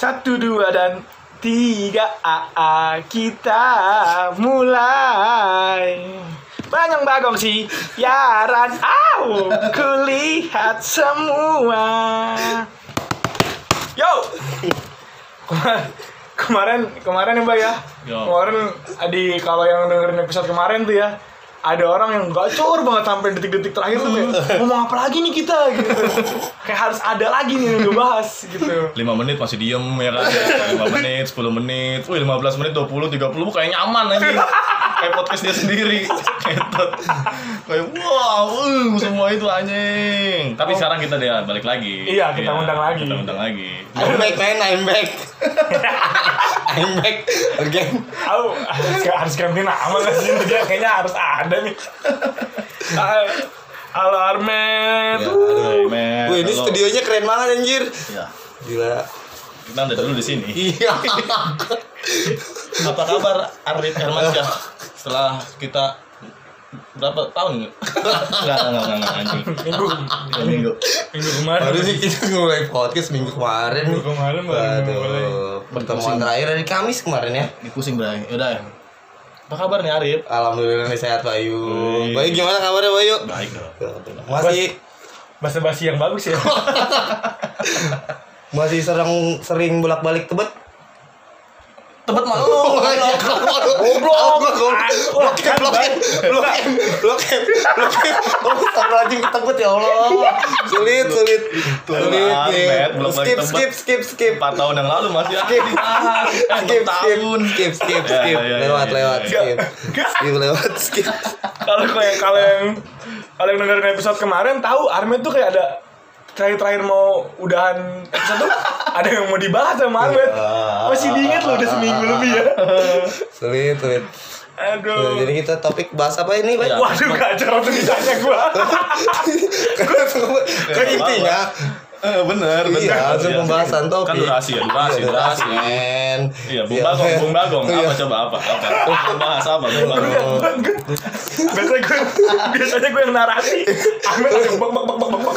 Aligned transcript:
Satu, 0.00 0.40
dua, 0.40 0.72
dan 0.72 1.04
tiga. 1.44 2.08
AA 2.24 3.04
kita 3.04 3.64
mulai. 4.40 6.08
Banyak 6.70 7.04
bagong 7.04 7.34
sih 7.34 7.66
Yaran 7.98 8.80
Au 8.80 9.50
Kulihat 9.68 10.80
semua. 10.80 11.84
Yo! 13.92 14.12
Kemar- 15.44 15.92
Kemarin 16.32 16.80
Kemarin 17.04 17.36
ya 17.36 17.42
mbak 17.44 17.58
ya? 17.60 17.72
Yo. 18.08 18.18
Kemarin 18.24 18.56
di 19.12 19.36
Kalau 19.36 19.68
yang 19.68 19.84
dengerin 19.92 20.24
episode 20.24 20.48
kemarin 20.48 20.88
tuh 20.88 20.96
ya 20.96 21.20
ada 21.60 21.84
orang 21.84 22.10
yang 22.16 22.26
gacor 22.32 22.80
banget 22.80 23.04
sampai 23.04 23.28
detik-detik 23.36 23.72
terakhir 23.76 24.00
tuh 24.00 24.10
kayak 24.16 24.56
ngomong 24.60 24.88
apa 24.88 24.94
lagi 24.96 25.18
nih 25.20 25.32
kita? 25.32 25.58
Gitu. 25.76 25.92
Kayak 26.64 26.80
harus 26.88 27.00
ada 27.04 27.26
lagi 27.28 27.54
nih 27.60 27.68
yang 27.76 27.82
dibahas 27.84 28.48
gitu. 28.48 28.64
5 28.96 28.96
menit 28.96 29.36
masih 29.36 29.56
diem 29.60 29.84
ya 30.00 30.10
kan? 30.16 30.30
5 30.80 30.96
menit, 30.96 31.24
10 31.28 31.56
menit, 31.60 32.00
wih 32.08 32.20
15 32.24 32.60
menit, 32.60 32.72
20, 32.72 33.12
30 33.20 33.56
kayak 33.56 33.68
nyaman 33.76 34.04
aja 34.16 34.44
Kayak 35.00 35.12
podcast 35.16 35.42
dia 35.42 35.54
sendiri 35.56 36.04
Ketot 36.44 36.90
Kayak 37.64 37.84
wow, 37.96 38.44
uh, 38.52 38.92
semua 39.00 39.32
itu 39.32 39.48
anjing 39.48 40.54
Tapi 40.54 40.72
sekarang 40.76 41.00
kita 41.00 41.16
dia 41.16 41.40
balik 41.48 41.64
lagi 41.64 42.04
Iya, 42.04 42.36
kita 42.36 42.52
undang 42.52 42.76
lagi. 42.76 43.08
Kita 43.08 43.16
undang 43.16 43.40
lagi 43.40 43.80
I'm 43.96 44.20
back 44.20 44.36
man, 44.38 44.56
I'm 44.60 44.82
back. 44.86 45.10
I'm 46.70 46.90
back 47.02 47.16
again. 47.58 48.06
Aku 48.06 48.44
harus, 48.54 49.02
harus 49.02 49.34
ganti 49.34 49.60
nama 49.66 49.96
gak 49.98 50.14
sih? 50.22 50.30
Dia 50.46 50.62
kayaknya 50.62 50.90
harus 51.02 51.14
ada 51.18 51.56
nih. 51.66 51.74
Ah, 52.94 53.26
Halo 53.90 54.18
Armet. 54.22 55.18
Ya, 55.18 55.26
aduh. 55.26 55.90
Wih, 55.90 56.46
ini 56.46 56.52
Halo. 56.54 56.62
studionya 56.62 57.02
keren 57.02 57.26
banget 57.26 57.46
anjir. 57.58 57.82
Iya 57.90 58.24
Gila. 58.68 59.19
Kita 59.70 59.80
udah 59.86 59.96
dulu 59.96 60.12
di 60.18 60.24
sini 60.24 60.46
Iya. 60.50 60.90
Apa 62.90 63.02
kabar 63.06 63.36
Arif 63.70 63.94
Hermansyah 63.94 64.48
Setelah 64.98 65.38
kita 65.62 65.96
berapa 66.70 67.26
tahun? 67.34 67.66
Enggak, 67.66 68.22
enggak, 68.30 68.58
enggak, 68.70 68.84
enggak, 68.94 69.14
anjing 69.18 69.42
Minggu, 69.42 69.86
minggu 70.46 70.70
minggu 71.10 71.30
kemarin. 71.42 71.62
Baru 71.66 71.80
sih 71.82 71.96
kita 71.98 72.30
mulai 72.30 72.70
podcast 72.70 73.10
minggu 73.10 73.30
kemarin. 73.34 73.90
Minggu 73.90 74.06
kemarin 74.06 74.42
baru 74.46 74.86
mulai. 74.86 75.24
Pertemuan 75.70 76.14
terakhir 76.22 76.46
dari 76.54 76.62
Kamis 76.62 77.02
kemarin 77.02 77.32
ya. 77.34 77.46
Ini 77.62 77.70
pusing 77.74 77.98
bray, 77.98 78.22
yaudah 78.30 78.54
ya 78.54 78.62
Apa 79.50 79.66
kabar 79.66 79.82
nih 79.82 79.90
Arif? 79.90 80.20
Alhamdulillah 80.30 80.86
nih 80.86 81.00
sehat 81.00 81.26
Bayu. 81.26 81.58
Bayu 82.14 82.30
gimana 82.30 82.62
kabarnya 82.62 82.90
Bayu? 82.94 83.16
Baik 83.26 83.50
dong 83.50 83.66
Masih 84.30 84.78
Bahasa 85.40 85.58
basi 85.64 85.88
yang 85.88 85.96
bagus 85.98 86.28
ya. 86.30 86.36
masih 88.50 88.80
sering 88.82 89.38
sering 89.40 89.78
bolak-balik 89.78 90.26
tebet. 90.26 90.50
Tebet 92.06 92.24
mah 92.26 92.38
lu. 92.42 92.50
Goblok. 93.80 94.18
Blok 95.10 95.36
M, 95.40 95.54
blok 95.60 95.76
M, 95.76 95.92
blok 96.20 96.46
M, 96.46 96.70
blok 97.02 97.22
M, 97.22 97.40
blok 97.76 97.94
M. 97.94 98.14
Oh, 98.40 98.50
astagfirullahaladzim 98.56 99.20
ketebet 99.22 99.56
ya 99.60 99.68
Allah. 99.70 100.32
Sulit, 100.66 101.06
sulit. 101.10 101.42
Sulit 101.86 102.34
Skip, 103.10 103.38
lagi 103.38 103.46
skip, 103.46 103.70
skip, 103.74 104.00
skip. 104.02 104.34
4 104.40 104.58
tahun 104.58 104.74
yang 104.80 104.88
lalu 104.88 105.08
masih 105.12 105.36
Skip. 105.44 105.64
Skip, 105.64 105.66
6 106.50 106.66
skip, 106.66 106.82
tahun 106.86 107.38
skip, 107.54 107.72
skip, 107.76 108.02
skip. 108.06 108.38
ya, 108.38 108.42
ya, 108.42 108.56
Lewat, 108.66 108.88
ya, 108.90 108.94
lewat, 108.96 109.20
ya, 109.26 109.28
skip. 109.28 109.56
Skip, 109.94 110.34
lewat, 110.34 110.72
skip. 110.78 111.06
Kalau 111.62 111.84
kayak 111.86 112.16
kalau 112.20 112.38
yang 112.40 113.58
dengerin 113.60 113.86
episode 113.94 114.18
kemarin 114.18 114.58
tahu 114.60 114.88
Armet 114.90 115.20
tuh 115.22 115.32
kayak 115.32 115.54
ada 115.56 115.80
terakhir-terakhir 116.34 116.82
mau 116.86 117.26
udahan 117.38 118.02
episode 118.08 118.38
tuh 118.46 118.50
ada 118.98 119.08
yang 119.08 119.26
mau 119.30 119.38
dibahas 119.38 119.76
sama 119.78 119.98
Armet. 120.08 120.30
Masih 120.90 121.08
diinget 121.14 121.42
loh 121.46 121.54
udah 121.58 121.68
seminggu 121.68 122.04
lebih 122.04 122.30
ya. 122.34 122.44
Sulit, 123.38 123.76
sulit. 123.80 124.04
Aduh. 124.60 125.24
Jadi 125.24 125.32
kita 125.40 125.56
topik 125.56 125.88
bahas 125.96 126.20
apa 126.20 126.36
ini, 126.36 126.60
Bay? 126.60 126.68
Ya. 126.68 126.76
Waduh 126.76 127.16
kacau 127.16 127.48
langsung 127.48 127.72
ditanya 127.72 128.14
gua. 128.20 128.52
Kan 130.76 130.86
intinya 130.92 131.48
Eh, 132.00 132.20
bener, 132.24 132.64
bener. 132.64 132.80
Iya, 132.80 133.36
pembahasan 133.38 133.84
topik. 133.86 134.08
Kan 134.08 134.16
durasi 134.16 134.56
ya, 134.56 134.64
durasi, 134.64 134.98
Iya, 134.98 135.06
durasi. 135.06 135.44
men. 135.46 136.20
Iya, 136.48 136.62
Bung 136.64 136.80
Bagong, 136.80 137.12
Bung 137.20 137.32
Bagong. 137.36 137.64
Iya. 137.68 137.84
Apa 137.84 137.94
coba 137.94 138.16
apa? 138.24 138.38
Apa? 138.40 138.68
Bahas 139.16 139.44
apa 139.44 139.66
Bung 139.68 139.84
Bagong? 139.86 140.36
biasanya 141.50 141.78
gue 141.78 141.98
biasanya 142.56 142.88
gue 142.88 143.02
yang 143.02 143.12
narasi. 143.12 143.58
Armet 144.02 144.30
langsung 144.32 144.56
bak 144.56 144.70
bak 144.70 144.84
bak 144.86 144.96
bak 144.96 145.08
bak. 145.10 145.20
bak. 145.20 145.36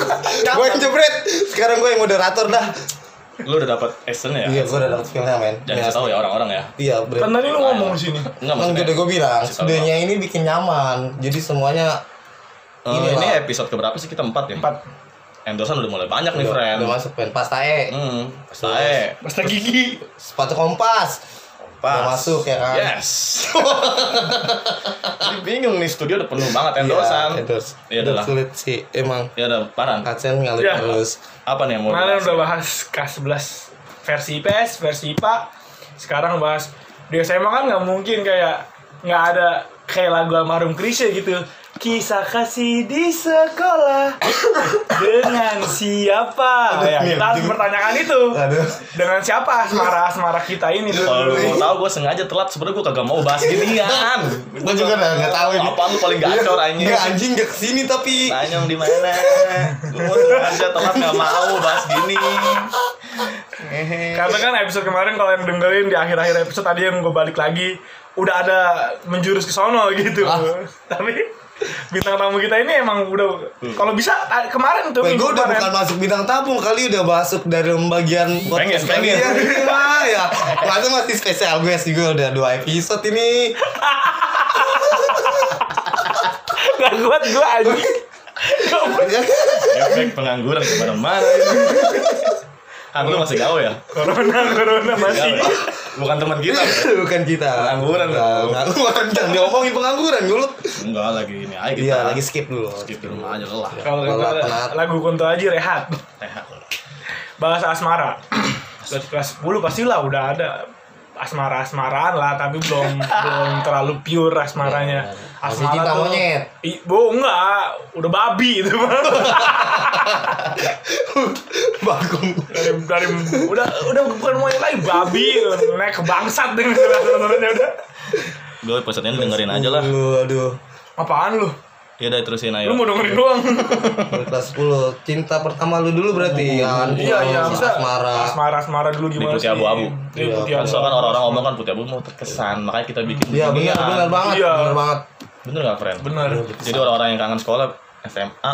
Gue 0.49 0.65
yang 0.65 0.79
jebret. 0.79 1.15
Sekarang 1.49 1.77
gue 1.77 1.89
yang 1.89 2.01
moderator 2.01 2.45
dah. 2.47 2.65
Lu 3.43 3.57
udah 3.57 3.69
dapat 3.69 3.89
actionnya 4.05 4.45
Iya, 4.45 4.61
ya? 4.61 4.63
gue 4.63 4.77
udah 4.77 4.89
dapet 4.93 5.05
filmnya, 5.09 5.35
men. 5.35 5.55
Jangan 5.65 5.81
kasih 5.83 5.95
tahu 5.95 6.05
ya 6.07 6.15
orang-orang 6.15 6.49
ya. 6.49 6.63
Iya, 6.77 6.95
ber. 7.03 7.17
Kan 7.19 7.31
tadi 7.33 7.47
lu 7.49 7.59
ngomong 7.59 7.89
di 7.91 7.99
sini. 7.99 8.19
Enggak 8.39 8.55
maksudnya. 8.55 8.83
udah 8.83 8.95
gue 8.95 9.07
bilang, 9.09 9.41
studionya 9.43 9.95
ini 9.99 10.13
bikin 10.17 10.41
nyaman. 10.43 10.97
Jadi 11.19 11.39
semuanya 11.39 11.99
Eh, 12.83 12.91
Ini 12.91 13.15
ini 13.15 13.27
episode 13.39 13.67
keberapa 13.67 13.95
sih 13.95 14.07
kita 14.07 14.19
empat 14.21 14.43
ya? 14.47 14.59
Empat. 14.59 14.83
Endorsan 15.43 15.75
udah 15.75 15.91
mulai 15.91 16.07
banyak 16.07 16.31
nih, 16.31 16.43
udah, 16.43 16.53
friend. 16.53 16.77
udah 16.79 16.89
masuk 16.89 17.11
pen. 17.13 17.27
Pas 17.29 17.45
tae, 17.45 17.89
Hmm, 17.89 18.31
saya 18.49 19.17
Pasta 19.17 19.43
gigi. 19.43 19.99
sepatu 20.15 20.53
kompas. 20.53 21.19
Udah 21.77 22.07
masuk 22.09 22.43
ya 22.43 22.55
kan? 22.55 22.75
Yes. 22.79 23.43
Jadi 25.19 25.37
bingung 25.41 25.75
nih 25.77 25.89
studio 25.89 26.15
udah 26.15 26.27
penuh 26.27 26.47
banget 26.49 26.73
endorsan. 26.79 27.29
Iya, 27.33 27.41
endorse. 27.41 27.69
Iya 27.85 27.99
Udah 28.01 28.11
adalah. 28.13 28.23
sulit 28.23 28.49
sih, 28.53 28.77
emang. 28.91 29.27
Ya 29.33 29.45
udah 29.45 29.67
parah. 29.69 29.99
Adsense 30.01 30.39
ngalir 30.39 30.63
Iya. 30.63 30.79
terus. 30.79 31.19
Apa 31.43 31.67
nih 31.67 31.75
yang 31.75 31.83
mau 31.83 31.91
Kemarin 31.91 32.17
udah 32.19 32.35
bahas 32.37 32.67
K11 32.87 33.43
versi 34.01 34.31
IPS, 34.39 34.69
versi 34.79 35.05
IPA. 35.11 35.35
Sekarang 35.95 36.39
bahas 36.39 36.71
di 37.05 37.19
SMA 37.19 37.45
kan 37.45 37.67
nggak 37.67 37.83
mungkin 37.83 38.23
kayak 38.23 38.63
nggak 39.01 39.23
ada 39.29 39.47
kayak 39.85 40.11
lagu 40.13 40.33
almarhum 40.33 40.73
Krisya 40.73 41.11
gitu. 41.11 41.35
Kisah 41.83 42.23
kasih 42.23 42.87
di 42.87 43.11
sekolah 43.11 44.15
dengan 45.03 45.59
siapa? 45.67 46.79
Ya, 46.79 47.03
kita 47.03 47.19
harus 47.19 47.43
bertanyakan 47.43 47.93
itu. 47.99 48.21
Aduh. 48.39 48.63
Dengan 48.95 49.19
siapa 49.19 49.67
asmara 49.67 50.07
asmara 50.07 50.39
kita 50.47 50.71
ini 50.71 50.95
Kalau 50.95 51.35
lu 51.35 51.35
mau 51.35 51.59
tahu 51.59 51.73
gue 51.83 51.91
sengaja 51.91 52.23
telat 52.23 52.47
sebenarnya 52.55 52.79
gue 52.79 52.85
kagak 52.87 53.03
mau 53.03 53.19
bahas 53.19 53.43
ginian. 53.43 54.19
Gue 54.55 54.73
juga 54.79 54.95
udah 54.95 55.11
nggak 55.11 55.33
tahu 55.35 55.49
ini. 55.59 55.67
Apa 55.75 55.83
lu 55.91 55.97
paling 55.99 56.19
gacor 56.23 56.55
anjing? 56.55 56.87
Enggak 56.87 57.03
anjing 57.03 57.31
gak 57.35 57.49
ke 57.51 57.55
sini 57.59 57.81
tapi 57.83 58.31
Tanya 58.31 58.63
di 58.63 58.77
mana? 58.79 59.11
Gue 59.91 60.17
sengaja 60.23 60.67
telat 60.71 60.95
nggak 60.95 61.15
mau 61.19 61.51
bahas 61.59 61.83
gini. 61.83 62.15
Karena 64.15 64.37
kan 64.39 64.53
episode 64.63 64.87
kemarin 64.87 65.19
kalau 65.19 65.35
yang 65.35 65.43
dengerin 65.43 65.91
di 65.91 65.99
akhir-akhir 65.99 66.47
episode 66.47 66.63
tadi 66.63 66.87
yang 66.87 67.03
gue 67.03 67.11
balik 67.11 67.35
lagi 67.35 67.75
udah 68.15 68.35
ada 68.39 68.59
menjurus 69.03 69.43
ke 69.43 69.51
sono 69.51 69.91
gitu. 69.91 70.23
Ah. 70.23 70.63
Tapi 70.87 71.42
bintang 71.89 72.17
tamu 72.17 72.41
kita 72.41 72.59
ini 72.59 72.81
emang 72.81 73.05
udah 73.07 73.53
kalau 73.77 73.93
bisa 73.93 74.11
ah, 74.27 74.49
kemarin 74.49 74.89
tuh 74.89 75.05
Gue 75.05 75.13
minggu 75.13 75.31
udah 75.31 75.45
kemarin. 75.45 75.61
bukan 75.61 75.71
masuk 75.71 75.95
bintang 76.01 76.23
tabung 76.25 76.57
kali 76.57 76.89
udah 76.89 77.03
masuk 77.05 77.41
dari 77.45 77.71
bagian 77.87 78.29
podcast 78.49 78.83
pengen. 78.83 79.15
mah 79.63 80.03
ya. 80.03 80.23
Masa 80.65 80.89
masih 80.89 81.15
spesial 81.15 81.61
guest 81.61 81.85
juga 81.85 82.17
udah 82.17 82.29
dua 82.33 82.47
episode 82.57 83.05
ini. 83.05 83.53
Gak 86.81 86.93
kuat 86.99 87.23
gue 87.23 87.47
anjing. 87.61 87.81
Efek 89.87 90.17
pengangguran 90.17 90.59
ke 90.59 90.75
mana-mana 90.81 91.23
lu 93.01 93.17
masih 93.17 93.37
gawe 93.41 93.57
ya? 93.57 93.73
corona 93.95 94.39
corona 94.53 94.93
masih. 94.93 95.33
Bukan 95.97 96.15
teman 96.21 96.37
kita. 96.37 96.61
Bukan 97.01 97.21
kita. 97.25 97.49
Pengangguran. 97.49 98.07
Pengangguran. 98.13 99.05
Jangan 99.17 99.29
diomongin 99.33 99.73
pengangguran 99.73 100.23
dulu. 100.29 100.45
Enggak 100.85 101.09
lagi 101.17 101.35
ini 101.49 101.55
aja 101.57 101.73
kita. 101.73 101.85
Iya, 101.89 101.97
lagi 102.13 102.21
skip 102.21 102.45
dulu. 102.45 102.69
skip 102.77 103.01
di 103.01 103.07
rumah 103.09 103.37
aja 103.37 103.45
lelah. 103.49 103.71
Kalau 103.81 104.01
lagu 104.77 104.95
Kunto 105.01 105.25
Aji 105.25 105.49
rehat. 105.49 105.89
Sehat. 106.21 106.45
Bahasa 107.41 107.73
asmara. 107.73 108.21
Kelas 108.83 109.09
kelas 109.09 109.27
10 109.41 109.63
pastilah 109.63 110.05
udah 110.05 110.23
ada 110.35 110.47
asmara-asmaraan 111.13 112.13
lah 112.17 112.35
tapi 112.35 112.57
belum 112.61 112.99
belum 113.23 113.51
terlalu 113.61 113.93
pure 114.01 114.37
asmaranya. 114.39 115.13
Masih 115.43 115.67
cinta 115.67 115.91
tuh- 115.91 116.07
monyet. 116.07 116.43
I, 116.63 116.79
bo 116.87 117.11
enggak, 117.11 117.63
udah 117.99 118.09
babi 118.09 118.63
itu 118.63 118.71
mah. 118.71 118.89
Bagong. 121.87 122.29
dari, 122.49 122.71
dari 122.87 123.05
udah 123.51 123.67
udah 123.91 124.03
bukan 124.17 124.33
monyet 124.39 124.61
lagi 124.63 124.79
babi 124.81 125.25
naik 125.75 125.99
ke 125.99 126.03
bangsat 126.07 126.55
dengan 126.55 126.73
sebenarnya 126.75 127.49
udah. 127.59 127.71
Gue 128.63 128.79
ini 128.79 129.19
dengerin 129.19 129.51
aja 129.51 129.67
lah. 129.67 129.83
Aduh, 129.83 130.23
aduh. 130.23 130.51
Apaan 130.95 131.41
lu? 131.43 131.49
Ya 131.95 132.09
udah 132.09 132.19
terusin 132.21 132.51
Lu 132.51 132.57
ayo. 132.57 132.73
mau 132.73 132.83
dengerin 132.83 133.13
doang. 133.13 133.39
Dari 134.09 134.25
kelas 134.25 134.45
10 134.51 135.05
cinta 135.05 135.35
pertama 135.39 135.77
lu 135.77 135.93
dulu 135.93 136.17
berarti 136.17 136.57
ya? 136.57 136.89
Iya 136.89 137.17
iya 137.23 137.39
bisa. 137.47 137.77
Asmara. 137.77 138.13
Asmara 138.27 138.57
asmara 138.59 138.89
dulu 138.89 139.07
Di 139.07 139.15
gimana 139.15 139.37
putih 139.37 139.45
sih? 139.45 139.53
abu-abu. 139.53 139.85
Di 140.09 140.19
Iya, 140.19 140.33
putih 140.35 140.53
Kan 140.53 140.59
abu. 140.59 140.67
soalnya 140.67 140.83
kan 140.83 140.93
orang-orang 140.95 141.23
ngomong 141.23 141.43
kan 141.43 141.53
putih 141.53 141.71
abu 141.71 141.81
mau 141.85 142.01
terkesan, 142.01 142.57
makanya 142.61 142.85
kita 142.87 143.01
bikin 143.03 143.25
Iya 143.29 143.47
benar 143.49 143.77
benar 143.77 144.09
banget, 144.09 144.35
Iya. 144.35 144.51
benar 144.57 144.75
banget. 144.75 144.99
Bener 145.43 145.59
gak 145.61 145.77
friend? 145.77 145.97
Bener. 146.01 146.29
Jadi 146.57 146.77
orang-orang 146.77 147.07
yang 147.09 147.19
kangen 147.19 147.39
sekolah 147.39 147.65
SMA 148.03 148.53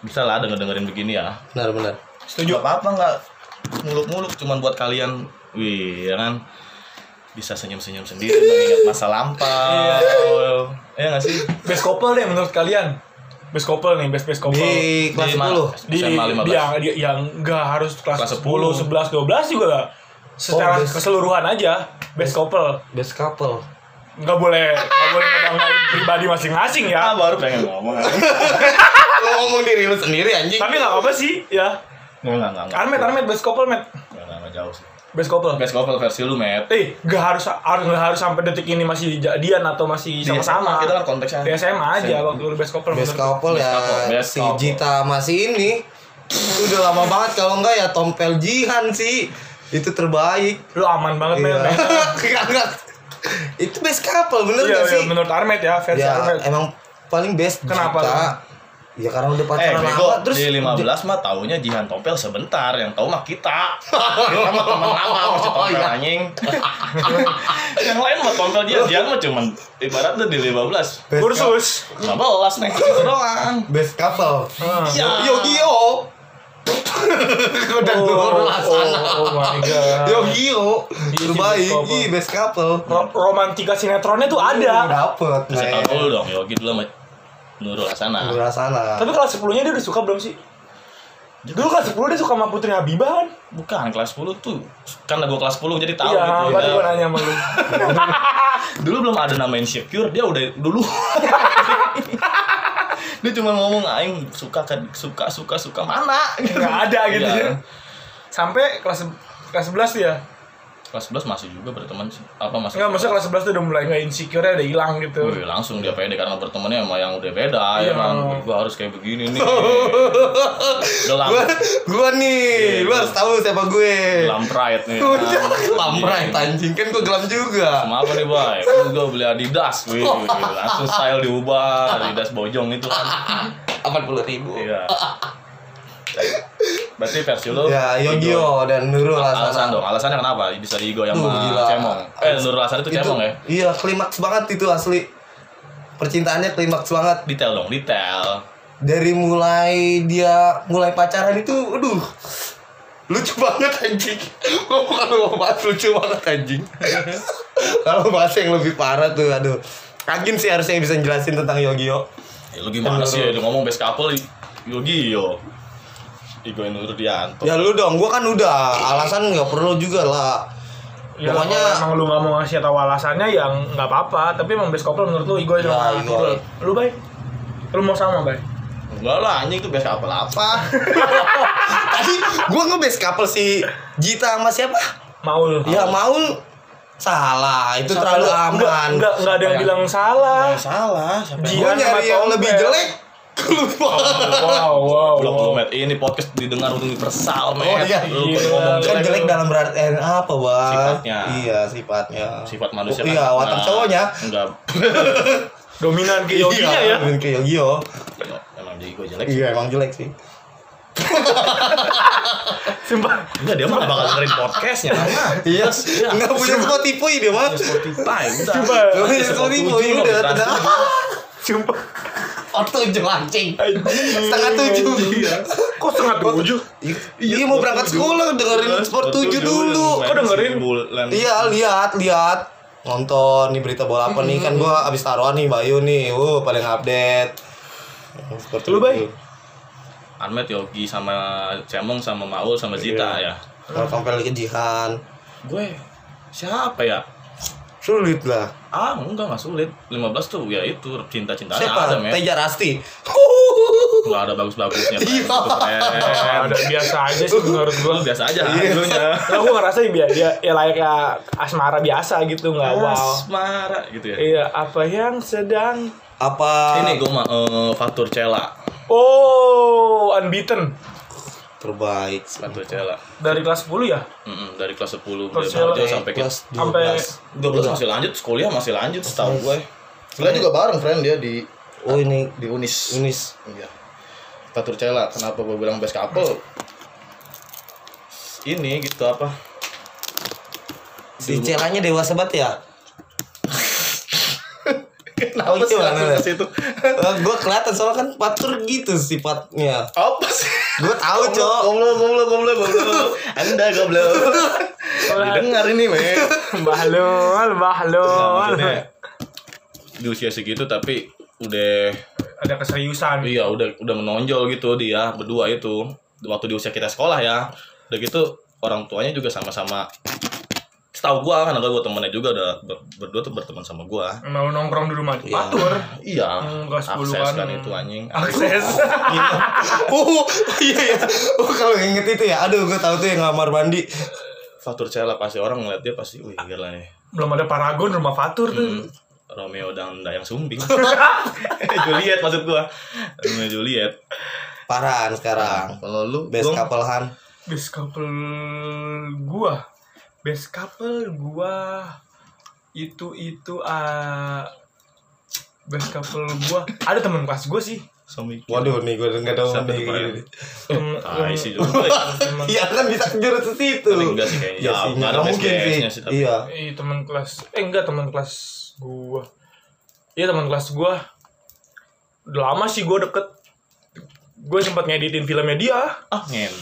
bisa 0.00 0.20
lah 0.22 0.36
denger 0.38 0.56
dengerin 0.56 0.86
begini 0.86 1.12
ya. 1.14 1.36
Benar 1.52 1.68
benar. 1.70 1.94
Setuju. 2.24 2.56
Gak 2.56 2.62
apa-apa 2.62 2.88
nggak 2.94 3.14
muluk-muluk 3.84 4.32
cuman 4.34 4.58
buat 4.58 4.74
kalian 4.74 5.28
wih 5.52 6.08
ya 6.08 6.16
kan 6.16 6.40
bisa 7.38 7.54
senyum-senyum 7.54 8.02
sendiri 8.02 8.34
mengingat 8.34 8.82
masa 8.84 9.06
lampau 9.06 10.66
iya 10.94 11.14
nggak 11.14 11.22
sih 11.22 11.38
Best 11.62 11.80
couple 11.80 12.10
deh 12.12 12.26
menurut 12.26 12.50
kalian. 12.50 12.98
Best 13.48 13.64
couple 13.64 13.96
nih, 13.96 14.10
best 14.10 14.26
best 14.26 14.42
couple. 14.42 14.58
Di 14.58 15.14
kelas 15.14 15.32
10. 15.32 15.88
di, 15.88 15.96
di 15.96 16.18
15. 16.20 16.44
yang 16.44 16.68
di, 16.76 16.88
yang 16.98 17.18
enggak 17.32 17.64
harus 17.64 17.96
kelas, 17.96 18.20
Kelas 18.20 18.32
10, 18.36 18.44
10. 18.84 18.84
11, 18.84 19.08
12 19.24 19.54
juga 19.54 19.66
lah. 19.66 19.84
Secara 20.34 20.76
Oh, 20.76 20.82
best. 20.82 20.92
keseluruhan 20.92 21.44
aja 21.46 21.86
best 22.12 22.34
couple. 22.34 22.76
Best 22.92 23.14
couple. 23.14 23.62
Enggak 24.18 24.36
boleh 24.36 24.74
enggak 24.74 25.08
boleh 25.14 25.26
ngebanggain 25.30 25.76
pribadi 25.88 26.24
masing-masing 26.26 26.84
ah 26.90 26.92
ya. 26.92 27.02
baru 27.14 27.36
pengen 27.38 27.60
ngomong 27.64 27.94
Lo 29.24 29.30
ngomong 29.40 29.62
diri 29.62 29.86
lu 29.86 29.96
sendiri 29.96 30.28
anjing. 30.28 30.60
Tapi 30.60 30.74
enggak 30.76 30.92
apa-apa 30.92 31.12
sih, 31.14 31.46
ya. 31.48 31.78
nggak 32.18 32.34
nggak 32.34 32.50
nggak 32.50 32.64
nggak 32.68 32.78
Armet, 32.82 33.00
Armet 33.00 33.24
best 33.24 33.40
couple, 33.40 33.64
Met. 33.64 33.86
nggak 34.10 34.24
nggak, 34.26 34.38
nggak 34.42 34.52
jauh 34.52 34.74
sih 34.74 34.84
Best 35.18 35.26
couple. 35.28 35.58
best 35.58 35.74
couple 35.74 35.98
versi 35.98 36.22
lu 36.22 36.34
met 36.34 36.70
Eh, 36.70 36.94
nggak 36.96 37.18
harus 37.20 37.44
harus 37.44 37.84
nggak 37.84 37.98
harus 38.00 38.14
sampai 38.16 38.46
detik 38.46 38.62
ini 38.64 38.82
masih 38.82 39.18
jadian 39.18 39.66
atau 39.66 39.84
masih 39.84 40.22
sama-sama. 40.22 40.78
Kita 40.78 40.94
kan 40.94 41.04
konteksnya. 41.04 41.42
Di 41.42 41.50
SMA 41.52 41.74
aja 41.98 42.06
SMA. 42.08 42.22
waktu 42.22 42.42
lu 42.44 42.54
best 42.54 42.70
couple. 42.70 42.94
Best 42.94 43.12
couple 43.12 43.52
Best 43.52 43.60
ya 43.60 43.70
couple, 43.74 43.98
best 44.08 44.30
si 44.30 44.38
couple. 44.38 44.56
Jita 44.56 44.94
masih 45.02 45.36
ini. 45.50 45.70
Itu 46.28 46.70
udah 46.70 46.80
lama 46.86 47.02
banget 47.04 47.30
kalau 47.34 47.58
enggak 47.58 47.74
ya 47.74 47.86
Tompel 47.90 48.38
Jihan 48.38 48.92
sih. 48.92 49.26
Itu 49.68 49.90
terbaik. 49.90 50.62
Lu 50.72 50.84
aman 50.84 51.18
banget, 51.18 51.42
Iya. 51.42 51.56
Met. 51.60 51.76
Enggak. 52.46 52.68
Itu 53.58 53.82
best 53.82 54.00
couple 54.00 54.46
bener 54.46 54.64
Iya, 54.64 54.72
gak 54.72 54.84
iya, 54.86 54.92
sih? 54.94 55.02
menurut 55.04 55.26
Armet 55.26 55.58
ya, 55.58 55.82
versi 55.82 55.98
Ya 55.98 56.14
Armet. 56.14 56.38
emang 56.44 56.70
paling 57.08 57.34
best 57.34 57.66
Kenapa 57.66 57.98
Jita. 57.98 58.47
Ya 58.98 59.08
karena 59.08 59.30
udah 59.30 59.38
Eh, 59.38 59.48
pacaran 59.48 59.78
bego, 59.80 60.04
lama 60.04 60.18
terus 60.20 60.36
di 60.36 60.50
15 60.50 61.06
mah 61.06 61.18
taunya 61.18 61.56
Jihan 61.56 61.86
Tompel 61.86 62.14
sebentar, 62.14 62.74
yang 62.74 62.90
tahu 62.92 63.06
mah 63.06 63.22
kita. 63.22 63.78
kita 63.78 64.50
mah 64.50 64.64
teman 64.66 64.90
lama 64.90 65.14
masih 65.32 65.42
Tompel 65.46 65.54
Oh, 65.54 65.66
iya. 65.70 65.86
anjing. 65.94 66.20
yang 67.86 67.96
lain 67.96 68.16
mah 68.18 68.34
Tompel 68.34 68.62
Jihan, 68.64 68.84
Jihan 68.84 69.04
mah 69.06 69.18
cuman 69.18 69.44
ibaratnya 69.78 70.26
di 70.26 70.38
15. 70.42 71.06
Best 71.06 71.22
Kursus. 71.22 71.66
15 72.00 72.10
nih, 72.58 72.70
itu 72.72 73.02
doang. 73.06 73.54
Best 73.68 73.94
couple. 73.94 74.50
Ah. 74.58 74.82
Ya. 74.90 75.22
Yo-Gio. 75.22 76.10
Udah 77.70 77.94
Oh, 77.94 78.04
nurul 78.04 78.42
oh, 78.42 78.50
sana. 78.50 78.98
oh 79.14 79.30
my 79.30 79.56
god. 79.62 80.04
Iya 80.04 80.18
sih, 80.26 80.50
Terbaik. 81.16 81.38
best 81.38 81.70
couple. 81.70 81.94
Iya, 81.94 82.06
best 82.10 82.28
couple. 82.28 82.72
Ro- 82.84 83.10
romantika 83.14 83.72
sinetronnya 83.72 84.26
tuh 84.26 84.36
ada. 84.36 84.74
dapet. 84.84 85.40
Kasih 85.48 85.86
dulu 85.86 86.06
dong, 86.12 86.26
Yogi 86.26 86.58
dulu 86.58 86.82
Nurul 87.58 87.86
Hasanah. 87.86 88.30
Udah 88.30 88.48
sana. 88.48 88.94
Tapi 88.96 89.10
kelas 89.10 89.34
10-nya 89.34 89.60
dia 89.62 89.72
udah 89.72 89.82
suka 89.82 89.98
belum 90.02 90.16
sih? 90.16 90.32
Dulu 91.38 91.66
kelas 91.66 91.90
10 91.90 92.10
dia 92.10 92.18
suka 92.18 92.32
sama 92.34 92.46
Putri 92.48 92.68
Habibah 92.68 93.08
kan? 93.08 93.26
Bukan, 93.50 93.88
kelas 93.88 94.12
10 94.12 94.36
tuh 94.38 94.58
Karena 95.06 95.24
gue 95.24 95.34
kelas 95.34 95.56
10 95.56 95.80
jadi 95.80 95.94
tahu 95.94 96.10
iya, 96.10 96.20
gitu 96.20 96.44
baru 96.50 96.62
ya. 96.62 96.72
gua 96.72 96.82
nanya 96.86 97.04
sama 97.06 97.18
lu. 97.18 97.32
Dulu 98.84 98.96
belum 99.06 99.16
ada 99.16 99.34
nama 99.34 99.54
insecure, 99.54 100.10
dia 100.10 100.22
udah 100.22 100.54
dulu 100.54 100.78
Dia 103.18 103.30
cuma 103.34 103.50
ngomong 103.50 103.82
aing 103.86 104.30
suka 104.30 104.62
kan 104.62 104.78
suka 104.90 105.26
suka 105.26 105.58
suka 105.58 105.82
mana 105.82 106.14
Nggak 106.38 106.74
ada 106.90 107.00
gitu 107.10 107.26
Iya. 107.26 107.42
ya. 107.42 107.50
Sampai 108.30 108.78
kelas 108.78 109.02
kelas 109.50 109.66
11 109.72 109.98
dia. 109.98 110.12
Kelas 110.88 111.04
11 111.06 111.28
masih 111.28 111.48
juga 111.52 111.70
berteman 111.74 112.08
sih. 112.08 112.24
Apa 112.34 112.56
masih? 112.56 112.74
Enggak, 112.74 112.88
maksudnya 112.90 113.12
kelas 113.12 113.24
11 113.28 113.44
tuh 113.44 113.52
udah 113.52 113.60
mulai 113.62 113.82
nggak 113.84 114.02
insecure-nya 114.02 114.52
udah 114.54 114.66
hilang 114.66 114.92
gitu. 114.98 115.20
Wih, 115.26 115.44
langsung 115.44 115.76
dia 115.78 115.92
pede 115.92 116.16
karena 116.16 116.34
bertemannya 116.34 116.80
sama 116.80 116.96
yang 116.96 117.12
udah 117.14 117.28
beda 117.30 117.66
Iya. 117.78 117.84
ya 117.84 117.94
kan. 117.94 118.14
Wih, 118.18 118.40
Gua 118.40 118.56
harus 118.58 118.72
kayak 118.72 118.92
begini 118.94 119.28
nih. 119.28 119.40
Gelam, 121.04 121.28
Gua, 121.28 121.44
gua 121.86 122.08
nih, 122.14 122.40
Iya, 122.40 122.80
lu 122.80 122.88
gua- 122.88 122.98
harus 122.98 123.12
tahu 123.12 123.30
siapa 123.38 123.62
gue. 123.66 123.96
gelam 124.24 124.44
pride 124.44 124.84
nih. 124.86 124.98
Udah, 124.98 125.28
kan. 125.28 125.50
gelam 125.62 125.92
Iya. 125.94 126.16
anjing 126.34 126.72
kan 126.72 126.86
gua 126.88 127.02
gelam 127.02 127.22
juga. 127.26 127.70
Sama 127.78 127.96
apa 128.00 128.12
nih, 128.14 128.26
Boy? 128.26 128.58
Gua 128.96 129.06
beli 129.08 129.24
Adidas. 129.26 129.76
Wih, 129.86 130.00
langsung 130.00 130.88
style 130.88 131.20
diubah. 131.20 131.84
Adidas 132.00 132.32
bojong 132.32 132.72
itu 132.72 132.88
kan. 132.88 133.04
Empat 133.78 134.02
puluh 134.04 134.22
ribu. 134.22 134.56
Iya. 134.56 134.88
Berarti 136.98 137.22
versi 137.22 137.48
lu 137.54 137.70
Ya, 137.70 137.94
Yogyo 138.02 138.66
dan 138.66 138.90
Nurul 138.90 139.14
Alasan 139.14 139.54
Hasanah. 139.54 139.70
dong, 139.70 139.84
alasannya 139.86 140.18
kenapa 140.18 140.50
bisa 140.58 140.74
digo 140.76 141.06
yang 141.06 141.14
sama 141.14 141.30
gila. 141.46 141.62
cemong? 141.70 141.98
Eh, 142.18 142.34
Nurul 142.42 142.60
Hasan 142.62 142.78
itu 142.82 142.90
cemong 142.90 143.18
ya? 143.22 143.30
Iya, 143.46 143.68
klimaks 143.74 144.18
banget 144.18 144.58
itu 144.58 144.66
asli. 144.66 145.06
Percintaannya 145.98 146.58
klimaks 146.58 146.90
banget. 146.90 147.18
Detail 147.26 147.52
dong, 147.54 147.68
detail. 147.70 148.42
Dari 148.78 149.10
mulai 149.14 150.02
dia 150.06 150.62
mulai 150.66 150.94
pacaran 150.94 151.34
itu, 151.34 151.54
aduh. 151.74 152.02
Lucu 153.08 153.34
banget 153.40 153.72
anjing. 153.88 154.20
Gua 154.68 154.84
bukan 154.84 155.06
mau 155.08 155.34
bahas 155.40 155.58
lucu 155.64 155.88
banget 155.94 156.20
anjing. 156.28 156.62
Kalau 157.86 158.10
bahas 158.12 158.34
yang 158.36 158.54
lebih 158.54 158.76
parah 158.76 159.10
tuh, 159.14 159.32
aduh. 159.32 159.58
Agin 160.06 160.36
sih 160.36 160.50
harusnya 160.50 160.76
yang 160.78 160.84
bisa 160.84 160.94
jelasin 160.98 161.34
tentang 161.34 161.58
Yogyo. 161.58 162.06
Ya 162.54 162.60
lu 162.62 162.70
gimana 162.70 163.04
sih 163.04 163.20
ya, 163.20 163.32
ngomong 163.38 163.60
best 163.62 163.78
couple 163.78 164.12
Yogi 164.68 165.12
yo. 166.48 166.52
Igoin 166.54 166.72
Nurdianto. 166.72 167.42
Ya 167.44 167.54
lu 167.54 167.70
dong, 167.72 167.94
gua 167.94 168.08
kan 168.10 168.24
udah. 168.24 168.74
Alasan 168.96 169.28
nggak 169.28 169.48
perlu 169.48 169.76
juga 169.76 170.02
lah. 170.02 170.48
Ya, 171.18 171.34
Pokoknya 171.34 171.58
kalau 171.58 171.76
emang 171.76 171.92
lu 171.94 172.04
nggak 172.06 172.20
mau 172.20 172.32
ngasih 172.38 172.58
tahu 172.58 172.76
alasannya 172.78 173.26
yang 173.28 173.52
nggak 173.74 173.84
apa-apa, 173.84 174.38
tapi 174.38 174.54
emang 174.54 174.70
best 174.70 174.82
couple 174.82 175.02
menurut 175.02 175.26
lu 175.26 175.36
Igoy 175.36 175.58
Ya, 175.60 175.66
sama. 175.68 175.98
Nurul. 176.00 176.34
Lu 176.62 176.72
baik? 176.72 176.94
Lu 177.70 177.82
mau 177.82 177.92
sama 177.92 178.22
baik? 178.22 178.38
Enggak 178.88 179.18
lah, 179.20 179.42
anjing 179.42 179.58
itu 179.58 179.68
best 179.68 179.84
couple 179.84 180.08
apa? 180.08 180.48
tadi 181.94 182.14
gua 182.48 182.62
nge-best 182.66 182.98
couple 182.98 183.26
si 183.26 183.60
Jita 183.96 184.38
sama 184.38 184.48
siapa? 184.48 184.78
Maul. 185.20 185.66
Ya 185.66 185.84
Maul 185.84 186.38
salah, 186.94 187.74
itu 187.74 187.94
terlalu 187.94 188.26
Enggak, 188.26 188.46
aman. 188.48 188.88
enggak, 188.92 189.12
enggak 189.18 189.34
ada 189.34 189.42
yang 189.42 189.50
Yang- 189.50 189.62
bilang 189.62 189.82
salah. 189.84 190.44
salah, 190.54 191.14
Gua 191.22 191.42
Jihan 191.44 191.74
sama 191.74 191.98
nyari 191.98 192.06
yang 192.06 192.26
lebih 192.26 192.50
jelek. 192.52 192.88
Wow, 193.38 194.74
wow, 194.82 195.14
Belum 195.16 195.32
wow. 195.32 195.44
lu, 195.44 195.52
Met. 195.54 195.70
Ini 195.70 195.94
podcast 195.96 196.34
didengar 196.34 196.74
universal, 196.74 197.54
Met. 197.54 197.66
Oh, 197.66 197.78
iya. 197.80 198.00
Lu 198.04 198.26
Iya. 198.26 198.40
ngomong 198.44 198.74
kan 198.78 198.94
jelek. 198.98 199.04
jelek 199.06 199.22
dalam 199.24 199.46
berarti 199.46 199.78
apa, 199.94 200.32
Bang? 200.34 200.68
Sifatnya. 200.68 201.18
Iya, 201.32 201.58
sifatnya. 201.64 202.26
Sifat 202.42 202.70
manusia 202.72 203.02
Oh, 203.02 203.06
Iya, 203.06 203.22
kan. 203.24 203.36
watak 203.36 203.54
Nah, 203.54 203.64
cowoknya. 203.64 204.02
Enggak. 204.20 204.46
Dominan 205.82 206.20
ke 206.26 206.34
Yoginya 206.36 206.78
ya. 206.80 206.96
Iya, 206.98 207.16
ke 207.16 207.28
Yogyo. 207.36 207.68
Emang 208.56 208.74
jadi 208.76 208.92
gue 208.92 209.06
jelek 209.06 209.26
sih. 209.26 209.36
Iya, 209.38 209.46
emang 209.52 209.66
jelek 209.68 209.92
sih. 209.94 210.08
Sumpah. 212.84 213.14
Enggak, 213.38 213.54
dia 213.54 213.66
mah 213.68 213.78
bakal 213.80 214.04
dengerin 214.08 214.32
podcastnya. 214.34 214.92
Iya, 215.44 215.68
enggak 216.10 216.30
punya 216.34 216.56
Spotify 216.58 217.12
dia 217.20 217.30
mah. 217.30 217.48
Spotify. 217.54 218.24
Coba. 218.42 218.78
Punya 218.96 219.22
Spotify 219.22 219.86
udah. 219.94 220.20
Sumpah. 221.38 221.78
Oh, 222.54 222.64
tujuh 222.64 223.04
anjing. 223.04 223.54
Setengah 223.56 224.52
tujuh. 224.56 224.88
Kok 225.76 225.90
setengah 225.92 226.16
tujuh? 226.20 226.58
Iya, 227.20 227.44
mau 227.44 227.60
berangkat 227.60 227.92
sekolah 227.92 228.34
dengerin 228.34 228.80
sport 228.84 229.12
tujuh 229.12 229.40
dulu. 229.44 230.00
Kok 230.04 230.14
dengerin? 230.24 230.52
Iya, 231.12 231.48
lihat, 231.52 231.96
lihat. 232.00 232.40
Nonton 232.86 233.52
nih 233.52 233.60
berita 233.60 233.84
bola 233.84 234.08
apa 234.08 234.24
nih 234.24 234.40
kan 234.40 234.56
gua 234.56 234.88
abis 234.88 235.04
taruhan 235.04 235.36
nih 235.36 235.44
Bayu 235.44 235.84
nih. 235.84 236.08
Uh, 236.14 236.40
paling 236.40 236.64
update. 236.64 237.36
Seperti 238.38 238.68
Lu, 238.72 238.80
Bay? 238.80 239.04
itu. 239.04 239.12
Armet, 240.18 240.50
Yogi, 240.50 240.82
sama 240.88 241.46
Cemong, 241.68 242.02
sama 242.02 242.26
Maul, 242.26 242.58
sama 242.58 242.74
Zita 242.74 243.22
ya. 243.22 243.38
Kalau 243.68 243.86
sampai 243.86 244.18
lagi 244.18 244.32
jihan. 244.34 244.98
Gue 245.46 245.76
siapa 246.34 246.82
ya? 246.82 247.04
Sulit 247.88 248.20
lah. 248.28 248.52
Ah, 248.68 248.92
enggak, 249.00 249.32
enggak 249.32 249.40
sulit. 249.40 249.72
15 249.88 250.12
tuh 250.28 250.44
ya 250.52 250.60
itu 250.60 250.92
cinta-cintanya 251.08 251.56
Siapa? 251.56 251.88
ada, 251.88 251.96
men. 252.04 252.12
Teja 252.12 252.36
Rasti. 252.36 252.76
Enggak 254.04 254.22
ada 254.28 254.34
bagus-bagusnya. 254.36 255.00
Iya. 255.00 255.24
Keren. 255.24 256.40
ada 256.52 256.58
biasa 256.68 256.96
aja 257.08 257.24
sih 257.24 257.40
menurut 257.40 257.76
gua. 257.80 257.92
Lu 257.96 258.02
biasa 258.12 258.22
aja 258.28 258.40
Iya. 258.44 258.76
dulunya. 258.76 259.00
Nah, 259.32 259.38
gua 259.40 259.52
ngerasa 259.56 259.78
ya, 259.88 260.06
ya, 260.12 260.30
ya 260.44 260.52
layaknya 260.52 260.92
asmara 261.40 261.80
biasa 261.80 262.28
gitu 262.28 262.52
nggak 262.52 262.72
wow. 262.76 262.92
Asmara 262.92 263.80
gitu 263.88 264.06
ya. 264.12 264.16
Iya, 264.20 264.44
apa 264.52 264.84
yang 264.84 265.24
sedang 265.24 265.88
Apa 266.20 266.82
Ini 266.84 266.98
gue 267.00 267.08
mah 267.08 267.24
eh, 267.24 267.72
Fatur 267.72 268.12
Cela. 268.12 268.52
Oh, 268.92 270.12
unbeaten 270.12 270.76
terbaik? 271.58 272.22
Fatur 272.26 272.64
Cela. 272.64 272.96
dari 273.18 273.42
kelas 273.42 273.66
10 273.66 273.90
ya? 273.90 274.00
Mm-mm, 274.26 274.54
dari 274.54 274.74
kelas 274.78 275.02
10 275.02 275.34
Kelas 275.34 275.50
beliau 275.52 275.88
sampai 275.90 276.12
ke 276.14 276.22
kelas 276.22 276.36
sampai 276.54 276.84
12 277.38 277.74
masih 277.74 277.86
lanjut, 277.90 278.12
kuliah 278.22 278.50
masih 278.50 278.72
lanjut 278.74 279.02
setahu 279.02 279.34
gue. 279.42 279.58
Sebenarnya 280.14 280.38
juga 280.42 280.50
bareng 280.54 280.78
friend 280.78 281.00
dia 281.02 281.18
di 281.18 281.42
Oh 281.86 281.94
ini 281.94 282.26
di 282.34 282.46
Unis. 282.50 282.98
Unis. 282.98 283.38
Iya. 283.46 283.70
Fatur 284.50 284.74
Cela, 284.74 285.06
kenapa 285.06 285.38
gue 285.38 285.54
bilang 285.54 285.78
best 285.78 285.94
couple? 285.94 286.42
Ini 288.42 288.82
gitu 288.82 289.06
apa? 289.06 289.30
Si 291.18 291.38
celanya 291.42 291.78
dewasa 291.78 292.18
banget 292.18 292.42
ya? 292.42 292.50
Kenapa 295.18 295.50
Oh, 295.50 295.62
sih 295.62 295.74
langsung 295.74 296.08
ke 296.08 296.22
situ? 296.22 296.44
gue 297.18 297.36
kelihatan 297.38 297.72
soalnya 297.72 297.96
kan 297.96 298.08
patur 298.14 298.62
gitu 298.62 298.94
sifatnya. 298.94 299.86
Apa 299.90 300.28
sih? 300.28 300.46
Gue 300.78 300.94
tahu, 300.94 301.22
Cok. 301.28 301.58
Goblok, 301.64 301.94
goblok, 301.96 302.26
goblok, 302.28 302.56
goblok. 302.56 303.08
Anda 303.34 303.66
goblok. 303.70 304.10
Didengar 305.08 305.64
ini, 305.66 305.84
men. 305.86 306.16
Bahlul, 306.62 307.50
bahlul. 307.54 308.52
di 309.94 310.06
usia 310.06 310.30
segitu 310.30 310.62
tapi 310.62 311.10
udah 311.38 311.90
Ada 312.38 312.54
keseriusan. 312.56 313.26
iya 313.26 313.42
udah 313.44 313.74
udah 313.76 313.94
menonjol 313.94 314.46
gitu 314.48 314.78
dia 314.78 315.10
berdua 315.10 315.50
itu 315.50 315.90
waktu 316.20 316.46
di 316.46 316.54
usia 316.54 316.70
kita 316.70 316.86
sekolah 316.86 317.18
ya 317.18 317.50
udah 317.90 317.98
gitu 317.98 318.20
orang 318.60 318.86
tuanya 318.86 319.10
juga 319.10 319.26
sama-sama 319.26 319.90
setahu 320.98 321.22
gua 321.22 321.46
karena 321.46 321.62
gua 321.62 321.78
temennya 321.78 322.10
juga 322.10 322.34
udah 322.34 322.58
ber- 322.60 322.82
berdua 322.98 323.20
tuh 323.20 323.30
berteman 323.30 323.62
sama 323.62 323.84
gua 323.84 324.18
Mau 324.24 324.50
nongkrong 324.50 324.90
di 324.90 324.94
rumah 324.94 325.14
Iya. 325.16 325.30
Patur. 325.30 325.72
iya 326.02 326.30
Hmm, 326.40 326.66
kelas 326.66 326.86
10 326.88 326.98
akses 326.98 327.14
kan. 327.14 327.34
kan 327.36 327.48
itu 327.52 327.70
anjing 327.70 328.04
Akses. 328.10 328.66
Oh, 329.88 330.26
iya 330.58 330.80
ya. 330.90 330.98
Oh, 331.38 331.46
kalau 331.48 331.76
inget 331.76 332.02
itu 332.04 332.24
ya. 332.24 332.42
Aduh, 332.42 332.64
gue 332.64 332.76
tahu 332.76 332.98
tuh 332.98 333.06
yang 333.06 333.22
ngamar 333.22 333.48
mandi. 333.48 333.86
Fatur 334.58 334.86
Cela 334.86 335.14
pasti 335.14 335.38
orang 335.38 335.60
ngeliat 335.60 335.80
dia 335.80 335.94
pasti 335.94 336.18
wih 336.18 336.34
gila 336.36 336.68
nih 336.68 336.84
Belum 337.08 337.30
ada 337.30 337.46
Paragon 337.46 337.88
rumah 337.90 338.12
Fatur 338.12 338.50
tuh. 338.50 338.84
Romeo 339.28 339.70
dan 339.70 340.02
Dayang 340.02 340.20
Sumbing 340.22 340.58
Juliet 341.86 342.18
maksud 342.18 342.42
gua 342.42 342.64
Romeo 343.18 343.46
Juliet 343.46 343.92
Parahan 344.64 345.12
sekarang. 345.12 345.78
kalau 345.78 346.02
lu 346.02 346.20
Best 346.26 346.50
couple 346.50 346.82
han. 346.82 347.08
Best 347.44 347.70
couple 347.70 348.04
gua. 349.22 349.62
Best 350.28 350.52
couple 350.52 351.08
gua 351.10 351.88
itu 352.70 353.16
itu 353.16 353.54
ah 353.60 354.44
best 355.66 355.88
couple 355.88 356.20
gua 356.44 356.68
ada 356.84 357.00
teman 357.00 357.24
kelas 357.24 357.48
gua 357.48 357.58
sih. 357.58 357.80
Suami 358.04 358.40
Waduh, 358.44 358.80
nih 358.80 358.96
gue 358.96 359.20
nggak 359.20 359.36
tahu 359.36 359.52
nih. 359.64 359.84
Pak? 359.84 359.96
Tem- 360.66 361.00
Ah, 361.04 361.28
isi 361.28 361.52
juga 361.52 361.80
ya. 361.82 361.92
temen- 362.14 362.44
Iya 362.46 362.64
kan 362.66 362.84
bisa 362.88 363.04
kejurut 363.10 363.40
ke 363.42 363.52
situ. 363.54 363.88
Enggak 363.90 364.24
sih 364.26 364.36
kayaknya. 364.36 364.60
Iya 364.60 364.64
Ya, 364.66 364.72
sih, 364.74 364.90
nggak 364.96 365.12
mungkin 365.22 365.50
sih. 365.52 365.80
Iya. 366.14 366.36
Iya 366.46 366.72
teman 366.72 366.98
kelas 367.04 367.30
eh 367.52 367.60
enggak 367.60 367.84
teman 367.84 368.08
kelas 368.08 368.32
gua. 368.76 369.24
Iya 370.12 370.24
teman 370.26 370.48
kelas 370.48 370.72
gua. 370.72 370.92
Udah 372.24 372.42
lama 372.46 372.64
sih 372.64 372.84
gua 372.84 373.00
deket. 373.02 373.28
Gue 374.38 374.60
sempat 374.60 374.84
ngeditin 374.84 375.24
filmnya 375.24 375.56
dia. 375.56 375.80
Ah, 376.08 376.24
ngen. 376.26 376.52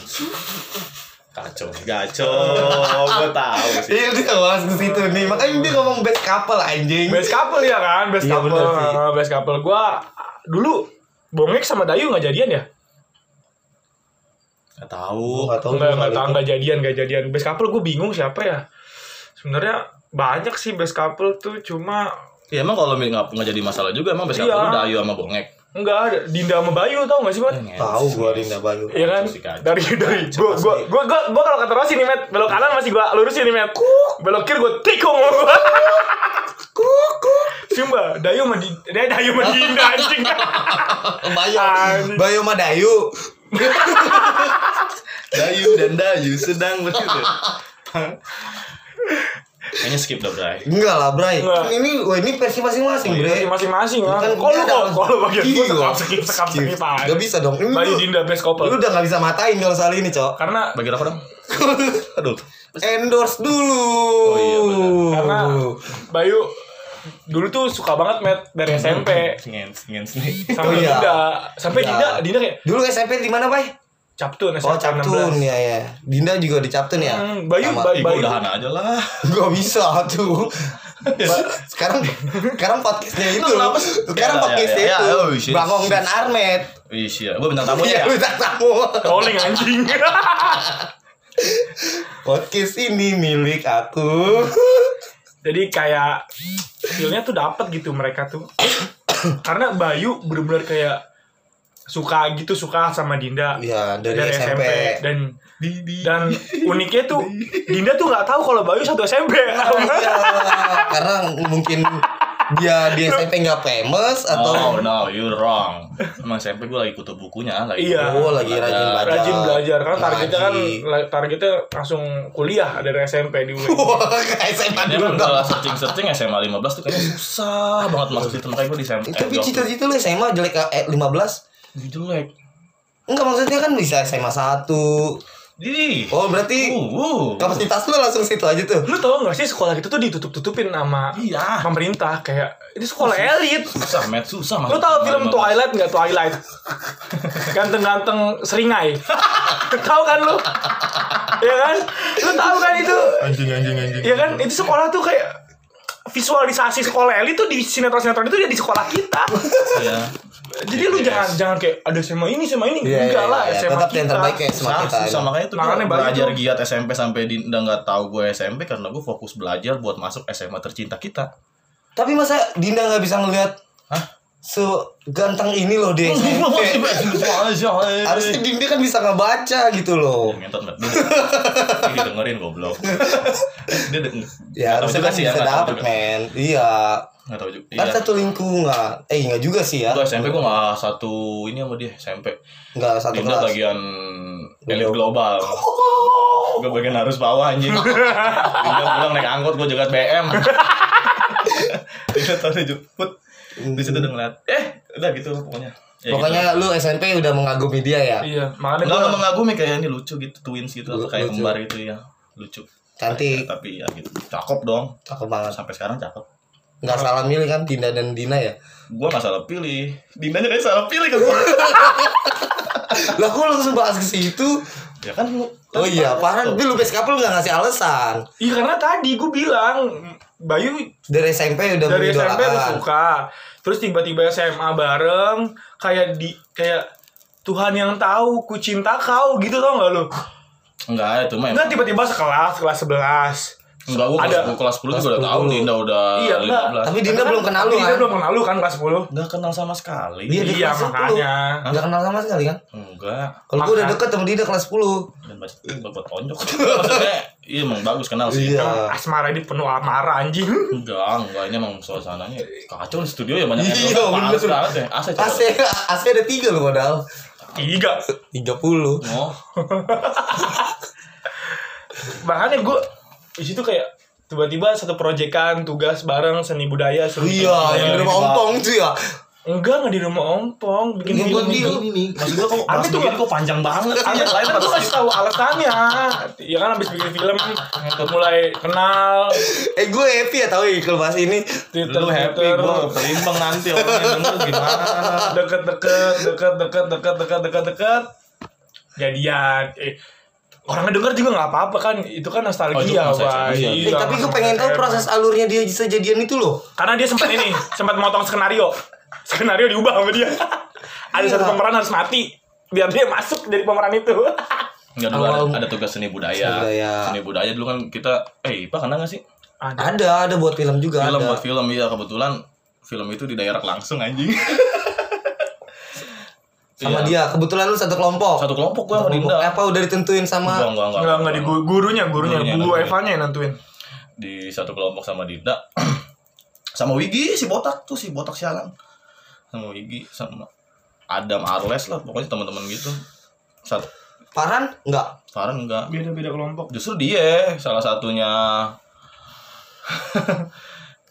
Kacau, 1.37 1.69
kacau. 1.85 2.33
Gue 3.05 3.29
tahu 3.31 3.69
sih. 3.85 3.93
Iya 3.93 4.09
dia 4.11 4.35
bahas 4.35 4.65
ke 4.65 4.73
situ 4.75 5.01
nih. 5.13 5.29
Makanya 5.29 5.61
dia 5.61 5.73
ngomong 5.75 6.01
best 6.01 6.25
couple 6.25 6.57
anjing. 6.57 7.13
Best 7.13 7.29
couple 7.29 7.61
ya 7.61 7.77
kan, 7.77 8.09
best 8.09 8.25
Iya, 8.25 8.33
couple. 8.35 8.49
bener 8.51 8.65
sih. 8.67 8.87
Ah, 8.89 9.11
Best 9.13 9.29
couple 9.29 9.61
gua 9.61 10.01
dulu 10.43 10.89
Bongek 11.29 11.61
sama 11.61 11.85
Dayu 11.85 12.09
nggak 12.09 12.25
jadian 12.25 12.49
ya? 12.51 12.63
Gak 14.77 14.87
Gue 14.87 14.89
tahu. 14.89 15.29
nggak 15.47 15.61
tahu. 15.61 15.73
Enggak, 15.77 15.89
soal 15.89 15.97
enggak 15.97 16.11
tahu 16.11 16.17
itu. 16.17 16.31
enggak 16.31 16.47
jadian, 16.47 16.77
enggak 16.81 16.97
jadian. 16.97 17.23
Best 17.29 17.45
couple 17.45 17.69
gue 17.69 17.83
bingung 17.83 18.13
siapa 18.13 18.41
ya. 18.41 18.59
Sebenarnya 19.35 19.77
banyak 20.09 20.55
sih 20.55 20.73
best 20.73 20.93
couple 20.93 21.37
tuh 21.37 21.61
cuma 21.61 22.09
Ya 22.47 22.63
emang 22.63 22.79
kalau 22.79 22.95
nggak 22.95 23.35
nggak 23.35 23.47
jadi 23.47 23.61
masalah 23.61 23.91
juga 23.91 24.15
emang 24.15 24.25
best 24.25 24.39
Iya. 24.39 24.49
couple 24.49 24.71
Dayu 24.71 24.97
sama 25.01 25.13
Bongek. 25.13 25.47
Enggak 25.77 25.99
ada 26.09 26.19
Dinda 26.27 26.65
sama 26.65 26.73
Bayu 26.73 27.05
tau 27.05 27.21
gak 27.21 27.35
sih? 27.37 27.43
Ngen. 27.45 27.77
Tahu 27.77 28.07
gue 28.17 28.31
Dinda 28.41 28.59
Bayu. 28.65 28.87
Iya 28.91 29.07
kan? 29.13 29.25
Dari 29.61 29.83
dari 30.01 30.21
gua 30.33 30.57
gua 30.57 30.75
gua 30.89 31.03
gua, 31.05 31.21
gua 31.31 31.43
kalau 31.45 31.59
kata 31.65 31.75
Rossi 31.77 31.95
nih, 31.95 32.07
Met, 32.09 32.33
belok 32.33 32.49
kanan 32.49 32.73
masih 32.75 32.91
gua 32.91 33.13
lurusin 33.13 33.45
nih, 33.45 33.55
Met. 33.55 33.71
Belok 34.25 34.43
kiri 34.49 34.59
gua 34.59 34.73
tikung 34.81 35.17
sama 35.21 35.31
gua. 35.37 35.57
Sumpah, 37.77 38.17
Dayu 38.25 38.49
sama 38.49 38.57
Dinda, 38.57 38.89
dia 38.89 39.05
Dayu 39.05 39.31
sama 39.37 39.45
Dinda 39.53 39.85
anjing. 39.85 40.25
Bayu. 41.37 41.61
Bayu 42.17 42.39
sama 42.41 42.55
Dayu. 42.57 42.95
Dayu 45.37 45.69
dan 45.77 45.93
Dayu 45.95 46.33
sedang 46.41 46.81
begitu. 46.83 47.21
Kayaknya 49.69 49.99
skip 49.99 50.19
dah, 50.19 50.31
Bray. 50.31 50.57
Enggak 50.63 50.95
lah, 50.95 51.11
Bray. 51.13 51.39
Enggak. 51.39 51.65
Ini 51.69 51.91
wah 52.01 52.17
ini 52.17 52.31
versi 52.35 52.61
masing-masing, 52.61 53.11
Bre. 53.15 53.29
Versi 53.29 53.47
masing-masing 53.47 54.03
kan. 54.03 54.21
Kan 54.21 54.33
Kalau 54.33 54.55
ada- 54.55 54.89
kalau 54.89 55.19
bagian 55.23 55.45
gua 55.45 55.53
Iya. 55.53 55.67
sekap 55.67 55.95
skip 55.97 56.23
sekap 56.23 56.49
skip 56.49 56.79
aja. 56.79 57.05
Gak 57.05 57.19
bisa 57.19 57.37
dong. 57.39 57.55
Ini 57.57 57.71
Bayu 57.71 57.93
Dinda 57.95 58.23
best 58.23 58.41
couple. 58.41 58.65
lu 58.65 58.77
udah 58.77 58.91
gak 58.91 59.05
bisa 59.05 59.19
matain 59.19 59.57
kalau 59.57 59.73
soal 59.73 59.93
ini, 59.93 60.09
Cok. 60.09 60.33
Karena 60.37 60.71
Bagi 60.73 60.89
rokok 60.89 61.07
dong. 61.07 61.19
Aduh. 62.19 62.37
Endorse 62.77 63.37
dulu. 63.39 63.85
Oh 64.29 64.37
iya, 64.37 64.59
benar. 64.61 64.91
karena 65.13 65.39
Bayu 66.11 66.39
dulu 67.25 67.47
tuh 67.49 67.65
suka 67.67 67.95
banget 67.95 68.19
met 68.21 68.41
dari 68.51 68.75
SMP 68.75 69.39
Ngens, 69.41 69.87
ngens 69.87 70.11
nih. 70.17 70.33
sampai 70.49 70.67
Oh, 70.67 70.75
iya. 70.77 70.91
Dinda 70.93 71.17
sampai 71.55 71.81
Iya. 71.81 71.89
Dinda 71.89 72.09
Dinda 72.21 72.39
kayak 72.41 72.57
Dulu 72.63 72.81
SMP 72.85 73.13
di 73.19 73.29
mana, 73.29 73.47
Bay? 73.47 73.71
Captun 74.17 74.57
Oh, 74.57 74.75
Captun 74.75 75.37
16. 75.37 75.45
ya 75.45 75.53
ya. 75.53 75.79
Dinda 76.01 76.33
juga 76.37 76.59
di 76.59 76.67
Captun 76.67 76.99
ya. 76.99 77.15
Hmm, 77.15 77.47
Bayu- 77.47 77.69
Sama- 77.69 77.85
Bayu- 77.85 78.01
gue 78.01 78.17
udahan 78.19 78.43
aja 78.43 78.67
lah. 78.67 78.99
Gak 79.31 79.51
bisa 79.53 80.03
tuh. 80.09 80.49
Sekarang 81.71 82.03
sekarang 82.57 82.83
podcastnya 82.83 83.31
itu 83.31 83.39
Lu 83.39 83.55
kenapa 83.55 83.79
sih? 83.79 83.95
sekarang 84.03 84.35
Ya, 84.35 84.35
ya, 84.35 84.43
podcastnya 84.43 84.83
ya, 84.83 84.89
ya, 84.89 84.99
itu 84.99 85.15
oh, 85.15 85.29
shit. 85.39 85.55
Bangong 85.55 85.85
dan 85.87 86.03
Armet 86.03 86.63
Wih, 86.89 87.07
iya. 87.07 87.33
Gue 87.39 87.47
bintang 87.47 87.67
tamu 87.69 87.85
iya 87.85 88.03
ya. 88.03 88.05
bintang 88.11 88.35
tamu 88.35 88.71
rolling 89.05 89.39
anjing 89.39 89.87
podcast 92.25 92.75
ini 92.81 93.15
milik 93.15 93.63
aku 93.63 94.43
jadi 95.43 95.63
kayak 95.71 96.27
feelnya 96.89 97.23
tuh 97.23 97.31
dapet 97.31 97.71
gitu 97.71 97.93
mereka 97.93 98.27
tuh 98.27 98.47
karena 99.47 99.71
Bayu 99.71 100.19
bener-bener 100.21 100.65
kayak 100.65 100.97
suka 101.87 102.35
gitu 102.35 102.53
suka 102.53 102.91
sama 102.91 103.15
Dinda 103.15 103.63
Iya, 103.63 104.03
dari 104.03 104.19
SMP. 104.29 104.63
dan 105.01 105.39
dan 106.03 106.23
uniknya 106.67 107.07
tuh 107.07 107.23
Dinda 107.65 107.95
tuh 107.95 108.11
nggak 108.11 108.27
tahu 108.27 108.43
kalau 108.43 108.67
Bayu 108.67 108.83
satu 108.83 109.07
SMP 109.07 109.39
iya 109.39 109.65
karena 110.91 111.15
mungkin 111.47 111.87
dia 112.55 112.95
di 112.95 113.07
SMP 113.07 113.43
nggak 113.43 113.59
famous 113.59 114.23
atau 114.23 114.55
Oh 114.55 114.75
no, 114.79 115.11
you're 115.11 115.35
wrong. 115.35 115.91
Emang 116.23 116.39
SMP 116.39 116.71
gue 116.71 116.79
lagi 116.79 116.95
kutu 116.95 117.19
bukunya 117.19 117.67
lagi. 117.67 117.91
Iya. 117.91 118.15
oh 118.15 118.31
lagi 118.31 118.55
rajin 118.55 118.87
belajar 118.87 119.07
rajin 119.11 119.37
belajar 119.43 119.79
kan 119.83 119.97
targetnya 119.99 120.39
kan 120.39 120.55
targetnya 121.11 121.53
langsung 121.75 122.03
kuliah 122.31 122.71
dari 122.83 123.03
SMP 123.03 123.47
di 123.47 123.55
UI. 123.55 123.67
SMA 124.55 124.83
dulu 124.91 125.19
kalau 125.19 125.43
searching-searching 125.43 126.07
SMA 126.13 126.39
15 126.47 126.55
tuh 126.55 126.83
kayaknya 126.83 127.03
susah 127.15 127.91
banget 127.91 128.09
masuk 128.15 128.31
situ 128.31 128.47
makanya 128.47 128.69
gue 128.71 128.79
di 128.79 128.87
SMP. 128.87 129.07
tapi 129.11 129.35
cita-cita 129.41 129.83
lu 129.87 129.95
SMA 129.95 130.27
jelek 130.31 130.55
eh, 130.71 130.87
15 130.87 130.95
jelek. 131.79 132.27
enggak 133.05 133.25
maksudnya 133.25 133.59
kan 133.61 133.73
bisa 133.73 134.03
SMA 134.03 134.27
1 134.27 134.67
Di. 135.57 136.05
oh 136.11 136.29
berarti 136.29 136.69
Uh, 136.69 136.85
uh. 136.93 137.21
kapasitas 137.37 137.87
lu 137.87 137.97
langsung 137.97 138.21
situ 138.21 138.45
aja 138.45 138.61
tuh 138.61 138.85
Lu 138.85 139.01
tau 139.01 139.25
gak 139.25 139.33
sih 139.33 139.49
sekolah 139.49 139.73
itu 139.73 139.89
tuh 139.89 139.97
ditutup-tutupin 139.97 140.69
sama 140.69 141.17
Iya. 141.17 141.65
pemerintah 141.65 142.21
kayak 142.21 142.61
ini 142.77 142.85
sekolah 142.85 143.17
elit. 143.17 143.65
Susah, 143.65 144.05
met 144.05 144.29
susah 144.29 144.69
Lu 144.69 144.77
tau 144.77 145.01
film 145.01 145.25
SMA 145.25 145.33
15. 145.33 145.33
Twilight 145.33 145.71
nggak 145.73 145.89
Twilight? 145.89 146.35
Ganteng-ganteng 147.53 148.19
seringai. 148.43 148.93
tahu 149.89 150.03
kan 150.05 150.19
lu? 150.21 150.37
Iya 151.41 151.55
kan? 151.57 151.77
Lu 152.21 152.33
tahu 152.35 152.57
kan 152.61 152.73
itu? 152.77 152.97
anjing 153.25 153.49
anjing 153.49 153.77
anjing 153.77 154.03
Iya 154.05 154.15
kan? 154.15 154.31
Itu 154.37 154.61
sekolah 154.61 154.93
tuh 154.93 155.01
kayak 155.01 155.25
visualisasi 156.07 156.85
sekolah 156.85 157.17
elit 157.17 157.35
tuh 157.35 157.49
di 157.49 157.61
sinetron-sinetron 157.61 158.29
itu 158.29 158.37
ya 158.39 158.49
di 158.49 158.57
sekolah 158.57 158.85
kita. 158.89 159.23
Iya. 159.81 160.01
Jadi 160.59 160.85
lu 160.85 160.99
jangan 160.99 161.29
jangan 161.31 161.57
kayak 161.57 161.77
ada 161.83 162.01
SMA 162.01 162.27
ini 162.31 162.43
SMA 162.43 162.67
ini 162.71 162.81
Iya, 162.83 163.01
enggak 163.05 163.23
iya, 163.23 163.29
lah 163.29 163.43
iya. 163.45 163.59
SMA 163.59 163.77
tetap 163.77 163.89
kita. 163.89 163.99
yang 163.99 164.09
terbaik 164.09 164.37
ya 164.37 164.49
SMA 164.49 164.57
Susah, 164.57 164.79
kita 164.83 164.97
susah 165.05 165.21
makanya 165.23 165.47
tuh 165.47 165.57
Makanya 165.59 165.85
belajar 165.87 166.27
tuh- 166.27 166.35
giat 166.35 166.59
SMP 166.59 166.91
sampai 166.93 167.21
Dinda 167.25 167.59
nggak 167.61 167.83
tahu 167.83 168.03
gue 168.11 168.25
SMP 168.31 168.61
karena 168.65 168.89
gue 168.89 169.03
fokus 169.03 169.33
belajar 169.33 169.77
buat 169.77 169.97
masuk 169.97 170.25
SMA 170.27 170.57
tercinta 170.59 170.97
kita. 170.97 171.37
Tapi 171.93 172.13
masa 172.13 172.41
Dinda 172.55 172.81
nggak 172.83 173.01
bisa 173.01 173.17
ngelihat 173.19 173.61
Hah? 173.87 174.16
Seganteng 174.47 175.51
ini 175.51 175.75
loh 175.75 175.91
di 175.91 176.07
SMP. 176.15 176.63
Harusnya 178.09 178.39
Dinda 178.39 178.65
kan 178.65 178.79
bisa 178.79 178.99
ngebaca 179.01 179.61
gitu 179.71 179.93
loh. 179.95 180.31
Ngentot 180.33 180.63
banget. 180.65 180.87
Dia 180.87 181.91
Dia 181.93 182.03
dengerin 182.07 182.39
goblok. 182.39 182.79
Dia 183.91 184.01
de- 184.01 184.15
Ya 184.55 184.79
nggak 184.79 184.87
harusnya 184.87 184.95
juga 184.97 185.03
kan 185.03 185.13
sih 185.13 185.23
ya, 185.23 185.29
bisa 185.29 185.37
nggak 185.37 185.49
tahu 185.49 185.59
dapet 185.61 185.75
juga. 185.75 185.83
men. 185.85 186.21
Iya. 186.33 186.73
Nggak 187.27 187.39
tahu 187.39 187.51
juga. 187.51 187.65
Kan 187.67 187.75
Iya. 187.83 187.93
satu 187.93 188.11
lingkungan. 188.15 188.93
Eh 189.05 189.19
enggak 189.21 189.43
juga 189.43 189.61
sih 189.61 189.79
ya. 189.83 189.91
Gue 189.93 190.05
SMP 190.05 190.27
gue 190.29 190.39
nggak 190.41 190.73
satu 190.75 191.13
ini 191.45 191.59
sama 191.61 191.75
dia 191.75 191.91
SMP. 191.93 192.27
Enggak 192.73 192.95
satu 192.97 193.15
Dinda 193.17 193.35
kelas. 193.37 193.45
bagian 193.45 193.79
elit 194.65 194.89
Global. 194.89 195.43
Gue 196.57 196.71
bagian 196.71 196.95
harus 196.95 197.17
bawah 197.17 197.51
anjing. 197.51 197.75
Dinda 197.75 197.93
pulang 198.87 199.13
naik 199.13 199.27
angkot 199.29 199.55
gue 199.57 199.67
jagat 199.69 199.91
BM. 199.91 200.27
Dinda 202.09 202.35
tau 202.37 202.51
dia 202.51 202.65
jemput. 202.65 203.11
Di 203.57 203.81
situ 203.81 203.95
udah 203.95 204.11
ngeliat. 204.11 204.35
Eh, 204.45 204.65
udah 204.93 205.11
gitu 205.13 205.29
pokoknya. 205.35 205.71
Ya, 205.99 206.13
Pokoknya 206.13 206.43
lu 206.55 206.71
SMP 206.73 207.09
udah 207.13 207.33
mengagumi 207.33 207.81
dia 207.81 207.99
ya. 207.99 208.19
Iya, 208.21 208.45
makanya 208.55 208.85
Enggak 208.85 208.93
gua 208.93 209.01
nggak 209.01 209.15
mengagumi 209.17 209.53
kayak 209.55 209.75
ini 209.81 209.89
lucu 209.89 210.15
gitu 210.15 210.39
twins 210.41 210.71
gitu 210.71 210.87
atau 210.87 211.09
kayak 211.09 211.27
Lucu. 211.27 211.41
kembar 211.41 211.57
gitu 211.59 211.77
ya 211.83 211.97
lucu 212.35 212.63
Cantik. 212.95 213.43
Ya, 213.43 213.49
tapi 213.49 213.69
ya 213.77 213.87
gitu 213.91 214.09
cakep 214.23 214.61
dong 214.63 214.93
Cakep 215.03 215.27
banget. 215.27 215.53
sampai 215.53 215.73
sekarang 215.73 215.97
cakep 215.97 216.21
Enggak 216.79 216.99
salah 216.99 217.25
milih 217.25 217.45
kan 217.45 217.65
Dinda 217.65 217.91
dan 217.91 218.13
Dina 218.13 218.37
ya. 218.37 218.53
gua 218.89 219.09
nggak 219.09 219.21
salah 219.21 219.43
pilih 219.45 219.89
Dindanya 220.13 220.47
kayak 220.47 220.63
salah 220.63 220.85
pilih 220.87 221.09
ke 221.09 221.17
gua 221.17 221.33
Lah 223.19 223.29
kok 223.29 223.45
langsung 223.47 223.75
bahas 223.75 223.97
ke 223.97 224.07
situ? 224.07 224.49
Ya 225.03 225.13
kan 225.13 225.27
Oh 225.73 225.85
iya, 225.85 226.17
parah. 226.17 226.45
Tapi 226.47 226.63
lu 226.63 226.73
base 226.73 226.89
couple 226.89 227.17
gak 227.17 227.29
ngasih 227.31 227.53
alasan. 227.53 228.25
Iya 228.37 228.53
karena 228.55 228.77
tadi 228.77 229.13
gue 229.13 229.29
bilang 229.29 229.93
Bayu 230.37 230.93
Dari 231.09 231.33
SMP 231.33 231.81
udah 231.81 231.89
dari 231.89 232.13
SMP 232.13 232.41
udah 232.45 232.65
suka. 232.77 233.07
Terus 233.65 233.79
tiba-tiba 233.81 234.29
SMA 234.29 234.69
bareng 234.77 235.57
kayak 235.81 236.21
di 236.21 236.37
kayak 236.53 236.87
Tuhan 237.47 237.73
yang 237.73 237.93
tahu 237.97 238.45
ku 238.45 238.59
cinta 238.59 238.99
kau 238.99 239.39
gitu 239.39 239.57
tau 239.59 239.81
gak 239.81 239.91
lu? 239.95 240.05
Enggak, 240.87 241.31
itu 241.31 241.35
mah 241.41 241.51
Enggak 241.55 241.69
tiba-tiba 241.73 242.03
sekelas 242.05 242.59
kelas 242.61 242.79
11 242.85 243.66
Enggak, 243.87 244.07
gua 244.09 244.19
Ada. 244.19 244.39
kelas, 244.43 244.45
gua 244.45 244.57
kelas 244.59 244.77
10 244.77 244.91
juga 244.97 245.09
udah 245.09 245.23
tahu 245.23 245.41
10. 245.41 245.53
Dinda 245.53 245.75
udah 245.77 246.07
Iya, 246.19 246.37
enggak. 246.39 246.65
15. 246.67 246.85
Tapi 246.85 246.99
Dinda 247.01 247.23
belum 247.23 247.43
kenal 247.43 247.63
lu 247.63 247.71
Dinda 247.73 247.87
kan? 247.87 247.97
belum 247.97 248.11
kenal 248.13 248.31
lu 248.31 248.41
kan 248.43 248.57
kelas 248.59 248.75
10 248.77 249.01
Enggak 249.07 249.29
kenal 249.29 249.53
sama 249.53 249.73
sekali. 249.73 250.25
Iya, 250.27 250.43
di 250.43 250.53
Iya 250.53 250.69
kelas 250.69 250.79
10. 250.81 250.87
makanya 250.89 251.33
Gak 251.69 251.83
kenal 251.85 252.01
sama 252.03 252.19
sekali 252.19 252.43
kan? 252.45 252.57
Enggak. 252.73 253.27
Kalau 253.47 253.61
gue 253.63 253.75
udah 253.75 253.87
deket 253.89 254.09
sama 254.09 254.25
Dinda 254.25 254.45
kelas 254.45 254.65
10 254.65 254.99
Dan 255.23 255.37
baca 255.37 255.55
itu 255.55 255.87
buat 255.87 256.05
tonjok. 256.05 256.37
Maksudnya, 256.77 257.17
iya 257.43 257.61
emang 257.63 257.81
bagus 257.81 258.07
kenal 258.07 258.29
sih. 258.29 258.43
Iya. 258.53 258.67
Asmara 258.89 259.29
ini 259.29 259.41
penuh 259.41 259.65
amarah 259.65 260.17
anjing 260.21 260.51
Enggak, 260.73 261.23
enggak 261.23 261.45
ini 261.47 261.55
emang 261.57 261.75
suasananya 261.79 262.39
kacau 262.67 262.99
di 262.99 263.09
studio 263.09 263.35
ya 263.35 263.47
banyak 263.47 263.63
Iya, 263.63 264.03
yang 264.03 264.11
panas 264.11 264.35
bener. 264.37 264.51
banget 264.51 264.73
ya. 264.75 264.85
AC. 264.93 265.09
AC, 265.13 265.39
AC 265.87 266.03
ada 266.09 266.25
tiga 266.25 266.49
loh 266.51 266.63
modal 266.65 266.93
Tiga 267.53 267.97
30 268.29 268.53
Oh, 269.09 269.31
Makanya 272.25 272.61
gue 272.61 272.79
di 273.37 273.45
situ 273.45 273.61
kayak 273.61 273.85
tiba-tiba 274.27 274.75
satu 274.75 274.99
proyekan 274.99 275.63
tugas 275.63 276.03
bareng 276.03 276.43
seni 276.43 276.67
budaya 276.67 277.07
seni 277.07 277.45
Iya, 277.45 277.59
yang 277.79 277.89
di 277.95 277.99
rumah 278.03 278.17
ompong 278.33 278.59
tuh 278.59 278.75
ya? 278.75 278.91
Enggak 279.47 279.79
nggak 279.79 279.95
di 279.95 280.03
rumah 280.03 280.25
ompong 280.43 280.99
bikin 280.99 281.31
buat 281.31 281.47
film 281.47 281.55
gitu. 281.55 281.79
ini. 281.87 282.11
Maksud 282.11 282.35
gua 282.35 282.49
kok 282.51 282.67
Tapi 282.67 282.67
bahas 282.67 282.87
tuh 282.91 282.99
kok 283.15 283.31
panjang 283.31 283.61
banget 283.63 283.95
sih. 283.95 284.03
Ada 284.03 284.19
Yang 284.19 284.33
lain 284.35 284.43
kan 284.43 284.51
pada 284.51 284.59
gue 284.59 284.73
kasih 284.75 284.91
tahu 284.91 285.07
alasannya. 285.07 285.75
Ya 286.43 286.57
kan 286.59 286.69
habis 286.75 286.89
bikin 286.91 287.11
film 287.15 287.37
mulai 288.11 288.39
kenal. 288.51 289.31
Eh 289.79 289.87
gue 289.87 290.07
happy 290.11 290.37
ya 290.43 290.49
tau 290.51 290.67
ya 290.67 290.83
kalau 290.83 290.99
bahas 290.99 291.15
ini. 291.15 291.39
Twitter 291.47 292.01
Lu 292.03 292.11
happy, 292.11 292.35
Twitter, 292.43 292.59
gua 292.59 292.91
kelimbang 292.91 293.39
nanti 293.39 293.69
orang 293.71 293.87
yang 293.87 294.11
denger 294.19 294.37
gimana. 294.51 294.85
deket-deket 295.39 296.15
deket 296.27 296.53
deket 296.59 296.85
deket 296.91 297.15
deket 297.23 297.41
deket 297.47 297.65
deket. 297.71 298.03
Jadian. 298.99 299.65
Eh 299.79 299.95
orangnya 300.67 300.93
denger 300.93 301.13
juga 301.15 301.31
nggak 301.33 301.49
apa-apa 301.49 301.79
kan 301.79 301.97
itu 302.03 302.27
kan 302.27 302.43
Oh, 302.43 302.51
itu 302.51 302.93
nostalgia 302.93 303.03
proses, 303.07 303.23
Pak. 303.25 303.49
iya. 303.55 303.71
Eh 303.71 303.93
tapi 303.93 304.15
gue 304.19 304.31
pengen 304.31 304.55
tahu 304.55 304.71
proses 304.75 305.07
alurnya 305.07 305.47
dia 305.47 305.63
bisa 305.63 305.87
jadian 305.87 306.19
itu 306.21 306.35
loh 306.35 306.59
karena 306.75 306.95
dia 306.95 307.07
sempat 307.07 307.31
ini 307.31 307.49
sempat 307.73 307.95
motong 307.95 308.23
skenario 308.23 308.75
skenario 309.23 309.67
diubah 309.69 310.03
sama 310.03 310.11
dia 310.11 310.29
ada 311.11 311.23
Iya. 311.23 311.33
satu 311.33 311.45
pemeran 311.49 311.75
harus 311.75 311.89
mati 311.89 312.35
biar 312.67 312.91
dia 312.91 313.07
masuk 313.07 313.47
dari 313.47 313.63
pemeran 313.63 313.95
itu 313.95 314.11
Enggak 314.97 315.11
dulu 315.13 315.23
ada, 315.23 315.61
ada 315.61 315.69
tugas 315.69 315.93
seni 315.93 316.09
budaya. 316.09 316.41
Seni 316.41 316.57
budaya. 316.57 316.93
Seni 317.05 317.21
budaya 317.21 317.51
dulu 317.53 317.65
kan 317.69 317.79
kita 317.87 318.13
eh 318.41 318.65
IPA 318.65 318.77
kena 318.81 318.95
enggak 318.97 319.11
sih? 319.13 319.21
ada 319.57 319.77
Ada, 319.93 320.09
ada 320.25 320.35
buat 320.37 320.53
film 320.53 320.77
juga 320.79 321.01
Film 321.01 321.17
ada 321.17 321.19
buat 321.23 321.41
film 321.41 321.65
iya 321.69 321.85
kebetulan 321.87 322.33
film 322.81 323.07
itu 323.09 323.25
di 323.25 323.35
daerah 323.35 323.61
langsung 323.61 324.01
anjing. 324.01 324.33
Sama 326.77 327.01
Iya. 327.01 327.07
dia, 327.07 327.23
kebetulan 327.27 327.67
lu 327.67 327.75
satu 327.75 327.95
kelompok 327.95 328.37
Satu 328.39 328.53
kelompok 328.53 328.85
gua 328.85 328.97
sama 328.99 329.09
Kelompok. 329.09 329.33
Dinda. 329.33 329.49
Apa 329.49 329.61
udah 329.65 329.81
ditentuin 329.81 330.25
sama 330.25 330.53
Enggak, 330.55 330.69
enggak, 330.69 330.87
enggak. 330.87 331.01
nggak 331.03 331.17
nggak 331.19 331.35
di 331.35 331.43
gu- 331.43 331.65
gurunya 331.65 332.05
gurunya 332.07 332.39
Gurunya 332.39 332.57
guru. 332.59 332.77
Evanya 332.77 333.11
yang 333.11 333.23
nentuin 333.23 333.53
di 334.15 334.35
satu 334.47 334.73
kelompok 334.73 335.01
sama 335.01 335.25
Dinda 335.25 335.57
sama 336.75 336.93
Wigi 336.93 337.33
si 337.33 337.45
botak 337.47 337.85
tuh 337.85 337.95
si 337.95 338.09
botak 338.11 338.33
sialan 338.33 338.69
sama 339.47 339.69
Wigi 339.71 340.05
sama 340.07 340.45
Adam 341.07 341.41
Arles 341.43 341.87
lah 341.87 341.97
pokoknya 341.99 342.25
teman-teman 342.27 342.65
gitu 342.67 342.89
satu 343.63 343.85
Paran? 344.31 344.69
Enggak 344.83 345.21
Farhan 345.27 345.57
enggak 345.59 345.89
beda 345.89 346.13
beda 346.13 346.29
kelompok 346.31 346.69
justru 346.71 346.97
dia 346.99 347.57
salah 347.57 347.81
satunya 347.81 348.29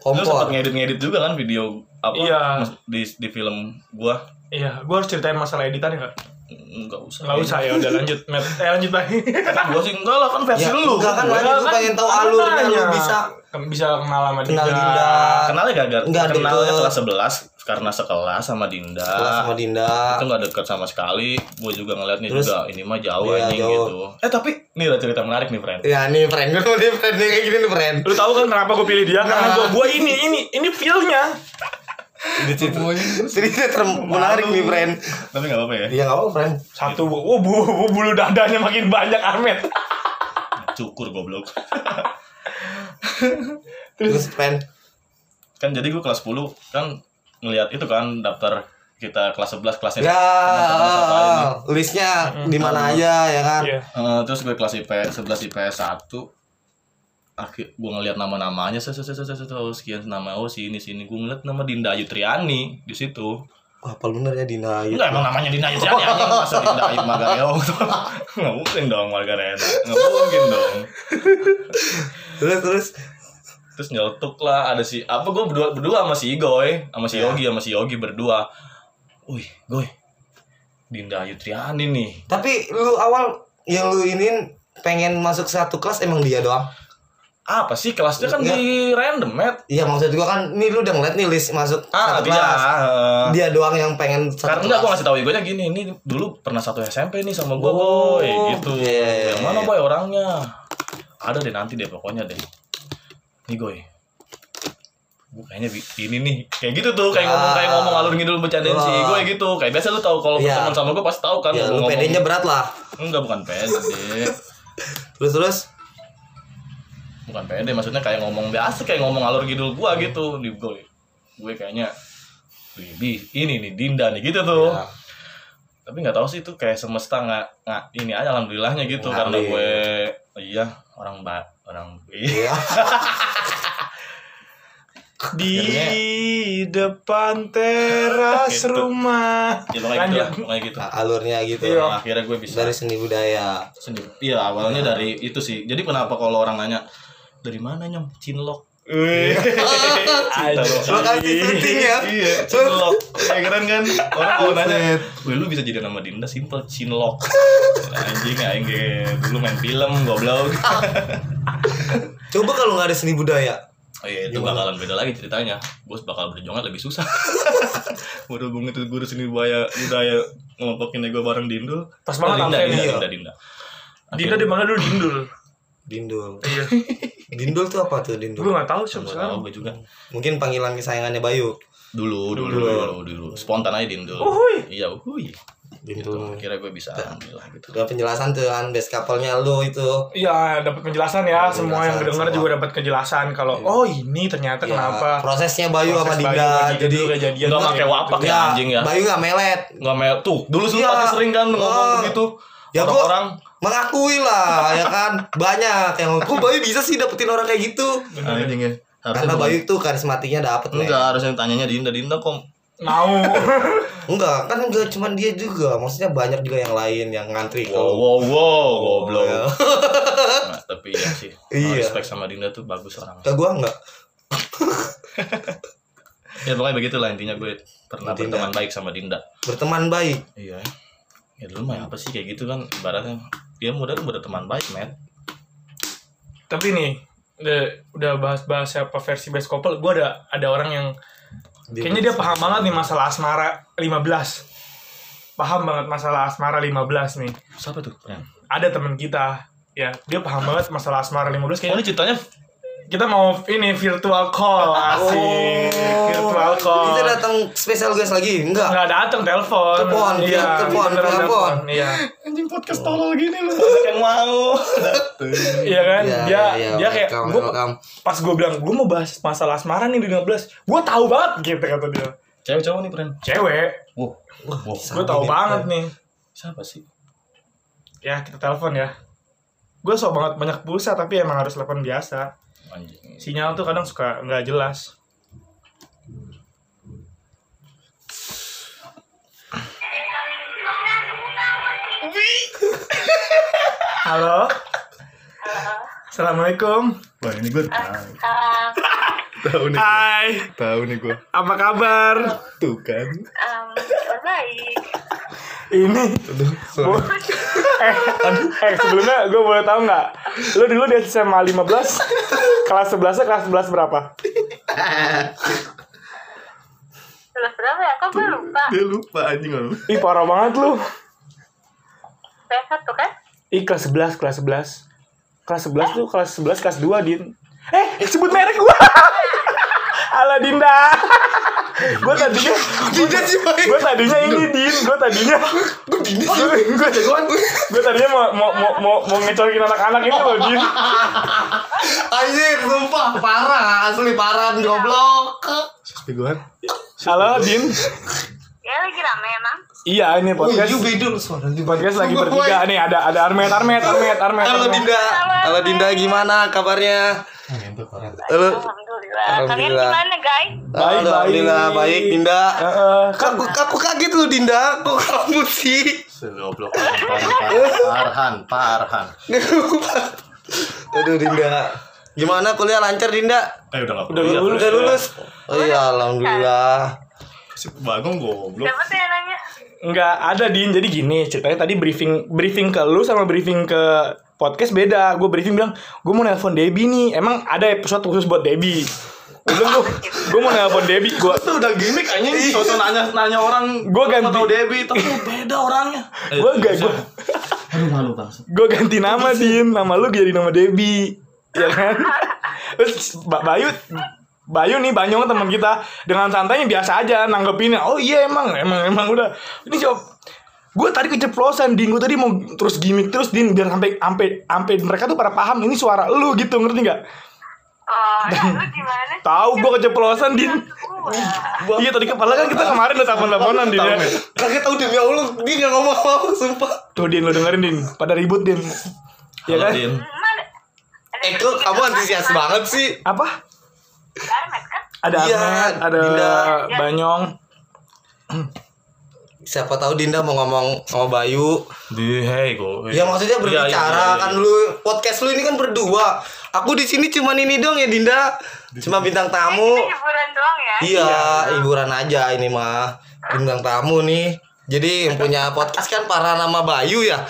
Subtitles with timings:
[0.05, 2.42] lu sempat Kompor ngedit-ngedit juga kan video apa Iya.
[2.85, 3.55] di di film
[3.92, 6.14] gua iya gue harus ceritain masalah editannya nggak
[6.46, 8.46] enggak usah nggak usah ya udah lanjut Matt.
[8.55, 9.18] eh lanjut lagi
[9.66, 12.08] gua sih enggak lah kan versi Ya, lu enggak kan Gua- lanjut, gue pengen tahu
[12.08, 13.18] Kan alurnya lu bisa
[13.66, 14.68] bisa kenal sama kenal Dinda.
[14.70, 15.10] Dinda
[15.48, 16.81] kenalnya gagal Enggak kenalnya deket.
[16.84, 16.96] kelas
[17.48, 21.94] 11 karena sekelas sama Dinda Kelas sama Dinda itu nggak deket sama sekali gue juga
[21.96, 22.46] ngeliatnya Terus?
[22.46, 23.74] juga ini mah jauh Iya, anjing jauh.
[23.74, 27.16] gitu eh tapi ini ada cerita menarik nih friend Ya nih friend, gue nih friend
[27.16, 29.22] nih kayak gini nih friend Lu tahu kan kenapa gue pilih dia?
[29.24, 29.55] Karena Nah.
[29.55, 31.34] gue gua ini ini ini feel-nya.
[33.25, 34.92] Cerita ter- menarik nih friend.
[35.29, 35.85] Tapi nggak apa-apa ya.
[35.88, 36.53] Iya gak apa friend.
[36.70, 39.57] Satu, oh bu, bu- bulu dadanya makin banyak Ahmed.
[40.75, 41.48] cukur goblok.
[43.98, 44.27] Terus?
[44.27, 44.59] Friend.
[45.55, 46.35] Kan jadi gue kelas 10
[46.70, 47.00] kan
[47.40, 50.20] ngeliat itu kan daftar kita kelas 11 kelasnya Ya
[51.68, 53.61] listnya di mana aja ya kan?
[53.64, 53.79] Iya.
[53.79, 56.11] Eh, terus gue kelas IP 11 IPS 1
[57.35, 61.03] akhir gue ngeliat nama-namanya oh, sekian nama oh sini sini.
[61.03, 63.43] Gue ngeliat nama Dinda Ayu Triani di situ.
[63.85, 64.95] Apa bener ya Dina Ayu?
[64.98, 67.50] Enggak emang namanya Dinda Ayu Triani masa Dinda Ayu Magareo
[68.39, 70.74] nggak mungkin dong Margareta nggak mungkin dong.
[72.39, 72.87] Terus terus?
[73.75, 77.27] Terus nyeletuk lah ada si apa gue berdua berdua sama si Igoy sama si Ya.
[77.27, 78.48] Yogi sama si Yogi berdua.
[79.27, 79.85] Wih Goy
[80.87, 82.09] Dinda Ayu Triani nih.
[82.31, 86.63] Tapi lu awal yang lu ini pengen masuk satu kelas emang dia doang?
[87.46, 87.94] Apa sih?
[87.94, 88.58] Kelasnya kan Enggak.
[88.58, 92.18] di random met Iya maksud gua kan ini lu udah ngeliat nih list masuk ah
[92.18, 92.34] satu dia.
[92.34, 92.62] kelas.
[93.31, 94.92] Dia doang yang pengen karena satu enggak gue kelas.
[94.92, 98.25] ngasih tahu Igonya gini ini dulu pernah satu SMP nih sama gue Oh, boy.
[98.51, 98.72] Gitu.
[98.81, 99.64] iya, yang mana iya.
[99.64, 100.25] boy orangnya?
[101.18, 102.38] Ada deh nanti deh pokoknya deh.
[103.46, 103.77] Nih gue
[105.46, 106.36] kayaknya ini nih.
[106.50, 107.31] Kayak gitu tuh kayak Ah.
[107.31, 109.48] ngomong kayak ngomong alur ngidul bercandain si gue gitu.
[109.58, 110.66] Kayak biasa lu tahu kalau Iya.
[110.66, 112.64] berteman sama gue pasti tahu kan Ya gua lu ngomong- pedenya berat lah.
[112.96, 113.68] enggak bukan pede.
[115.16, 115.58] Terus terus
[117.35, 120.87] bukan pede maksudnya kayak ngomong biasa kayak ngomong alur ngidul gue gitu di gue
[121.35, 121.91] gue kayaknya
[122.74, 124.87] Bibi ini nih Dinda nih gitu tuh Ya.
[125.83, 129.19] tapi nggak tahu sih itu kayak semesta nggak nggak ini aja alhamdulillahnya gitu Ngalir.
[129.19, 129.67] karena gue
[130.37, 132.53] iya orang ba orang iya Iya.
[135.33, 138.67] Di Akhirnya- depan teras Gitu.
[138.69, 139.63] rumah.
[139.67, 141.63] ya pokoknya gitu lah pokoknya gitu Nah, alurnya gitu.
[141.65, 141.81] Iya.
[141.81, 143.48] Nah, akhirnya gue bisa Dari seni budaya.
[143.74, 146.83] sendiri iya awalnya dari itu sih jadi kenapa kalau orang nanya
[147.46, 149.34] dari mana nyom cinlok Wih.
[150.86, 151.98] Lokasi syuting ya.
[152.05, 153.81] iya cinlok ya keren kan
[154.14, 157.22] orang kalau nanya Wih lu bisa jadi nama Dinda simple cinlok
[157.94, 160.53] anjing aing ge dulu main film goblok
[162.36, 163.55] Coba kalau nggak ada seni budaya.
[164.03, 165.55] Oh iya, itu bakalan beda lagi ceritanya.
[165.88, 167.08] Bos bakal berjuangnya lebih susah.
[168.29, 170.20] Berhubung itu guru seni budaya budaya
[170.60, 171.88] ngelompokin ego bareng Dindul.
[172.03, 172.75] Pas banget Dinda, angkanya.
[172.75, 172.92] Dinda.
[172.92, 173.31] Dinda, Dinda.
[174.20, 175.18] Dinda dipanggil dulu Dindul.
[175.85, 176.41] Dindul.
[176.41, 176.63] Iya.
[177.37, 178.45] Dindul tuh apa tuh Gue Dindul?
[178.48, 179.39] nggak tahu sih tahu sekarang.
[179.39, 179.71] gue juga.
[180.09, 181.53] Mungkin panggilan kesayangannya Bayu.
[181.91, 184.17] Dulu, dulu, dulu, dulu, Spontan aja Dindul.
[184.17, 184.67] Uhuy.
[184.69, 185.31] Iya, uhuy.
[185.81, 186.01] Gitu.
[186.03, 186.33] Dindul.
[186.35, 187.69] Kira gue bisa alhamdulillah gitu.
[187.71, 189.85] Udah penjelasan tuh kan base couple-nya lu itu.
[190.11, 191.45] Iya, dapat penjelasan ya.
[191.45, 192.35] Dapat Semua yang penjelasan, kedenger semua.
[192.35, 195.21] juga dapat kejelasan kalau oh ini ternyata Ya, kenapa.
[195.21, 196.50] prosesnya Bayu sama Proses Bayu Dinda.
[196.50, 198.27] Dinda Jadi dulu kejadian Nggak tuh pakai wapak gitu.
[198.27, 198.81] ya, anjing ya.
[198.81, 199.61] Bayu nggak melet.
[199.77, 200.39] Nggak mel tuh.
[200.48, 201.05] Dulu suka Iya.
[201.07, 202.25] sering kan ngomong begitu.
[202.71, 203.25] Ya, gua- orang
[203.63, 208.03] Mengakui lah ya kan banyak yang kok Bayu bisa sih dapetin orang kayak gitu.
[208.20, 208.72] anjing ya.
[209.01, 213.24] Karena Bayu tuh karismatiknya dapet enggak harusnya tanyanya Dinda Dinda kok Mau.
[214.11, 215.79] Enggak, kan enggak cuma dia juga.
[215.79, 219.24] Maksudnya banyak juga yang lain yang ngantri wow kalau wow wow goblok.
[219.25, 219.41] ya.
[220.46, 221.31] Nah, tapi iya sih.
[221.50, 221.79] Iya.
[221.81, 223.24] Respect sama Dinda tuh bagus orang.
[223.24, 223.75] Ke gua enggak.
[226.46, 227.57] Ya pokoknya begitulah intinya gue
[227.89, 228.37] pernah Dinda.
[228.37, 229.24] berteman baik sama Dinda.
[229.48, 230.20] Berteman baik.
[230.35, 230.59] Iya.
[231.39, 233.18] Ya dulu mah apa sih kayak gitu kan ibaratnya
[233.59, 234.96] dia muda kan berteman baik, Matt.
[236.46, 236.91] Tapi nih,
[237.41, 237.61] udah,
[237.96, 240.87] udah bahas-bahas siapa versi best couple, gue ada ada orang yang
[241.74, 245.35] kayaknya dia paham banget nih masalah asmara 15.
[245.35, 247.31] Paham banget masalah asmara 15 nih.
[247.59, 247.96] Siapa tuh?
[248.48, 252.15] Ada temen kita, ya dia paham banget masalah asmara 15 Oh, kayaknya ini ceritanya
[252.85, 255.74] kita mau ini virtual call asik
[256.07, 258.45] virtual call Kita datang spesial guys lagi?
[258.45, 258.69] Enggak.
[258.69, 261.53] nggak datang telepon Telepon, iya dia telepon, telepon.
[261.65, 261.89] iya
[262.21, 263.51] anjing podcast tolol gini lu.
[263.51, 264.37] Banyak yang mau.
[265.65, 267.74] iya kan Iya, dia iya, iya, dia kayak welcome, gua welcome.
[268.01, 270.25] pas gue bilang gue mau bahas masalah asmara nih di 15
[270.63, 272.09] gue tahu banget gitu kata dia
[272.45, 273.09] Cewek cowok nih, Pren.
[273.19, 274.11] cewek Wow.
[274.45, 274.77] Wow.
[274.77, 275.85] gue tahu banget nih
[276.31, 276.85] Siapa sih?
[278.00, 278.93] ya kita telepon ya
[279.79, 282.37] gue sok banget banyak pulsa tapi emang harus telepon biasa
[282.75, 283.16] Anjing.
[283.24, 285.00] sinyal tuh kadang suka nggak jelas
[294.05, 294.51] halo
[296.11, 298.05] assalamualaikum Wah, ini gue tahu.
[299.42, 299.77] Tahu nih.
[299.81, 301.16] hai Tahu nih gue.
[301.33, 302.16] apa kabar
[302.61, 303.09] Tuh kan.
[303.33, 303.74] Um,
[304.22, 304.77] baik.
[305.71, 306.03] Ini.
[306.77, 307.01] Bu-
[307.81, 307.95] eh,
[308.61, 310.05] eh sebelumnya gue boleh tahu nggak?
[310.57, 313.99] Lu dulu di SMA 15 kelas 11 kelas 11 berapa?
[317.35, 317.93] Kelas berapa ya?
[317.99, 318.63] Kok gue lupa?
[318.71, 319.73] Dia lupa anjing lu.
[319.89, 320.77] ih parah banget lu.
[322.45, 323.09] Saya satu kan?
[323.49, 324.85] ih kelas 11 kelas 11
[325.45, 327.21] kelas 11 tuh kelas 11 kelas 2 din.
[327.73, 328.77] Eh sebut merek gua.
[330.19, 330.95] Ala Dinda
[331.75, 332.55] gue tadinya
[332.96, 333.68] Dinda sih baik.
[333.68, 335.38] gue tadinya ini din gue tadinya
[335.92, 337.20] gue
[337.68, 340.61] gue tadinya mau mau mau mau, mau ngecokin anak-anak ini loh din
[342.16, 345.44] Anjir, sumpah parah, asli parah goblok.
[345.83, 346.40] Speguan.
[347.03, 347.68] halo din
[348.66, 349.59] Ya lagi rame emang.
[349.85, 351.61] Iya ini podcast Oh, beda lu suara lu.
[351.61, 354.65] podcast lagi bertiga nih ada ada Armet Armet Armet Armet Halo.
[354.67, 355.01] Dinda.
[355.45, 357.21] Halo Dinda gimana kabarnya?
[358.25, 358.50] Halo.
[358.50, 359.25] Alhamdulillah.
[359.45, 359.85] Kalian Alhamdulillah.
[359.87, 360.50] gimana guys?
[360.65, 361.77] Baik, Alhamdulillah baik.
[361.77, 362.41] baik Dinda.
[362.51, 364.61] Heeh, kan Aku aku kaget lu Dinda.
[364.81, 365.83] Kok kamu sih?
[366.25, 366.74] Goblok
[367.85, 369.05] Parhan, Parhan.
[370.98, 371.69] Aduh Dinda.
[372.11, 373.53] Gimana kuliah lancar Dinda?
[373.69, 374.57] Eh udah Udah lulus.
[374.57, 375.03] Udah lulus?
[375.45, 376.98] Oh iya alhamdulillah.
[377.53, 378.65] Si Bagong goblok.
[378.65, 379.37] Siapa tuh yang nanya?
[379.77, 383.81] Nggak ada Din, jadi gini ceritanya tadi briefing briefing ke lu sama briefing ke
[384.35, 385.16] podcast beda.
[385.16, 387.07] Gue briefing bilang, gue mau nelpon Debbie nih.
[387.14, 388.83] Emang ada episode khusus buat Debbie.
[389.42, 391.14] Gue bilang gue, gue mau nelpon Debbie.
[391.14, 392.50] Gue Itu udah gimmick anjing.
[392.50, 394.27] Soto nanya nanya orang Gua ganti.
[394.27, 396.01] tahu Debbie, tapi beda orangnya.
[396.29, 396.94] gue gak gue
[397.72, 398.29] Aduh malu bang.
[398.31, 399.70] gue ganti nama Din.
[399.70, 401.20] Nama lu jadi nama Debbie,
[401.51, 401.96] ya kan?
[402.77, 403.70] Terus Ba- Bayu
[404.46, 405.72] Bayu nih Banyong teman kita
[406.03, 407.81] dengan santainya biasa aja nanggepinnya.
[407.81, 409.34] Oh iya emang emang emang udah.
[409.64, 410.14] Ini coba
[410.75, 414.74] gue tadi keceplosan din gue tadi mau terus gimmick terus din biar sampai sampai sampai
[414.79, 417.00] mereka tuh pada paham ini suara lu gitu ngerti nggak
[417.86, 419.14] Oh, ya, lu gimana?
[419.22, 420.51] tahu gue keceplosan din
[421.64, 421.77] Wah.
[421.77, 423.96] iya tadi kepala kan kita kemarin udah telepon teleponan din ya
[424.36, 426.72] Kaget tahu demi Allah dia nggak ngomong apa sumpah.
[426.92, 428.60] tuh din lu dengerin din pada ribut din
[429.46, 429.96] ya kan Din.
[431.22, 432.88] Eh kok kamu antusias banget sih?
[433.00, 433.48] apa
[434.15, 434.81] Garmet kan?
[435.05, 436.33] ada Iya, Ahmed ada Dinda.
[436.79, 437.21] Banyong
[439.45, 441.61] Siapa tahu Dinda mau ngomong sama Bayu.
[441.93, 442.89] Di hey go.
[442.89, 444.21] Ya maksudnya Iya, iya, berbicara iya, iya.
[444.25, 446.17] kan lu podcast lu ini kan berdua.
[446.49, 448.41] Aku di sini cuma ini dong ya Dinda.
[448.81, 449.77] Cuma bintang tamu.
[449.77, 450.77] Ini hiburan doang ya?
[450.81, 451.13] Iya,
[451.53, 452.97] hiburan aja ini mah.
[453.37, 454.33] Bintang tamu nih.
[454.65, 457.21] Jadi yang punya podcast kan para nama Bayu ya.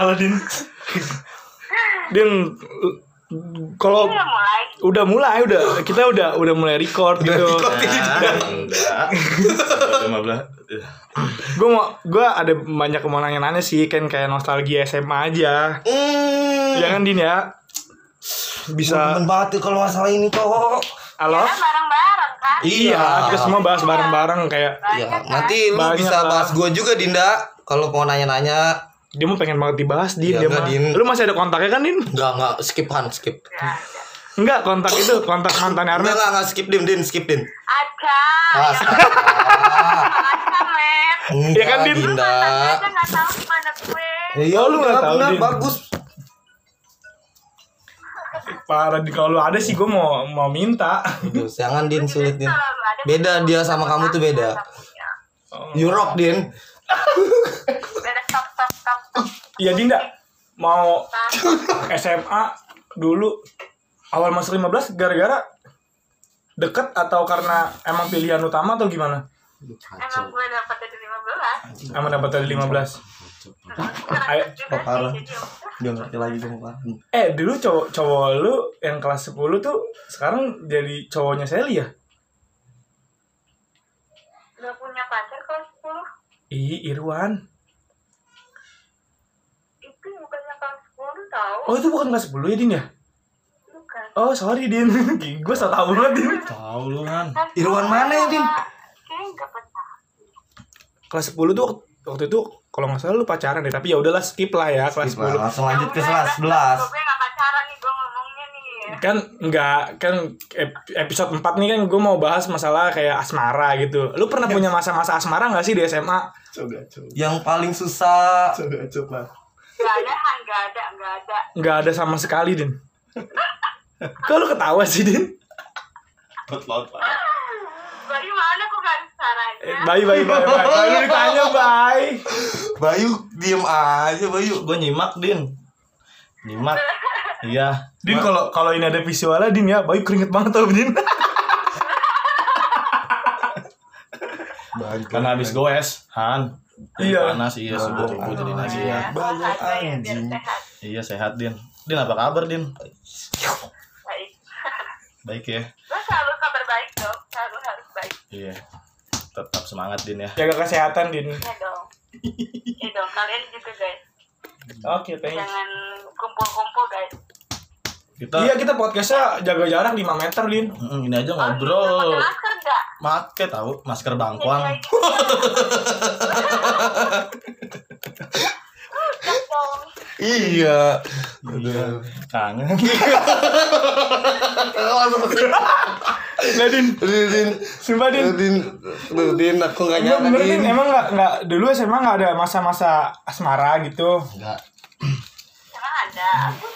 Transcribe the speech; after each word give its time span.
Aladin 0.00 0.32
Din 2.08 2.56
kalau 3.76 4.04
Ini 4.04 4.12
udah 4.12 4.26
mulai. 4.26 4.60
udah 4.82 5.04
mulai 5.06 5.38
udah 5.42 5.60
kita 5.80 6.06
udah 6.06 6.28
udah 6.36 6.54
mulai 6.54 6.76
record 6.76 7.20
gitu 7.20 7.56
Nah, 7.56 8.30
enggak. 8.46 9.06
15. 10.04 11.56
gue 11.56 11.68
mau 11.68 11.84
gue 12.00 12.20
ada 12.22 12.52
banyak 12.54 13.00
mau 13.04 13.18
nanya-nanya 13.18 13.60
sih 13.60 13.86
kan 13.86 14.04
kayak 14.04 14.26
nostalgia 14.26 14.82
SMA 14.82 15.30
aja 15.30 15.80
Hmm. 15.80 16.74
ya 16.76 16.86
kan 16.90 17.00
din 17.00 17.18
ya 17.18 17.54
bisa 18.70 19.20
banget 19.20 19.56
kalau 19.58 19.80
masalah 19.80 20.08
ini 20.08 20.26
kok. 20.26 20.80
halo 21.14 21.44
bareng-bareng 21.44 22.32
kan. 22.36 22.60
iya 22.62 23.28
kita 23.28 23.38
semua 23.40 23.60
bahas 23.60 23.80
bareng-bareng 23.80 24.40
kayak 24.46 24.72
Ya, 24.94 25.04
Banyak 25.04 25.08
kan? 25.08 25.20
nanti 25.30 25.58
lu 25.70 25.78
bisa 25.94 26.16
lah. 26.18 26.30
bahas 26.30 26.48
gue 26.50 26.68
juga 26.70 26.92
Dinda 26.94 27.28
kalau 27.62 27.88
mau 27.88 28.04
nanya-nanya. 28.04 28.92
Dia 29.14 29.24
mau 29.24 29.34
pengen 29.34 29.56
banget 29.56 29.76
dibahas 29.78 30.12
din 30.14 30.32
Ya 30.32 30.40
dia 30.40 30.48
enggak, 30.48 30.60
mah 30.60 30.68
Din. 30.68 30.84
lu 30.90 31.02
masih 31.02 31.22
ada 31.24 31.34
kontaknya 31.34 31.70
kan 31.70 31.80
din 31.80 31.98
Enggak, 32.04 32.30
enggak, 32.34 32.54
skip 32.60 32.88
Han, 32.88 33.06
skip. 33.08 33.36
Ya, 33.48 33.72
enggak 34.34 34.58
kontak 34.62 34.92
itu 34.92 35.14
kontak 35.22 35.54
mantan 35.56 35.86
Armet 35.86 36.10
enggak, 36.10 36.28
enggak, 36.28 36.46
skip 36.46 36.66
Din, 36.66 36.82
Din, 36.82 37.00
skip 37.00 37.24
Din. 37.24 37.42
Ada. 37.46 38.18
Ah, 38.52 38.72
Ya, 38.74 38.86
ada, 40.24 40.60
Met. 40.68 41.16
Enggak, 41.30 41.54
Iya 41.54 41.64
kan, 41.64 41.78
Din? 41.80 41.96
Dinda. 41.96 42.30
Nggak 42.80 43.08
tahu 43.08 43.30
gue. 43.86 44.10
Iya, 44.40 44.56
Oh, 44.56 44.66
lu 44.66 44.72
lu 44.72 44.76
nggak 44.80 44.90
enggak 44.92 45.04
tahu, 45.04 45.18
Din. 45.24 45.40
bagus. 45.40 45.76
parah 48.64 48.98
di 48.98 49.08
kalau 49.08 49.38
ada 49.38 49.56
sih 49.56 49.72
gue 49.72 49.84
mau 49.84 50.24
mau 50.26 50.48
minta 50.48 51.04
Tuh, 51.22 51.44
jangan 51.46 51.84
Din 51.84 52.04
sulit 52.04 52.34
Din. 52.34 52.48
Beda 53.02 53.40
dia 53.42 53.60
sama 53.60 53.84
kamu 53.84 54.08
tuh 54.08 54.18
beda. 54.18 54.50
Ya. 54.50 55.10
You 55.74 55.88
rock 55.88 56.16
Din. 56.16 56.48
Beda 57.96 58.22
stop 58.24 58.46
stop 58.50 58.70
stop. 58.72 58.98
stop. 59.02 59.26
iya 59.56 59.72
dinda 59.72 59.98
mau 60.54 61.06
SMA 61.90 62.42
dulu 62.94 63.42
awal 64.10 64.30
masuk 64.30 64.54
15 64.54 64.94
gara-gara 64.94 65.42
deket 66.54 66.94
atau 66.94 67.24
karena 67.24 67.66
emang 67.82 68.06
pilihan 68.06 68.38
utama 68.38 68.74
atau 68.74 68.86
gimana 68.86 69.26
Emang 69.64 70.28
gue 70.28 70.44
dapat 70.46 70.76
dari 70.76 70.96
15. 71.80 71.96
emang 71.96 72.10
dapat 72.12 72.30
dari 72.30 72.46
15 72.46 73.00
Ayo, 74.24 74.44
parah. 74.80 75.12
Dia 75.76 75.90
ngerti 75.90 76.16
lagi 76.16 76.38
dong, 76.38 76.56
Pak. 76.58 76.80
eh 77.10 77.34
dulu 77.34 77.52
cowok 77.54 77.86
cowok 77.90 78.26
lu 78.38 78.54
yang 78.78 78.96
kelas 78.96 79.28
10 79.28 79.36
tuh 79.58 79.76
sekarang 80.06 80.64
jadi 80.64 81.08
cowoknya 81.08 81.44
Sally 81.44 81.76
ya 81.76 81.86
Gak 84.56 84.74
punya 84.78 85.04
pacar 85.06 85.40
10 85.42 85.73
Ih, 86.46 86.84
Irwan. 86.86 87.40
Itu 89.80 90.08
bukannya 90.14 90.54
kelas 90.54 90.78
10 90.86 91.00
tau 91.28 91.56
Oh, 91.64 91.74
itu 91.74 91.88
bukan 91.88 92.06
kelas 92.08 92.24
10 92.26 92.46
ya, 92.46 92.56
Din 92.56 92.70
ya? 92.70 92.82
Bukan 93.66 94.04
Oh, 94.14 94.32
sorry, 94.32 94.64
Din. 94.66 94.88
gue 95.18 95.54
so 95.54 95.66
tau 95.66 95.90
banget, 95.90 96.12
Din. 96.16 96.28
Tahu 96.42 96.82
lu 96.90 97.02
kan. 97.02 97.26
Kelas 97.30 97.50
Irwan 97.56 97.84
10 97.84 97.90
mana 97.90 98.12
ya, 98.14 98.26
Din? 98.28 98.44
Kayaknya 98.44 99.30
gak 99.34 99.48
pernah 99.50 99.84
Kelas 101.06 101.26
10 101.30 101.52
tuh 101.54 101.66
waktu- 102.04 102.26
itu 102.26 102.40
kalau 102.68 102.86
nggak 102.86 103.00
salah 103.00 103.14
lu 103.14 103.24
pacaran 103.24 103.62
deh, 103.62 103.70
tapi 103.70 103.88
ya 103.88 103.96
udahlah 103.96 104.20
skip 104.20 104.50
lah 104.50 104.68
ya 104.68 104.90
kelas 104.90 105.08
Skip 105.08 105.22
lah, 105.22 105.30
10. 105.30 105.40
Langsung 105.40 105.64
lanjut 105.64 105.88
ke 105.88 105.98
Ya 105.98 106.04
kelas 106.04 106.28
udah, 106.36 106.76
11. 106.76 106.78
Gue 106.84 107.00
gak 107.00 107.18
pacaran 107.18 107.64
nih 107.64 107.76
gue 107.78 107.92
Kan 109.00 109.16
enggak 109.38 109.96
kan 109.96 110.14
ep- 110.54 110.92
episode 110.92 111.32
4 111.32 111.40
nih 111.56 111.68
kan 111.70 111.80
gue 111.84 112.00
mau 112.00 112.16
bahas 112.16 112.44
masalah 112.46 112.88
kayak 112.88 113.16
asmara 113.16 113.76
gitu. 113.76 114.12
Lu 114.14 114.28
pernah 114.28 114.46
punya 114.46 114.68
masa-masa 114.68 115.16
asmara 115.16 115.48
nggak 115.48 115.64
sih 115.64 115.72
di 115.72 115.82
SMA? 115.82 116.20
Coba 116.52 116.78
coba. 116.84 117.08
Yang 117.12 117.34
paling 117.40 117.72
susah 117.72 118.52
Coba 118.52 118.84
coba. 118.86 119.20
Gak 119.74 119.94
ada 120.00 120.14
Han, 120.14 120.38
gak 120.40 120.60
ada, 120.64 120.84
gak 120.94 121.12
ada 121.18 121.38
Nggak 121.54 121.76
ada 121.82 121.90
sama 121.92 122.16
sekali, 122.16 122.54
Din. 122.54 122.70
Kok 123.98 124.36
lu 124.36 124.46
ketawa 124.46 124.84
sih, 124.86 125.02
Din? 125.02 125.34
Pak. 126.46 127.02
Bayu 128.04 128.32
mana 128.32 128.64
kok 128.64 128.80
gak 128.80 128.94
ada 128.94 129.06
caranya 129.10 129.62
Eh, 129.64 129.76
Bye, 129.82 130.04
bye, 130.04 130.22
bye, 130.22 130.44
bye. 130.44 130.60
Bye, 130.62 130.86
lu 130.86 130.98
ditanya, 131.02 131.44
bye. 131.50 132.08
Bayu 132.76 133.10
diem 133.34 133.62
aja 133.64 134.26
Bayu. 134.28 134.54
Gue 134.62 134.76
nyimak 134.78 135.16
din. 135.18 135.50
Nyimak. 136.44 136.76
Iya. 137.44 137.68
Din 138.00 138.18
kalau 138.20 138.48
kalau 138.48 138.72
ini 138.72 138.88
ada 138.88 139.00
visualnya 139.04 139.52
Din 139.52 139.68
ya, 139.68 139.84
Bayu 139.84 140.00
keringet 140.02 140.32
banget 140.32 140.56
tau 140.56 140.68
Din. 140.68 140.92
Kan 145.10 145.24
habis 145.26 145.50
goes, 145.50 146.06
Han. 146.14 146.58
Iya. 146.98 147.34
Panas 147.34 147.54
iya 147.58 147.78
subuh 147.78 148.06
subuh 148.10 148.34
jadi 148.34 148.52
nasi 148.54 148.78
ya. 148.82 148.86
Ya, 148.86 148.98
Banyak 149.14 149.56
ya, 149.58 149.94
anjing. 149.94 150.26
Iya 150.82 151.02
sehat 151.06 151.38
din. 151.38 151.54
Din 151.86 151.98
apa 151.98 152.14
kabar 152.18 152.44
din? 152.50 152.74
Baik 152.74 154.30
Baik 155.24 155.44
ya. 155.46 155.62
Lo 155.88 155.98
selalu 156.02 156.32
kabar 156.42 156.62
baik 156.66 156.88
dong 156.98 157.18
Selalu 157.30 157.56
harus 157.62 157.86
baik 157.94 158.12
Iya. 158.28 158.54
Tetap 159.34 159.64
semangat 159.64 160.00
din 160.02 160.18
ya. 160.22 160.30
Jaga 160.34 160.54
kesehatan 160.66 161.06
Din. 161.14 161.30
Iya 161.30 161.54
dong 161.62 161.82
Iya 162.20 162.88
dong, 162.90 163.10
kalian 163.14 163.42
juga 163.54 163.72
guys 163.74 164.00
Oke, 164.98 165.12
thanks. 165.20 165.36
Jangan 165.38 165.70
kumpul-kumpul 166.16 166.84
guys 166.90 167.12
Kita 168.14 168.36
Iya, 168.40 168.54
kita 168.54 168.72
podcastnya 168.74 169.42
jaga 169.42 169.66
jarak 169.66 169.92
5 169.92 170.14
meter, 170.14 170.44
Din. 170.46 170.66
Mm, 170.70 171.00
ini 171.04 171.16
aja 171.16 171.30
Oh, 171.30 171.36
iya, 171.36 171.50
ngobrol. 171.50 171.82
pakai 171.82 172.22
masker 172.22 172.54
gak? 172.62 172.82
Make 172.96 173.44
tahu 173.48 173.70
masker 173.82 174.14
bangkuang. 174.14 174.62
gitu. 174.70 174.96
Udah 178.94 179.38
dong. 179.42 179.80
Iya. 180.16 180.80
Iya. 181.44 181.84
Kangen. 182.28 182.70
Nggak, 186.44 186.68
Din. 186.70 186.86
Din, 186.94 187.26
Din. 187.28 187.48
Sumpah, 187.58 188.08
Din. 188.10 188.26
Din, 188.32 188.54
Duh, 189.10 189.34
Din, 189.34 189.56
aku 189.58 189.82
gak 189.84 189.98
Enggak 189.98 190.22
nyangka 190.22 190.30
bener, 190.30 190.40
Din. 190.40 190.62
Emang 190.62 190.86
nggak 190.86 191.06
nggak 191.10 191.32
dulu 191.46 191.66
SMA 191.68 191.98
nggak 191.98 192.16
ada 192.16 192.30
masa-masa 192.34 192.90
asmara 193.22 193.82
gitu. 193.82 194.22
Enggak. 194.32 194.58
Emang 195.66 195.94
ada, 196.06 196.28
aku 196.52 196.66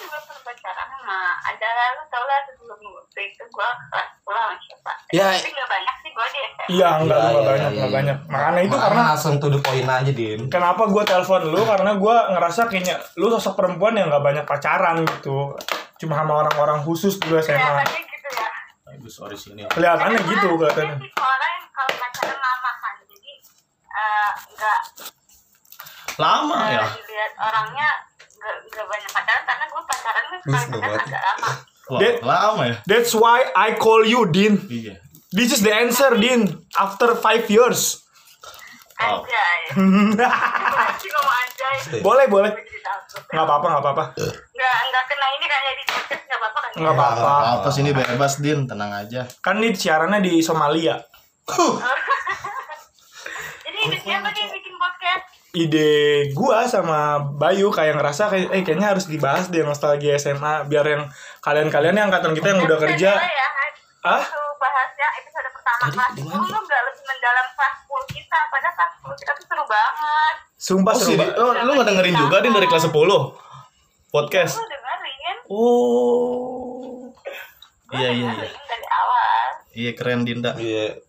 sama 1.09 1.41
ada 1.41 1.69
lu 1.97 2.05
tau 2.07 2.21
lah 2.21 2.45
sebelum 2.45 2.77
itu 3.11 3.41
gue 3.41 3.69
kelas 3.89 4.09
sama 4.21 4.55
siapa 4.61 4.93
Ya. 5.09 5.33
tapi 5.33 5.49
gak 5.51 5.65
banyak 5.67 5.95
sih 5.99 6.11
gue 6.13 6.27
di 6.29 6.41
SMA 6.45 6.65
Iya, 6.69 6.89
enggak, 7.01 7.17
enggak 7.19 7.33
iya, 7.33 7.41
banyak, 7.41 7.49
iya, 7.49 7.69
enggak 7.73 7.89
iya. 7.89 7.97
banyak. 7.97 8.17
Makanya 8.29 8.61
itu 8.61 8.77
karena 8.77 9.03
langsung 9.09 9.35
to 9.37 9.49
the 9.49 9.59
point 9.59 9.89
aja, 9.89 10.13
Din. 10.13 10.41
kenapa 10.47 10.83
gue 10.85 11.03
telepon 11.03 11.43
lu 11.47 11.61
karena 11.65 11.91
gue 11.95 12.17
ngerasa 12.29 12.61
kayaknya 12.67 12.97
lu 13.17 13.27
sosok 13.31 13.55
perempuan 13.55 13.95
yang 13.95 14.07
nggak 14.07 14.21
banyak 14.23 14.45
pacaran 14.45 15.01
gitu. 15.03 15.57
Cuma 15.97 16.15
sama 16.15 16.33
orang-orang 16.39 16.85
khusus 16.85 17.17
dulu 17.17 17.41
SMA. 17.41 17.57
kelihatannya 17.57 18.01
gitu 18.03 18.29
ya 18.31 18.49
Bagus 18.85 19.13
sorry 19.15 19.35
sini. 19.35 19.65
Kelihatannya 19.67 20.19
gitu 20.21 20.49
tipe 20.55 20.69
orang 21.19 21.55
kalau 21.71 21.93
pacaran 21.97 22.37
lama 22.37 22.71
kan 22.77 22.95
jadi 23.03 23.33
eh, 23.89 24.31
nggak 24.53 24.81
Lama 26.19 26.59
ya. 26.69 26.85
dilihat 26.91 27.33
orangnya 27.39 27.89
nggak 28.39 28.87
banyak 28.87 29.11
pacaran 29.11 29.43
karena 29.45 29.65
gue 29.67 29.83
pacaran 29.85 30.25
kan 30.31 30.67
agak 30.99 31.23
lama 31.23 31.51
Wah, 31.89 32.01
Dia- 32.05 32.21
lama 32.21 32.63
ya. 32.69 32.77
That's 32.85 33.17
why 33.17 33.49
I 33.57 33.73
call 33.81 34.05
you, 34.05 34.29
Din. 34.29 34.61
Iya. 34.69 35.01
This 35.33 35.57
is 35.57 35.65
the 35.65 35.73
answer, 35.73 36.13
Din. 36.21 36.61
After 36.77 37.17
five 37.17 37.49
years. 37.49 38.05
Oh. 39.01 39.25
anjay 39.25 39.73
boleh, 42.07 42.27
boleh. 42.29 42.51
Nggak 43.31 43.45
apa-apa, 43.47 43.67
nggak 43.73 43.83
apa-apa. 43.89 44.05
nggak 44.53 44.77
nggak 44.85 45.05
kena 45.09 45.27
ini 45.39 45.47
kayak 45.49 45.75
di 45.81 45.85
podcast 45.87 46.23
nggak 46.29 46.39
apa-apa 46.43 46.59
kan 46.61 46.71
Nggak 46.77 46.93
apa-apa. 46.93 47.31
Apa 47.57 47.69
sini 47.73 47.91
bebas 47.97 48.35
din, 48.37 48.69
tenang 48.69 48.93
aja. 48.93 49.25
Kan 49.41 49.65
ini 49.65 49.73
siarannya 49.73 50.21
di 50.21 50.45
Somalia. 50.45 51.01
jadi 53.69 53.79
ini 53.85 53.97
siapa 54.01 54.29
nih 54.29 54.41
yang 54.41 54.53
bikin 54.55 54.75
podcast 54.75 55.25
Ide 55.51 55.93
gua 56.33 56.65
sama 56.65 57.01
Bayu 57.21 57.69
kayak 57.69 57.97
ngerasa 57.97 58.29
kayak 58.29 58.49
eh 58.51 58.63
kayaknya 58.63 58.93
harus 58.93 59.05
dibahas 59.05 59.49
deh 59.49 59.61
nostalgia 59.61 60.17
SMA 60.17 60.65
biar 60.65 60.85
yang 60.85 61.03
kalian-kalian 61.41 61.95
yang 61.95 62.07
angkatan 62.09 62.33
kita 62.33 62.53
yang 62.53 62.61
udah 62.61 62.79
kerja. 62.79 63.11
ya. 63.17 63.49
Ah? 64.03 64.21
Itu 64.21 64.37
bahasnya 64.57 65.09
episode 65.19 65.49
pertama 65.51 65.85
kelas 65.89 66.13
10 66.17 66.53
lu 66.53 66.59
nggak 66.59 66.81
lebih 66.85 67.03
mendalam 67.03 67.47
kelas 67.51 67.75
10 67.81 68.15
kita 68.15 68.39
padahal 68.47 68.75
kelas 68.75 68.93
10 69.05 69.21
kita 69.21 69.33
tuh 69.33 69.45
seru 69.47 69.65
banget 69.67 70.35
Sumpah 70.55 70.93
Oh, 70.93 70.99
seru 70.99 71.15
banget. 71.15 71.35
Oh, 71.37 71.53
lu 71.57 71.71
nggak 71.75 71.89
dengerin 71.89 72.17
juga 72.19 72.37
din 72.39 72.53
dari 72.53 72.67
kelas 72.67 72.85
10 72.85 72.93
podcast. 74.09 74.55
lu 74.55 74.65
dengerin 74.65 75.37
Oh. 75.49 77.09
Iya, 77.91 78.09
iya, 78.13 78.29
iya. 78.31 78.49
dari 78.63 78.87
awal 78.87 79.45
Iya 79.73 79.91
keren 79.93 80.21
Dinda. 80.23 80.53
Iya. 80.55 81.01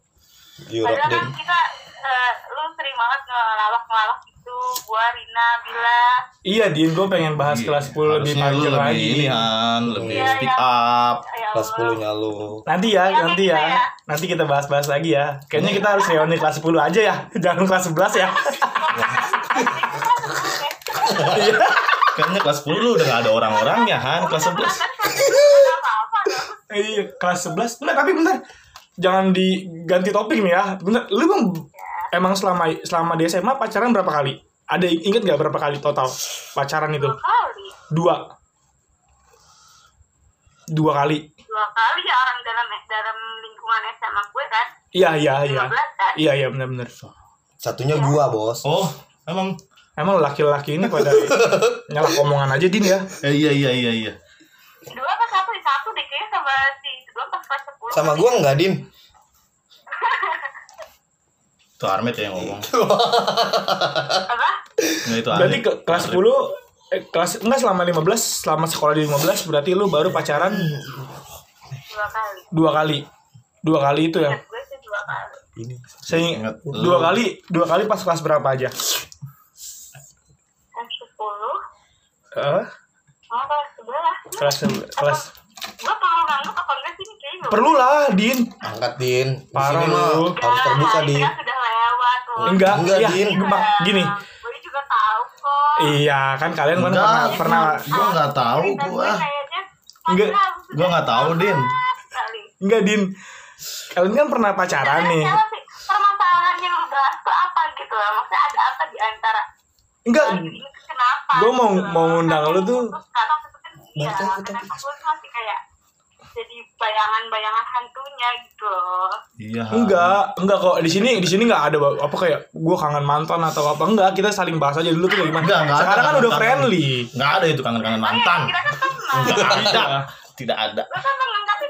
Rock, 0.79 0.87
padahal 0.89 1.11
kan 1.13 1.27
kita 1.33 1.59
eh, 2.01 2.31
lu 2.49 2.63
sering 2.73 2.95
banget 2.95 3.21
ngelawak-ngelawak 3.25 4.19
gitu 4.23 4.55
gua 4.83 5.05
Rina 5.11 5.47
Bila 5.61 5.99
Iya, 6.39 6.65
Din, 6.71 6.89
gue 6.91 7.05
pengen 7.05 7.35
bahas 7.35 7.59
kelas 7.59 7.91
10 7.91 8.23
lebih 8.23 8.33
panjang 8.33 8.55
lebih 8.55 8.71
lagi. 8.73 9.07
Ini 9.13 9.25
Han, 9.27 9.81
lebih 9.91 10.15
Iya, 10.15 10.27
speak 10.33 10.47
iya. 10.47 10.55
up. 10.57 11.17
ya 11.27 11.49
Kelas 11.51 11.69
Allah. 11.69 11.89
10 11.91 11.99
nya 11.99 12.11
lu. 12.11 12.31
Nanti 12.63 12.87
ya, 12.89 13.03
Iya, 13.05 13.17
nanti 13.21 13.43
gitu 13.43 13.51
ya. 13.51 13.57
ya. 13.59 13.77
Nanti 14.07 14.25
kita 14.25 14.43
bahas-bahas 14.43 14.87
lagi 14.87 15.09
ya. 15.11 15.25
Kayaknya 15.45 15.71
kita 15.75 15.87
harus 15.91 16.05
reuni 16.07 16.35
kelas 16.35 16.55
10 16.57 16.79
aja 16.79 17.01
ya. 17.03 17.15
Jangan 17.43 17.63
kelas 17.65 17.83
11 17.85 18.13
ya. 18.15 18.27
Iya. 21.37 21.55
Kayaknya 22.15 22.39
kelas 22.41 22.57
10 22.61 22.75
lu 22.77 22.89
udah 22.95 23.05
gak 23.05 23.19
ada 23.23 23.31
orang-orangnya, 23.31 23.97
Han. 23.97 24.21
Kelas 24.25 24.43
11. 24.45 24.55
Kan 24.55 24.63
nggak 24.63 25.77
apa-apa 25.77 26.19
loh. 26.25 26.43
Eh, 26.69 26.79
Iya, 26.89 27.03
kelas 27.15 27.39
11. 27.45 27.79
Bentar, 27.79 27.95
tapi 27.97 28.11
bentar. 28.13 28.37
Jangan 28.95 29.25
diganti 29.31 30.09
topik 30.09 30.39
nih 30.39 30.51
ya. 30.51 30.63
Bentar, 30.77 31.03
lu 31.09 31.23
bang 31.25 31.43
emang 32.13 32.33
selama 32.37 32.69
selama 32.85 33.13
di 33.17 33.25
SMA 33.27 33.53
pacaran 33.57 33.91
berapa 33.93 34.09
kali? 34.09 34.39
Ada 34.69 34.85
inget 34.85 35.25
gak 35.25 35.39
berapa 35.41 35.57
kali 35.57 35.81
total 35.81 36.05
pacaran 36.53 36.93
itu? 36.93 37.09
Dua 37.09 37.17
kali. 37.17 37.65
Dua. 37.89 38.15
Dua 40.69 40.91
kali. 40.93 41.17
Dua 41.33 41.65
kali 41.73 42.01
ya 42.05 42.15
orang 42.15 42.37
dalam 42.45 42.67
dalam 42.85 43.17
lingkungan 43.41 43.81
SMA 43.97 44.23
gue 44.29 44.45
kan. 44.45 44.67
Iya, 44.89 45.09
iya, 45.17 45.33
iya. 45.45 45.63
15 45.65 45.97
kan. 45.97 46.13
Iya, 46.17 46.31
iya 46.37 46.47
benar-benar. 46.53 46.89
Satunya 47.57 47.97
gua, 47.97 48.29
Bos. 48.29 48.61
Oh, 48.65 48.85
emang 49.25 49.57
Emang 49.99 50.15
laki-laki 50.23 50.79
ini 50.79 50.87
pada 50.87 51.11
nyalak 51.91 52.15
omongan 52.23 52.55
aja 52.55 52.71
Din 52.71 52.87
ya? 52.87 53.03
eh, 53.19 53.35
iya 53.35 53.51
iya 53.51 53.71
iya 53.75 53.91
iya. 53.91 54.13
Dua 54.87 55.03
apa 55.11 55.25
satu? 55.27 55.51
Satu 55.59 55.91
deh 55.91 56.07
kayaknya 56.07 56.39
sama 56.39 56.55
si 56.79 56.91
dua 57.11 57.27
pas 57.27 57.43
kelas 57.43 57.63
10. 57.67 57.99
Sama 57.99 58.11
gua 58.15 58.29
enggak, 58.39 58.55
Din. 58.55 58.73
Itu 61.79 61.87
Armet 61.87 62.11
ya 62.11 62.27
yang 62.27 62.35
ngomong. 62.35 62.59
Apa? 62.59 64.49
Nggak 64.75 65.17
itu 65.17 65.29
Berarti 65.29 65.57
ke 65.61 65.71
kelas 65.81 66.03
10 66.05 66.19
eh, 66.89 67.01
kelas 67.05 67.31
enggak 67.39 67.59
selama 67.61 67.81
15 67.85 68.03
selama 68.19 68.65
sekolah 68.65 68.93
di 68.93 69.03
15 69.05 69.47
berarti 69.47 69.71
lu 69.71 69.87
baru 69.87 70.09
pacaran 70.09 70.51
Dua 71.89 72.03
kali. 72.05 72.41
dua 72.51 72.69
kali. 72.73 72.99
Dua 73.61 73.79
kali 73.81 74.01
itu 74.05 74.19
ya. 74.19 74.29
Ingat 74.29 74.43
gue 74.45 74.61
sih 74.61 74.77
dua 74.81 74.99
kali. 75.01 75.35
Saya 75.99 76.19
Ingat 76.21 76.55
lu. 76.61 76.71
dua 76.81 76.97
kali, 77.01 77.25
dua 77.45 77.65
kali 77.65 77.83
pas 77.85 77.99
kelas 77.99 78.19
berapa 78.19 78.47
aja? 78.49 78.67
Kelas 78.67 78.99
10. 80.75 82.35
Eh, 82.35 82.63
Oh, 83.29 83.43
kelas 84.33 84.55
11. 84.57 84.97
kelas 84.97 84.97
kelas 84.97 85.21
perlu 85.93 86.23
ngangguk 86.25 86.55
apa 86.55 86.73
enggak 86.73 86.91
sih 86.91 87.03
ini 87.03 87.13
kayaknya? 87.15 87.47
perlu 87.47 87.71
lah, 87.73 88.09
Din. 88.11 88.37
Angkat, 88.57 88.93
Din. 88.97 89.27
Di 89.37 89.53
Parah 89.53 89.85
lu. 89.85 90.33
harus 90.33 90.59
terbuka, 90.63 90.99
Din. 91.03 91.21
Kan 91.21 91.33
sudah. 91.35 91.58
Enggak, 92.47 92.73
Enggak, 92.79 92.97
iya, 92.97 93.09
Din. 93.09 93.27
Mak, 93.37 93.61
gini. 93.83 94.03
Gue 94.05 94.55
juga 94.59 94.81
tahu 94.85 95.21
kok. 95.35 95.75
Iya, 95.81 96.21
kan 96.35 96.51
kalian 96.53 96.79
Enggak. 96.79 96.93
pernah 96.95 97.23
pernah 97.33 97.61
Gua 97.81 98.05
nggak 98.09 98.31
tahu 98.31 98.65
gue 98.71 99.09
Enggak. 100.07 100.29
sudah 100.65 100.87
nggak 100.87 101.07
tahu, 101.07 101.27
Din. 101.35 101.57
enggak, 102.59 102.81
Din. 102.83 103.01
Kalian 103.89 104.13
kan 104.15 104.27
pernah 104.29 104.51
pacaran 104.53 105.03
nih. 105.05 105.23
Permasalahan 105.81 106.57
yang 106.59 106.77
berat 106.85 107.15
tuh 107.19 107.33
apa 107.33 107.61
gitu 107.73 107.91
loh? 107.91 108.09
Maksudnya 108.15 108.39
ada 108.41 108.59
apa 108.65 108.83
di 108.85 108.97
antara 108.97 109.41
Enggak, 110.01 110.27
kenapa? 110.81 111.31
Gua 111.37 111.51
mau- 111.51 111.75
gitu 111.75 111.89
mau 111.89 112.05
ngundang 112.09 112.41
Kan 112.41 112.51
lu 112.51 112.61
tuh. 112.63 112.83
kan 112.87 113.27
iya, 113.91 114.09
kenapa 114.39 114.73
gue 114.73 114.93
tuh 114.93 115.05
masih 115.05 115.29
kayak 115.29 115.59
jadi 116.39 116.55
bayangan-bayangan 116.73 117.65
hantunya 117.67 118.29
gitu 118.41 118.65
loh. 118.65 119.11
Iya. 119.35 119.63
Enggak, 119.69 120.23
enggak 120.35 120.57
kok 120.57 120.77
di 120.79 120.89
sini 120.89 121.19
di 121.19 121.27
sini 121.27 121.43
enggak 121.43 121.63
ada 121.67 121.77
apa 121.99 122.15
kayak 122.15 122.39
gua 122.51 122.77
kangen 122.77 123.03
mantan 123.03 123.43
atau 123.43 123.67
apa 123.67 123.83
enggak, 123.83 124.09
kita 124.13 124.31
saling 124.31 124.55
bahas 124.55 124.79
aja 124.79 124.89
dulu 124.89 125.05
tuh 125.05 125.19
kayak 125.19 125.29
gimana. 125.29 125.43
Enggak, 125.43 125.59
enggak 125.61 125.75
ada 125.75 125.83
Sekarang 125.83 126.03
kan 126.03 126.13
udah 126.15 126.21
mantan. 126.25 126.39
friendly. 126.39 126.83
Nggak 127.11 127.31
ada 127.31 127.45
itu 127.45 127.61
kangen-kangen 127.61 127.99
mantan. 127.99 128.39
Kita 128.45 128.59
kan 128.59 128.73
teman. 128.73 129.19
Nggak 129.19 129.49
ada. 129.67 129.83
Tidak 130.33 130.57
ada. 130.57 130.83
Gue 130.85 131.01
kan 131.03 131.15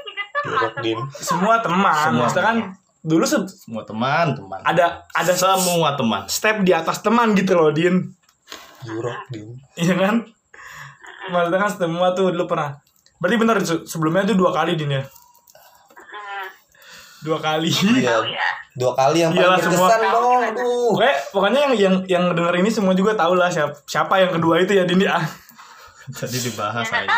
juga 0.00 0.24
teman. 0.30 0.98
Semua 1.18 1.54
teman. 1.58 1.96
Semua 2.00 2.28
kan 2.30 2.56
dulu 3.00 3.24
se- 3.24 3.48
Semua 3.48 3.82
teman, 3.82 4.36
teman. 4.36 4.60
ada 4.60 5.08
ada 5.10 5.32
Semua 5.32 5.96
teman. 5.96 6.22
step 6.28 6.60
di 6.60 6.70
atas 6.70 7.00
teman 7.00 7.32
gitu 7.32 7.56
loh, 7.56 7.72
Din. 7.72 8.12
Jurok, 8.80 9.20
Din. 9.28 9.56
Iya 9.74 9.94
kan? 9.96 10.14
Maksudnya 11.28 11.58
kan 11.58 11.70
semua 11.72 12.12
tuh 12.12 12.30
dulu 12.30 12.44
pernah. 12.46 12.76
Berarti 13.20 13.36
bener 13.36 13.56
se- 13.60 13.84
sebelumnya 13.84 14.24
tuh 14.24 14.34
dua 14.34 14.50
kali 14.50 14.74
Din 14.74 14.90
ya? 14.90 15.04
Hmm, 15.04 16.48
Dua 17.20 17.36
kali. 17.36 17.68
Iya. 17.68 18.16
ya. 18.24 18.46
Dua 18.72 18.96
kali 18.96 19.20
yang 19.20 19.28
Iyalah, 19.30 19.60
paling 19.60 19.76
semua. 19.76 19.88
dong. 19.92 20.40
Aduh. 20.42 20.88
Pokoknya, 20.96 21.14
pokoknya 21.28 21.60
yang 21.60 21.74
yang 21.76 21.94
yang 22.08 22.24
denger 22.32 22.54
ini 22.56 22.70
semua 22.72 22.96
juga 22.96 23.12
tahu 23.12 23.36
lah 23.36 23.52
siapa, 23.52 23.76
siapa 23.84 24.16
yang 24.16 24.32
kedua 24.32 24.56
itu 24.56 24.72
ya 24.72 24.88
Din 24.88 25.04
ya. 25.04 25.20
Tadi 26.18 26.38
dibahas 26.40 26.88
Ya 26.88 27.04
aja. 27.04 27.12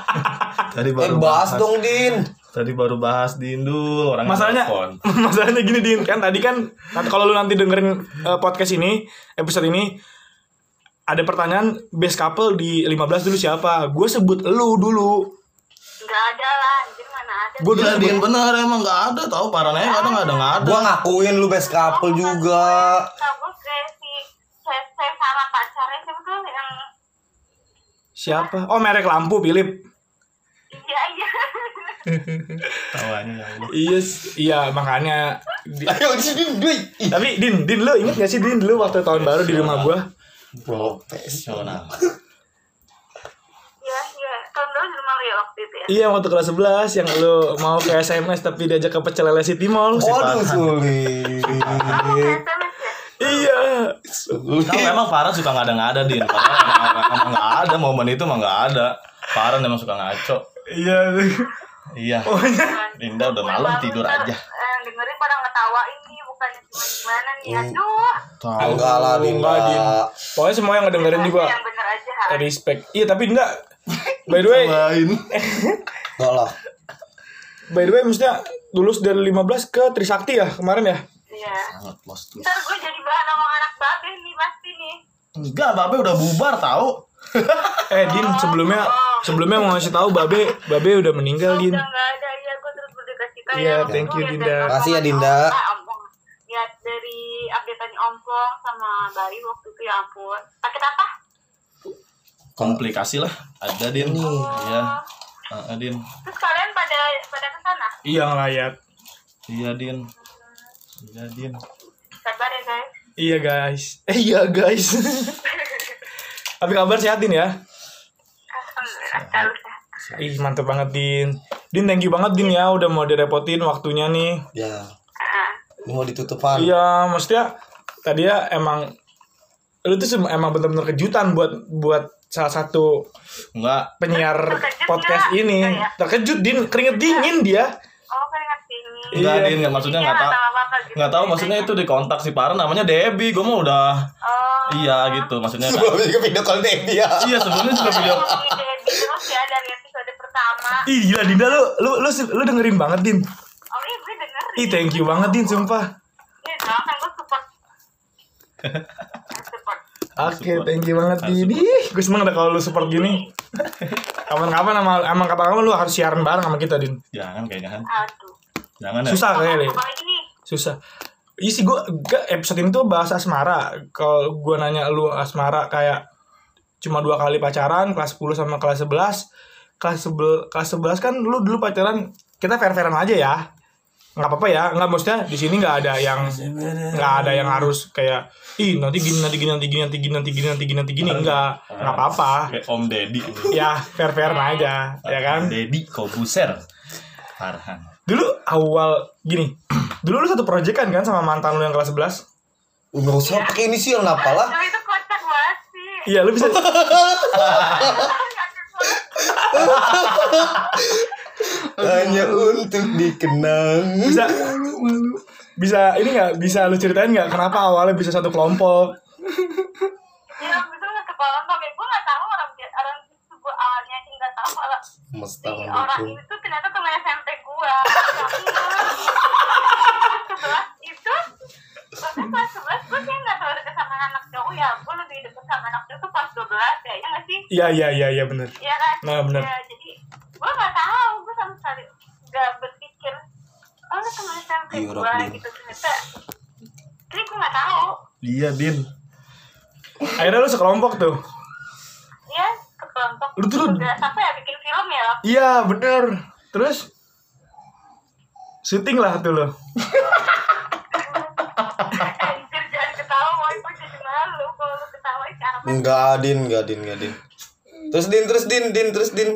Tadi 0.74 0.90
Eh, 0.90 0.94
baru 0.96 1.20
bahas 1.20 1.50
dong, 1.54 1.78
Din. 1.78 2.24
Tadi 2.48 2.70
baru 2.70 2.96
bahas 2.96 3.34
Dindul 3.36 4.08
orang 4.08 4.24
Masalahnya 4.24 4.64
masalahnya 5.26 5.60
gini 5.60 5.82
Din, 5.82 6.00
kan 6.00 6.22
tadi 6.22 6.38
kan 6.38 6.70
kalau 7.10 7.26
lu 7.26 7.34
nanti 7.34 7.58
dengerin 7.58 7.98
eh, 8.24 8.38
podcast 8.38 8.72
ini, 8.72 9.04
episode 9.34 9.66
ini 9.66 9.98
ada 11.04 11.22
pertanyaan 11.22 11.76
best 11.92 12.16
couple 12.16 12.56
di 12.56 12.88
15 12.88 13.28
dulu 13.28 13.36
siapa? 13.36 13.92
Gue 13.92 14.08
sebut 14.08 14.40
lu 14.40 14.80
dulu. 14.80 15.28
Nggak 16.04 16.24
ada 16.36 16.50
lah, 16.56 16.74
anjir 16.88 17.06
mana 17.12 17.34
ada. 17.48 17.56
Gue 17.60 17.74
sebut 17.76 18.00
Din 18.00 18.16
bener 18.20 18.52
emang 18.56 18.80
nggak 18.80 19.00
ada 19.12 19.22
tahu 19.28 19.52
parananya 19.52 19.90
kadang 20.00 20.14
ada 20.16 20.32
nggak 20.32 20.52
ada. 20.60 20.66
Gua 20.68 20.78
ngakuin 20.80 21.36
lu 21.36 21.46
best 21.52 21.68
couple 21.68 22.16
juga. 22.16 23.04
Kamu 23.20 23.48
kayak 23.52 23.88
si 24.00 24.12
sama 25.20 25.44
pacarnya 25.52 25.98
siapa 26.00 26.20
tuh 26.24 26.38
yang 26.48 26.70
siapa? 28.16 28.58
Oh 28.72 28.80
merek 28.80 29.04
lampu 29.04 29.44
Philip. 29.44 29.68
iya 30.72 31.02
iya. 31.16 31.28
Tawanya 32.92 33.44
ada. 33.44 33.66
Iya, 33.72 33.98
iya 34.36 34.58
makanya. 34.72 35.40
Ayo 35.64 36.12
di 36.20 36.24
sini, 36.24 36.60
Dwi. 36.60 36.76
Ih, 37.00 37.08
Tapi 37.08 37.40
Din, 37.40 37.64
Din 37.64 37.80
lu 37.80 37.96
inget 37.96 38.20
gak 38.20 38.28
sih 38.28 38.44
Din 38.44 38.60
dulu 38.60 38.84
waktu 38.84 39.00
tahun 39.00 39.24
baru 39.24 39.48
di 39.48 39.56
rumah 39.56 39.80
gua? 39.80 39.98
Profesional. 40.62 41.82
Iya 43.76 44.00
iya. 44.14 44.34
Tahun 44.48 44.68
lalu 44.70 44.86
di 44.86 44.96
rumah 44.96 45.14
lu 45.14 45.22
ya 45.22 45.34
waktu 45.36 45.58
itu 45.60 45.74
ya. 45.74 45.86
Iya 45.90 46.06
waktu 46.08 46.28
kelas 46.28 46.46
11 46.48 46.98
yang 46.98 47.08
lu 47.18 47.34
mau 47.58 47.76
ke 47.76 47.92
SMS 47.92 48.40
tapi 48.40 48.64
diajak 48.64 48.90
ke 48.90 49.00
pecel 49.02 49.26
lele 49.26 49.42
City 49.42 49.66
Mall. 49.66 49.98
Waduh, 49.98 50.40
sulit. 50.40 51.42
Ya. 52.14 52.32
Iya. 53.20 53.58
Nah, 54.42 54.80
memang 54.84 55.06
Farhan 55.06 55.30
suka 55.30 55.48
nggak 55.48 55.64
ada 55.64 55.72
nggak 55.72 55.90
ada 55.92 56.02
Din. 56.04 56.20
Padahal 56.20 56.58
emang- 56.60 56.96
emang 57.04 57.30
nggak 57.30 57.50
ada 57.62 57.76
momen 57.76 58.06
itu 58.08 58.22
emang 58.22 58.38
nggak 58.38 58.58
ada. 58.68 58.86
Farhan 59.30 59.60
emang 59.60 59.76
suka 59.76 59.94
ngaco. 59.94 60.36
Iya. 60.66 60.98
Iya. 61.94 62.18
Pokoknya 62.20 62.66
Dinda 62.96 63.30
udah 63.30 63.44
malam 63.44 63.72
tidur 63.78 64.02
aja. 64.02 64.32
Eh, 64.32 64.76
dengerin 64.82 65.16
pada 65.16 65.34
ngetawain 65.38 65.98
nih 66.02 66.20
bukannya 66.34 66.60
cuma 66.66 66.84
gimana 66.84 67.30
nih. 67.38 67.46
Hmm. 67.46 67.60
Aduh. 67.62 68.14
Tahu. 68.42 68.58
Enggak 68.74 68.96
lah, 68.98 69.14
Din. 69.22 69.34
Enggak, 69.38 69.58
Din. 69.64 69.82
Pokoknya 70.34 70.54
semua 70.58 70.72
yang 70.74 70.84
ngedengerin 70.90 71.22
juga 71.22 71.42
Yang 71.46 71.62
bener 71.62 71.86
aja. 71.86 72.12
Respect. 72.36 72.80
Iya 72.90 73.04
tapi 73.06 73.22
enggak. 73.30 73.50
By 74.26 74.40
the 74.40 74.50
way, 74.50 74.64
Lain. 74.66 75.08
Enggak 76.16 76.32
lah. 76.32 76.50
by 77.72 77.82
the 77.88 77.92
way 77.96 78.04
maksudnya 78.04 78.44
lulus 78.76 79.00
dari 79.00 79.18
15 79.18 79.72
ke 79.72 79.82
Trisakti 79.96 80.36
ya 80.36 80.48
kemarin 80.52 80.84
ya? 80.84 80.98
Iya. 81.28 81.56
Sangat 81.80 81.98
lost 82.04 82.32
tuh. 82.32 82.40
Ntar 82.40 82.56
gue 82.60 82.76
jadi 82.78 83.00
bahan 83.00 83.26
omong 83.34 83.52
anak 83.52 83.72
babe 83.80 84.10
nih 84.14 84.34
pasti 84.36 84.70
nih. 84.72 84.94
Enggak, 85.34 85.70
Babe 85.74 85.96
udah 86.00 86.14
bubar 86.14 86.54
tahu. 86.60 86.88
Eh 87.94 88.04
Din 88.10 88.26
sebelumnya 88.40 88.86
sebelumnya 89.20 89.58
mau 89.60 89.76
ngasih 89.76 89.92
tahu 89.92 90.08
Babe, 90.14 90.56
Babe 90.70 90.90
udah 91.04 91.12
meninggal 91.12 91.58
Din. 91.60 91.74
Udah 91.74 91.84
ada 91.84 92.30
ya 92.40 92.52
gue 92.56 92.72
terus 92.72 92.92
Iya, 93.54 93.84
ya. 93.84 93.86
thank 93.86 94.10
you, 94.16 94.24
Dinda. 94.24 94.66
Makasih 94.66 94.92
ya, 94.96 95.00
Dinda. 95.04 95.36
Om-. 96.54 96.62
Lihat 96.62 96.70
dari 96.86 97.50
updateannya 97.50 97.98
Ompong 97.98 98.52
sama 98.62 99.10
Bayu 99.10 99.42
waktu 99.42 99.68
itu 99.74 99.82
ya 99.82 99.94
ampun. 99.98 100.38
Paket 100.62 100.82
apa? 100.86 101.06
Komplikasi 102.54 103.18
lah. 103.18 103.34
Ada 103.58 103.90
Din. 103.90 104.14
Nih. 104.14 104.22
Iya. 104.70 104.80
Heeh, 105.50 105.74
Din. 105.82 105.94
Terus 105.98 106.38
kalian 106.38 106.70
pada 106.70 106.98
pada 107.26 107.48
ke 107.50 107.58
sana? 107.58 107.88
Iya 108.06 108.22
ngelayat. 108.30 108.74
Iya, 109.50 109.70
Din. 109.74 109.98
Iya, 111.10 111.24
Din. 111.34 111.52
Sabar 112.22 112.50
ya 112.54 112.62
guys. 112.62 112.90
Iya 113.18 113.36
guys. 113.42 113.84
Eh 114.06 114.18
iya 114.22 114.40
guys. 114.46 114.86
Tapi 116.62 116.72
kabar 116.72 117.02
sehat 117.02 117.18
Din 117.18 117.34
ya? 117.34 117.50
Sehat. 119.10 119.50
Ih 120.22 120.38
mantep 120.38 120.62
banget 120.62 120.94
Din. 120.94 121.34
Din 121.74 121.90
thank 121.90 122.06
you 122.06 122.14
banget 122.14 122.38
Din 122.38 122.54
ya 122.54 122.70
udah 122.70 122.86
mau 122.86 123.02
direpotin 123.02 123.58
waktunya 123.66 124.06
nih. 124.06 124.38
Ya, 124.54 124.86
mau 125.86 126.02
ditutupan. 126.02 126.58
Iya, 126.58 127.08
maksudnya 127.08 127.56
tadi 128.00 128.24
ya 128.24 128.48
emang 128.50 128.88
lu 129.82 129.94
tuh 129.94 130.06
emang 130.22 130.50
bener-bener 130.50 130.84
kejutan 130.86 131.32
buat 131.32 131.68
buat 131.68 132.04
salah 132.26 132.48
satu 132.50 133.04
Enggak. 133.52 133.94
penyiar 133.98 134.34
Terkejut 134.34 134.88
podcast 134.88 135.24
nggak? 135.28 135.38
ini. 135.38 135.58
Nggak 135.60 135.76
ya? 135.76 135.88
Terkejut 135.94 136.38
Din, 136.40 136.58
keringet 136.66 136.96
dingin 136.96 137.36
dia. 137.40 137.64
Oh 138.04 138.24
keringat 138.26 138.60
dingin. 138.64 139.08
Enggak, 139.14 139.34
Iya. 139.34 139.44
Din. 139.44 139.56
Nggak, 139.60 139.72
maksudnya 139.72 140.00
Iya, 140.00 140.06
enggak 140.06 140.18
tahu. 140.18 140.32
gitu. 140.32 140.94
Nggak 140.94 141.10
tahu 141.10 141.24
maksudnya 141.26 141.56
itu 141.60 141.72
di 141.74 141.84
kontak 141.84 142.18
si 142.18 142.30
Farhan 142.30 142.56
namanya 142.56 142.82
Debbie. 142.82 143.30
Gue 143.30 143.44
mau 143.44 143.60
udah 143.60 143.92
Oh. 144.18 144.64
iya 144.74 145.12
gitu 145.12 145.36
maksudnya. 145.38 145.68
kan. 145.68 145.76
Sebelum 145.76 145.94
ke 146.00 146.20
video 146.22 146.42
call 146.42 146.58
Debbie 146.58 146.96
ya. 146.96 147.06
Iya, 147.22 147.36
sebelumnya 147.38 147.74
juga 147.74 147.90
video 147.92 148.14
Debbie 148.16 148.52
terus 148.86 149.24
ya 149.26 149.42
dari 149.44 149.68
episode 149.70 150.12
pertama. 150.16 150.70
Ih 150.86 151.00
gila 151.04 151.22
Dinda 151.22 151.46
lu 151.46 151.60
lu 151.78 151.90
lu 152.00 152.08
lu 152.08 152.42
dengerin 152.42 152.76
banget 152.76 153.00
Din. 153.00 153.18
Oh 153.20 153.80
iya 153.80 153.96
gue 153.98 154.14
denger. 154.16 154.43
Ih 154.54 154.66
thank 154.70 154.94
you 154.94 155.02
banget 155.02 155.28
Din 155.34 155.46
sumpah. 155.46 155.84
Iya 156.44 156.54
dong 156.60 156.82
kan 156.82 156.94
gue 156.96 157.10
support. 157.14 157.42
support. 159.50 159.78
Oke, 160.14 160.46
Support. 160.46 160.64
thank 160.64 160.84
you 160.86 160.94
banget 160.94 161.18
Didi. 161.26 161.58
Gue 161.90 162.02
seneng 162.04 162.22
deh 162.22 162.30
kalau 162.30 162.54
lu 162.54 162.60
support 162.62 162.86
gini. 162.86 163.26
Kapan-kapan 164.24 164.78
emang, 164.78 165.02
emang 165.02 165.26
kapan-kapan 165.26 165.62
lu 165.64 165.74
harus 165.74 165.90
siaran 165.90 166.22
bareng 166.22 166.44
sama 166.46 166.54
kita, 166.54 166.78
Din. 166.78 166.94
Jangan 167.10 167.50
kayaknya 167.50 167.78
kan. 167.78 167.82
Aduh. 167.82 168.34
Jangan 168.78 169.00
ya. 169.02 169.10
Susah 169.10 169.30
kayaknya 169.34 169.56
deh. 169.66 169.70
Susah. 170.46 170.74
Iya 171.34 171.50
sih 171.50 171.62
gue 171.66 171.78
episode 172.30 172.62
ini 172.62 172.70
tuh 172.70 172.86
bahas 172.86 173.10
asmara. 173.10 173.74
Kalau 173.90 174.38
gue 174.38 174.54
nanya 174.54 174.86
lu 174.86 175.10
asmara 175.10 175.66
kayak 175.66 176.06
cuma 176.78 177.02
dua 177.02 177.18
kali 177.18 177.42
pacaran 177.42 177.90
kelas 177.90 178.14
10 178.14 178.38
sama 178.38 178.62
kelas 178.62 178.86
11. 178.86 179.82
Kelas 179.82 179.98
11 180.06 180.46
kelas 180.46 180.68
11 180.78 181.02
kan 181.02 181.14
lu 181.18 181.42
dulu 181.42 181.58
pacaran 181.58 182.14
kita 182.38 182.54
fair-fairan 182.54 182.94
aja 182.94 183.14
ya. 183.18 183.34
Nggak 184.14 184.30
apa-apa 184.30 184.46
ya 184.46 184.70
nggak 184.70 184.88
maksudnya 184.94 185.18
di 185.26 185.34
sini 185.34 185.58
nggak 185.58 185.74
ada 185.82 185.98
yang 185.98 186.22
nggak 186.94 187.12
ada 187.26 187.34
yang 187.34 187.50
harus 187.50 187.90
kayak 187.90 188.30
ih 188.62 188.78
nanti 188.78 189.02
gini 189.02 189.18
nanti 189.18 189.34
gini 189.42 189.50
nanti 189.50 189.66
gini 189.66 189.82
nanti 189.82 189.98
gini 189.98 190.14
nanti 190.14 190.30
gini 190.30 190.46
nanti 190.46 190.64
gini 190.64 190.78
nanti 190.78 190.92
gini 190.94 191.10
nggak 191.10 191.48
nggak 191.74 191.94
apa-apa 191.98 192.54
Kayak 192.54 192.64
Om 192.70 192.82
Deddy. 192.86 193.20
ya 193.50 193.74
fair 193.74 194.14
fairan 194.14 194.38
aja 194.38 195.02
ya 195.02 195.18
kan 195.18 195.50
Deddy 195.50 195.82
Kobuser. 195.90 196.54
Farhan. 197.34 197.82
dulu 198.06 198.22
awal 198.46 199.10
gini 199.26 199.50
dulu 200.06 200.22
lu 200.22 200.28
satu 200.30 200.46
project 200.46 200.78
kan 200.78 200.94
kan 200.94 201.02
sama 201.02 201.18
mantan 201.18 201.58
lu 201.58 201.66
yang 201.66 201.74
kelas 201.74 201.90
11 201.90 202.30
Nggak 202.94 203.16
usah 203.18 203.42
pakai 203.42 203.66
inisial 203.66 204.06
apa 204.06 204.30
lah. 204.30 204.54
Itu 204.54 204.78
kocak 204.86 205.18
banget 205.18 205.58
sih. 205.66 206.14
iya 206.14 206.22
lu 206.22 206.30
bisa 206.30 206.46
Hanya 211.76 212.24
untuk 212.28 212.84
dikenang. 212.92 213.98
bisa 214.00 214.24
bisa 215.54 215.80
ini 215.96 216.10
nggak 216.10 216.32
bisa 216.36 216.66
lu 216.66 216.74
ceritain 216.74 217.08
nggak 217.08 217.28
kenapa 217.28 217.58
awalnya 217.64 217.92
bisa 217.92 218.10
satu 218.10 218.28
kelompok 218.28 218.98
Ya, 220.36 220.58
betul 220.60 220.88
nggak 220.88 221.06
kepala 221.06 221.38
tapi 221.44 221.66
gue 221.68 221.86
nggak 221.86 222.04
tahu 222.04 222.24
orang 222.26 222.50
orang 222.52 222.96
itu 223.08 223.34
gue 223.34 223.54
awalnya 223.56 223.96
sih 224.00 224.12
nggak 224.12 224.32
tahu 224.34 224.50
kalau 224.52 224.78
Mesta 225.14 225.46
si 225.48 225.62
orang 225.64 225.70
mendukung. 225.96 226.18
itu 226.20 226.34
ternyata 226.36 226.66
teman 226.68 226.92
SMP 226.96 227.28
gue. 227.38 227.72
Sebelas 230.26 230.66
itu 230.80 231.14
kelas 231.94 232.50
11 232.50 232.58
gue 232.84 233.00
kayak 233.00 233.20
gak 233.22 233.36
terlalu 233.36 233.56
deket 233.56 233.74
sama 233.74 233.94
anak 233.96 234.24
cowok 234.26 234.52
ya 234.52 234.68
Gue 234.76 234.94
lebih 234.96 235.18
deket 235.22 235.44
sama 235.44 235.64
anak 235.64 235.82
cowok 235.84 236.00
tuh 236.00 236.10
kelas 236.10 236.30
12 236.34 236.50
ya 236.82 236.94
Ya 236.94 237.06
gak 237.08 237.24
sih? 237.24 237.38
iya 237.48 237.66
iya 237.70 237.88
iya 237.92 238.08
iya 238.10 238.24
bener 238.24 238.48
Iya 238.52 238.74
kan? 238.74 238.96
Nah, 239.04 239.18
bener. 239.22 239.40
Ya, 239.40 239.54
jadi 239.64 239.88
gue 240.44 240.52
gak 240.54 240.74
tahu 240.76 241.12
Gue 241.24 241.34
sama 241.34 241.54
sekali 241.56 241.82
gak 242.28 242.50
berpikir 242.60 243.14
Oh 243.88 243.96
lu 243.96 244.10
teman 244.10 244.36
SMP 244.38 244.70
Iya, 244.74 244.90
gue 244.90 245.24
gitu 245.32 245.48
ternyata. 245.48 245.92
Jadi 247.06 247.22
gue 247.22 247.36
gak 247.38 247.54
tahu. 247.54 247.80
Iya, 248.20 248.48
Din. 248.52 248.76
akhirnya 250.18 250.42
lu 250.42 250.50
sekelompok 250.50 250.92
tuh? 250.98 251.14
Iya 252.26 252.48
ke 252.74 252.86
kelompok 252.90 253.28
Lu 253.38 253.46
tuh- 253.46 253.70
Udah 253.70 253.94
sampai 253.96 254.20
ya 254.20 254.32
bikin 254.34 254.56
film 254.58 254.86
ya 254.90 255.06
iya 255.22 255.48
bener. 255.62 256.02
Terus? 256.50 256.90
Syuting 258.62 258.98
lah 258.98 259.20
tuh 259.20 259.30
lo 259.30 259.46
Enggak, 265.64 266.20
Din, 266.20 266.44
enggak, 266.44 266.68
Din, 266.68 266.80
enggak, 266.84 266.98
Din. 267.00 267.12
Terus 267.88 268.06
Din, 268.08 268.24
terus 268.28 268.44
Din, 268.44 268.64
Din, 268.70 268.88
terus 268.92 269.10
Din. 269.10 269.30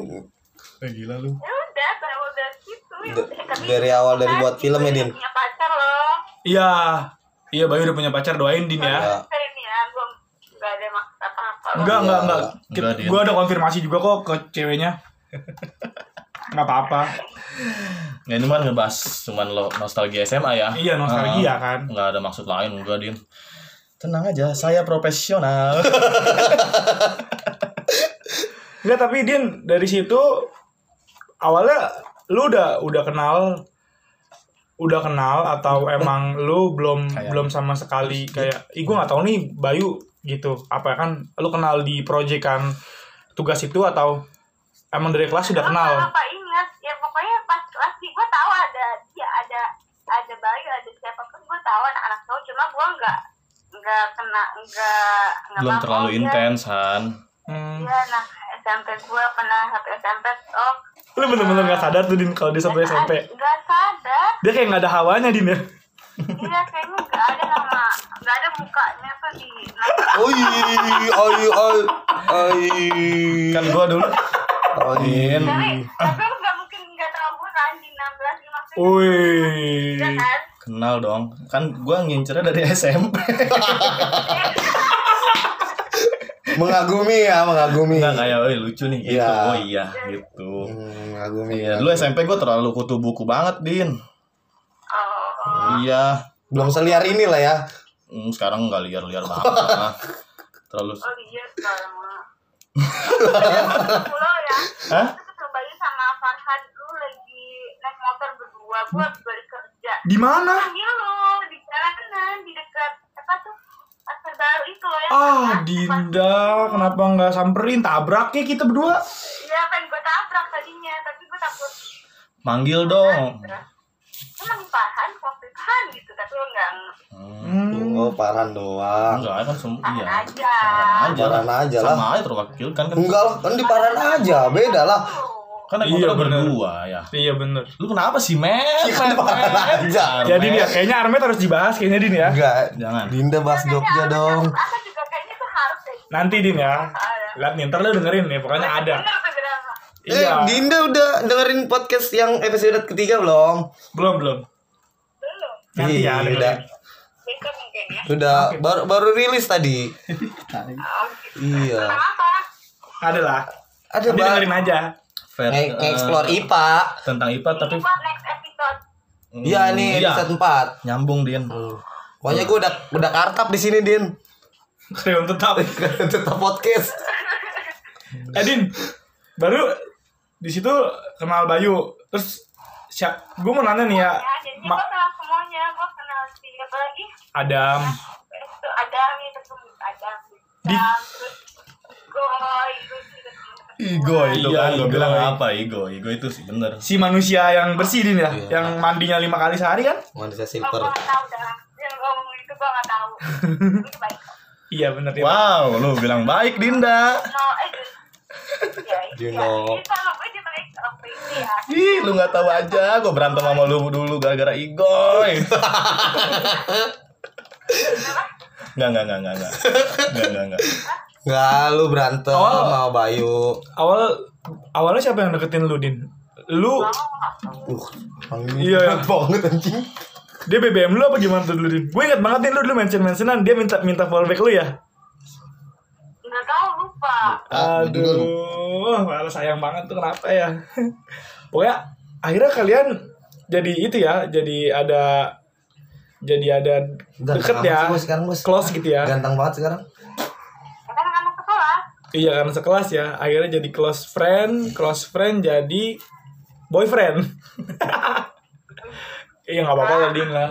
Eh, 0.78 0.90
gila 0.92 1.16
lu. 1.16 1.34
Ya 1.34 1.54
udah 1.64 1.90
berawal 1.96 2.30
dari 2.32 2.56
situ 2.56 2.94
ya 3.00 3.12
Da- 3.12 3.24
udah. 3.24 3.44
Tapi 3.48 3.64
dari 3.64 3.90
awal 3.90 4.14
dari 4.16 4.34
buat 4.36 4.54
film 4.56 4.80
ya, 4.80 4.92
Din? 4.92 5.08
Punya 5.10 5.30
pacar 5.32 5.70
loh 5.70 6.12
iya 6.44 6.70
iya 7.48 7.64
Bayu 7.64 7.82
udah 7.82 7.94
punya 7.94 8.10
pacar 8.10 8.34
doain 8.34 8.64
din 8.64 8.78
ya 8.78 8.88
Ya. 8.88 9.00
Saya 9.20 9.42
ini 9.48 9.62
ya 9.62 9.78
gue 9.86 10.04
gak 10.54 10.70
ada 10.70 10.86
maksud 10.88 11.18
apa-apa 11.20 11.66
loh. 11.68 11.78
enggak 11.78 11.98
enggak 11.98 12.20
enggak 12.20 12.40
gue 13.02 13.20
ada 13.20 13.32
konfirmasi 13.34 13.78
juga 13.80 13.96
kok 13.98 14.18
ke 14.22 14.34
ceweknya 14.52 14.90
nggak 16.48 16.64
apa-apa 16.64 17.02
Nah, 18.24 18.34
ini 18.34 18.44
mah 18.44 18.60
ngebahas 18.60 18.96
cuman 19.24 19.48
lo 19.48 19.66
nostalgia 19.74 20.20
SMA 20.22 20.52
ya. 20.54 20.68
Iya, 20.70 20.94
nostalgia, 20.94 21.48
Ah, 21.48 21.58
kan. 21.58 21.80
Nggak 21.86 22.06
ada 22.08 22.20
maksud 22.20 22.44
lain 22.44 22.70
enggak, 22.76 23.00
Din. 23.00 23.16
Tenang 23.96 24.20
aja, 24.22 24.52
saya 24.52 24.84
profesional. 24.84 25.80
Enggak 28.78 28.98
tapi 29.00 29.24
Din 29.24 29.64
dari 29.64 29.84
situ 29.84 30.20
awalnya 31.38 31.78
lu 32.28 32.46
udah 32.46 32.78
udah 32.80 33.02
kenal 33.02 33.38
udah 34.76 35.00
kenal 35.00 35.38
atau 35.48 35.86
emang 35.96 36.36
lu 36.36 36.72
belum 36.72 37.08
Kayak- 37.08 37.30
belum 37.30 37.46
sama 37.48 37.74
sekali 37.74 38.26
kayak 38.26 38.70
ih 38.72 38.82
gue 38.82 38.94
nggak 38.94 39.10
tahu 39.10 39.22
nih 39.22 39.50
Bayu 39.52 39.98
gitu. 40.20 40.58
Apa 40.68 40.94
kan 40.94 41.10
lu 41.34 41.48
kenal 41.48 41.80
di 41.80 42.02
proyek 42.02 42.42
kan 42.42 42.68
tugas 43.32 43.58
itu 43.60 43.80
atau 43.80 44.22
emang 44.88 45.10
dari 45.10 45.24
kelas 45.24 45.46
sudah 45.46 45.62
Gua 45.62 45.70
kenal? 45.70 45.92
apa 46.04 46.22
ingat. 46.28 46.68
Ya 46.78 46.94
pokoknya 46.96 47.36
pas 47.44 47.62
kelas 47.64 47.94
sih 47.96 48.08
gue 48.08 48.26
tahu 48.28 48.50
ada 48.50 48.86
dia 49.08 49.24
ada 49.26 49.62
ada 50.04 50.34
Bayu 50.36 50.68
ada 50.68 50.90
siapa 50.90 51.22
pun 51.24 51.40
gue 51.40 51.58
tahu 51.60 51.82
anak-anak 51.84 52.20
cowok. 52.24 52.42
Cuma 52.44 52.64
gue 52.66 52.86
nggak 52.94 53.18
nggak 53.70 54.04
kena 54.12 54.44
nggak 54.58 55.60
Belum 55.60 55.76
terlalu 55.78 56.08
intens, 56.14 56.60
Han. 56.66 57.02
Hmm. 57.48 57.80
Iya, 57.80 57.98
nah 58.10 58.24
SMP 58.68 59.00
gue 59.00 59.24
pernah 59.32 59.72
satu 59.72 59.88
SMP 59.96 60.26
oh 60.52 60.74
lu 61.16 61.24
bener-bener 61.24 61.64
nggak 61.64 61.80
sadar 61.80 62.04
tuh 62.04 62.20
Din 62.20 62.36
kalau 62.36 62.52
dia 62.52 62.60
sampai 62.60 62.84
SMP 62.84 63.16
nggak 63.32 63.58
sadar 63.64 64.28
dia 64.44 64.52
kayak 64.52 64.66
nggak 64.68 64.82
ada 64.84 64.92
hawanya 64.92 65.32
Din 65.32 65.48
ya 65.48 65.56
iya 66.20 66.60
kayaknya 66.68 67.00
nggak 67.00 67.26
ada 67.32 67.44
nama 67.48 67.88
nggak 68.20 68.34
ada 68.36 68.48
mukanya 68.60 69.10
tuh 69.16 69.32
di 69.40 69.48
nama 69.72 69.96
Oi, 70.28 70.36
oi, 71.16 71.46
oi, 71.48 71.80
oi. 72.28 72.60
Kan 73.56 73.64
gua 73.72 73.84
dulu 73.88 74.04
Oi. 74.84 75.00
Din. 75.00 75.42
tapi 75.48 75.88
tapi 75.96 76.22
lu 76.28 76.36
nggak 76.36 76.54
mungkin 76.60 76.80
nggak 76.92 77.10
tahu 77.16 77.30
gue 77.40 77.50
kan 77.56 77.72
di 77.80 77.88
16 77.88 78.36
gitu 78.36 78.50
maksudnya 78.52 78.84
Wih 78.84 79.96
Iya 79.96 80.08
kan 80.12 80.40
kenal 80.60 81.00
dong. 81.00 81.32
Kan 81.48 81.72
gua 81.80 82.04
ngincernya 82.04 82.44
dari 82.44 82.60
SMP. 82.68 83.16
Mengagumi 86.58 87.18
ya, 87.24 87.38
mengagumi. 87.42 87.96
Enggak 88.02 88.14
kayak, 88.18 88.38
"Woi, 88.42 88.56
lucu 88.58 88.84
nih." 88.86 89.00
Gitu. 89.00 89.14
Iya. 89.16 89.30
Oh 89.46 89.56
iya, 89.56 89.84
gitu. 90.10 90.50
Hmm, 90.66 91.14
mengagumi. 91.14 91.52
Iya, 91.56 91.72
dulu 91.78 91.88
SMP 91.94 92.26
gua 92.26 92.36
terlalu 92.36 92.68
kutu 92.74 92.98
buku 92.98 93.22
banget, 93.22 93.62
Din. 93.62 93.94
oh 94.88 95.78
Iya. 95.80 96.26
Belum 96.48 96.68
seliar 96.68 97.04
ini 97.04 97.24
lah 97.24 97.38
ya. 97.38 97.54
Hmm, 98.08 98.32
sekarang 98.32 98.66
nggak 98.66 98.82
liar-liar 98.88 99.22
banget. 99.22 99.52
lah. 99.54 99.92
terlalu 100.68 100.92
oh 100.92 101.16
iya 101.24 101.44
sekarang 101.48 101.92
mah 101.96 102.20
pulau 104.04 104.36
ya 104.52 104.58
Hah? 104.92 105.08
Bayu 105.48 105.72
sama 105.80 106.06
Farhan 106.20 106.60
lu 106.68 106.88
lagi 106.92 107.48
naik 107.80 107.96
motor 107.96 108.30
berdua 108.36 108.78
gue 108.84 109.00
habis 109.00 109.20
balik 109.24 109.46
kerja 109.48 109.92
di 110.04 110.16
mana 110.20 110.54
panggil 110.60 110.92
lu 110.92 111.16
di 111.48 111.58
jalanan 111.64 112.36
di 112.44 112.52
dekat 112.52 112.92
apa 113.16 113.34
tuh 113.40 113.56
pasar 114.28 114.36
baru 114.36 114.64
itu 114.68 114.86
loh 114.86 115.00
ya 115.00 115.10
ah 115.12 115.50
Dinda 115.64 116.40
kenapa 116.68 117.02
nggak 117.16 117.32
samperin 117.32 117.80
tabrak 117.80 118.28
ya 118.36 118.44
kita 118.44 118.62
berdua 118.68 119.00
iya 119.48 119.62
kan 119.72 119.80
gue 119.88 120.00
tabrak 120.04 120.46
tadinya 120.52 120.94
tapi 121.00 121.22
gue 121.24 121.38
takut 121.40 121.72
manggil 122.44 122.80
dong. 122.88 123.40
emang 124.38 124.62
Farhan 124.70 125.10
waktu 125.20 125.44
itu 125.50 125.58
kan 125.58 125.82
gitu 125.92 126.10
tapi 126.12 126.32
lo 126.36 126.46
nggak 126.52 126.70
Hmm. 127.08 127.72
hmm. 127.72 127.96
Oh, 127.98 128.12
Parhan 128.14 128.54
doang. 128.54 129.18
Enggak 129.18 129.48
kan 129.48 129.56
semua 129.56 129.80
Farhan 129.82 130.04
iya. 130.04 130.22
aja 130.22 130.54
Parhan 130.54 130.86
aja 131.08 131.24
lah. 131.24 131.40
Parhan 131.42 131.48
aja 131.48 131.78
lah. 131.80 131.94
Sama 131.96 132.06
aja 132.14 132.22
terwakilkan 132.22 132.84
kan. 132.86 132.94
Enggak 132.94 133.22
lah, 133.24 133.34
kan 133.42 133.52
di 133.56 133.64
Parhan 133.66 133.96
aja, 133.96 134.38
beda 134.52 134.82
lah. 134.86 135.00
Kan 135.68 135.76
naik 135.78 135.90
Iya, 135.90 136.00
motor 136.02 136.16
bener. 136.18 136.40
berdua 136.40 136.72
ya. 136.84 137.00
iya 137.12 137.32
bener 137.34 137.60
Lu 137.76 137.84
kenapa 137.86 138.16
sih, 138.16 138.34
men? 138.34 138.56
Iya, 138.82 138.94
kan 138.94 139.12
aja. 139.84 140.04
ya 140.24 140.36
Din 140.36 140.54
ya 140.54 140.64
kayaknya 140.64 140.96
Armet 140.98 141.20
harus 141.20 141.36
dibahas 141.36 141.76
kayaknya 141.76 141.98
Din 142.00 142.14
ya 142.14 142.28
Enggak. 142.30 142.54
Jangan. 142.74 143.04
Dinda 143.06 143.38
bahas 143.38 143.62
Jogja 143.64 144.04
dong. 144.06 144.48
aku 144.48 144.76
juga 144.82 145.02
kayaknya 145.06 145.34
tuh 145.36 145.48
harus 145.50 145.80
deh 145.82 145.98
nanti 146.08 146.36
Din 146.40 146.56
ya 146.56 146.74
lihat 147.34 147.52
nih 147.54 147.64
ntar 147.66 147.78
lu 147.78 147.92
dengerin 147.92 148.26
nih 148.26 148.38
pokoknya 148.38 148.68
ada 148.74 148.96
Eh, 150.02 150.16
iya 150.16 150.40
Dinda 150.42 150.78
udah 150.82 151.10
dengerin 151.22 151.60
podcast 151.66 152.08
yang 152.10 152.40
episode 152.40 152.80
ketiga 152.84 153.20
belum? 153.20 153.68
belum 153.92 154.14
belum 154.16 154.38
belum 155.20 155.52
nanti 155.76 156.00
ya 156.00 156.18
dengerin. 156.18 156.34
udah. 156.34 156.54
ya 156.56 158.00
Udah 158.08 158.38
baru 158.56 158.80
baru 158.84 159.12
rilis 159.12 159.44
tadi. 159.44 159.84
gitu. 159.86 160.40
Iya. 161.38 161.92
Ada 162.98 163.20
lah 163.20 163.42
Ada 163.90 164.06
nanti 164.08 164.18
dengerin 164.18 164.54
aja 164.54 164.76
Fair, 165.38 165.48
Nge- 165.48 165.62
eh, 165.62 165.68
Nge-explore 165.72 166.26
IPA. 166.28 166.66
tentang 167.06 167.28
IPA 167.30 167.50
tapi 167.56 167.78
buat 167.78 168.00
next 168.02 168.26
episode 168.28 168.78
Hmm, 169.28 169.44
Iya 169.44 169.62
nih 169.70 169.90
iya. 169.98 170.10
episode 170.10 170.34
4. 170.34 170.82
nyambung 170.82 171.20
Din. 171.22 171.46
Pokoknya 172.18 172.42
gue 172.42 172.56
udah 172.58 172.72
udah 172.90 173.10
kartap 173.12 173.46
di 173.46 173.58
sini, 173.60 173.78
Din. 173.78 174.08
Kreon 174.90 175.24
tetap 175.24 175.60
Tetap 176.10 176.34
podcast. 176.34 176.96
eh 178.30 178.42
Din 178.42 178.72
baru 179.36 179.70
di 180.36 180.48
situ 180.48 180.72
kenal 181.14 181.44
Bayu 181.44 181.76
terus 182.08 182.42
siap 182.88 183.14
gue 183.36 183.52
mau 183.52 183.60
nanya 183.60 183.84
nih 183.84 184.00
ya 184.00 184.12
ya 184.16 184.34
Ma- 184.60 184.74
gue 184.74 184.82
kenal 184.82 185.08
semuanya 185.12 185.62
gue 185.70 185.88
kenal 185.92 186.22
si 186.32 186.48
apa 186.56 186.76
lagi 186.76 187.04
Adam 187.36 187.80
itu 188.32 188.68
ada 188.72 189.02
nih 189.14 189.28
ketemu 189.30 189.66
ada 189.78 190.10
terus 191.04 191.36
gitu 193.08 193.27
Ego 193.78 194.26
itu 194.28 194.48
Iya, 194.48 194.58
kan 194.60 194.70
gue 194.74 194.88
bilang 194.88 195.12
apa 195.14 195.46
ego 195.52 195.86
ego 195.86 196.08
itu 196.08 196.26
sih 196.26 196.42
bener 196.42 196.76
Si 196.78 196.94
manusia 196.96 197.46
yang 197.52 197.74
bersih 197.74 198.02
din 198.02 198.18
ya, 198.18 198.26
Iya. 198.28 198.46
yang 198.52 198.66
mandinya 198.76 199.16
lima 199.16 199.38
kali 199.38 199.54
sehari 199.54 199.82
kan? 199.82 200.02
manusia 200.12 200.42
silver 200.44 200.68
gue 200.74 200.82
nggak 200.84 200.98
tahu 201.04 201.22
dah 201.28 201.54
yang 201.76 201.94
ngomong 201.96 202.34
itu 202.36 202.52
gue 202.52 202.68
nggak 202.68 202.86
tahu 202.86 203.08
Iya 204.76 204.88
bener 204.92 205.12
ya. 205.12 205.22
wow 205.22 205.66
lu 205.74 205.94
bilang 205.94 206.22
baik 206.24 206.58
Dinda 206.58 207.16
no 207.16 207.44
eh 207.56 207.70
ya 208.82 208.98
You 209.16 209.30
iya 209.32 209.40
know. 209.40 209.64
itu 209.72 209.86
sama 209.86 210.10
gue 210.12 210.28
juga 210.28 210.42
baik 210.44 210.66
waktu 210.74 211.06
itu 211.06 211.32
ya 211.38 211.54
Ih, 211.70 211.96
lu 212.02 212.10
nggak 212.12 212.30
tahu 212.30 212.46
aja, 212.46 212.98
gue 212.98 213.12
berantem 213.12 213.40
sama 213.42 213.62
lu 213.62 213.88
dulu 213.88 214.18
gara-gara 214.18 214.52
igoy. 214.52 215.38
Nggak, 218.74 218.88
nggak, 218.90 219.04
nggak, 219.04 219.18
nggak, 219.18 219.34
nggak, 219.34 219.52
nggak, 220.08 220.28
nggak, 220.30 220.44
nggak. 220.48 220.60
Enggak, 221.28 221.64
lu 221.70 221.84
berantem 221.86 222.32
Oh. 222.32 222.48
sama 222.64 222.88
Bayu. 222.88 223.52
Awal 223.76 224.16
awalnya 224.72 225.02
siapa 225.02 225.20
yang 225.20 225.30
deketin 225.30 225.62
lu 225.62 225.76
din? 225.76 226.08
Lu 226.48 226.80
Uh, 228.28 228.40
Iya, 228.56 228.80
iya. 228.80 228.94
banget 229.04 229.44
anjing. 229.46 229.84
dia 230.44 230.58
BBM 230.58 230.90
lu 230.90 231.04
apa 231.04 231.16
gimana 231.16 231.44
tuh 231.44 231.52
dulu 231.54 231.68
din? 231.68 231.84
Gue 231.86 232.02
inget 232.02 232.18
banget 232.18 232.40
din 232.42 232.52
lu 232.52 232.60
dulu 232.62 232.74
mention 232.74 233.02
mentionan 233.02 233.44
dia 233.44 233.52
minta 233.52 233.76
minta 233.82 234.04
fallback 234.04 234.38
lu 234.38 234.48
ya. 234.48 234.80
nggak 236.22 236.44
tahu 236.46 236.68
lupa 236.78 237.18
Ah. 237.46 237.84
Aduh, 237.84 239.00
malah 239.02 239.28
sayang 239.28 239.58
banget 239.58 239.84
tuh 239.84 239.96
kenapa 239.96 240.24
ya? 240.26 240.48
Pokoknya 241.50 241.76
akhirnya 242.18 242.50
kalian 242.50 242.86
jadi 243.46 243.72
itu 243.74 243.96
ya, 243.98 244.24
jadi 244.26 244.58
ada 244.74 245.02
jadi 246.20 246.60
ada 246.60 246.74
deket 247.18 247.56
ya, 247.62 247.88
sekarang, 247.94 248.28
close 248.38 248.68
gitu 248.70 248.88
ya. 248.88 249.04
Ganteng 249.04 249.36
banget 249.36 249.54
sekarang. 249.58 249.80
ya 250.84 250.92
kan 250.94 251.06
anak 251.14 251.34
sekolah 251.34 251.76
Iya 252.16 252.40
karena 252.40 252.52
sekelas 252.52 252.88
ya, 252.88 253.06
akhirnya 253.20 253.60
jadi 253.60 253.68
close 253.68 254.08
friend, 254.08 254.72
close 254.72 255.04
friend 255.04 255.44
jadi 255.44 256.00
boyfriend. 256.68 257.24
Iya 259.48 259.64
nggak 259.64 259.76
apa-apa 259.80 259.94
lah 259.96 260.10
Din 260.12 260.28
lah. 260.28 260.48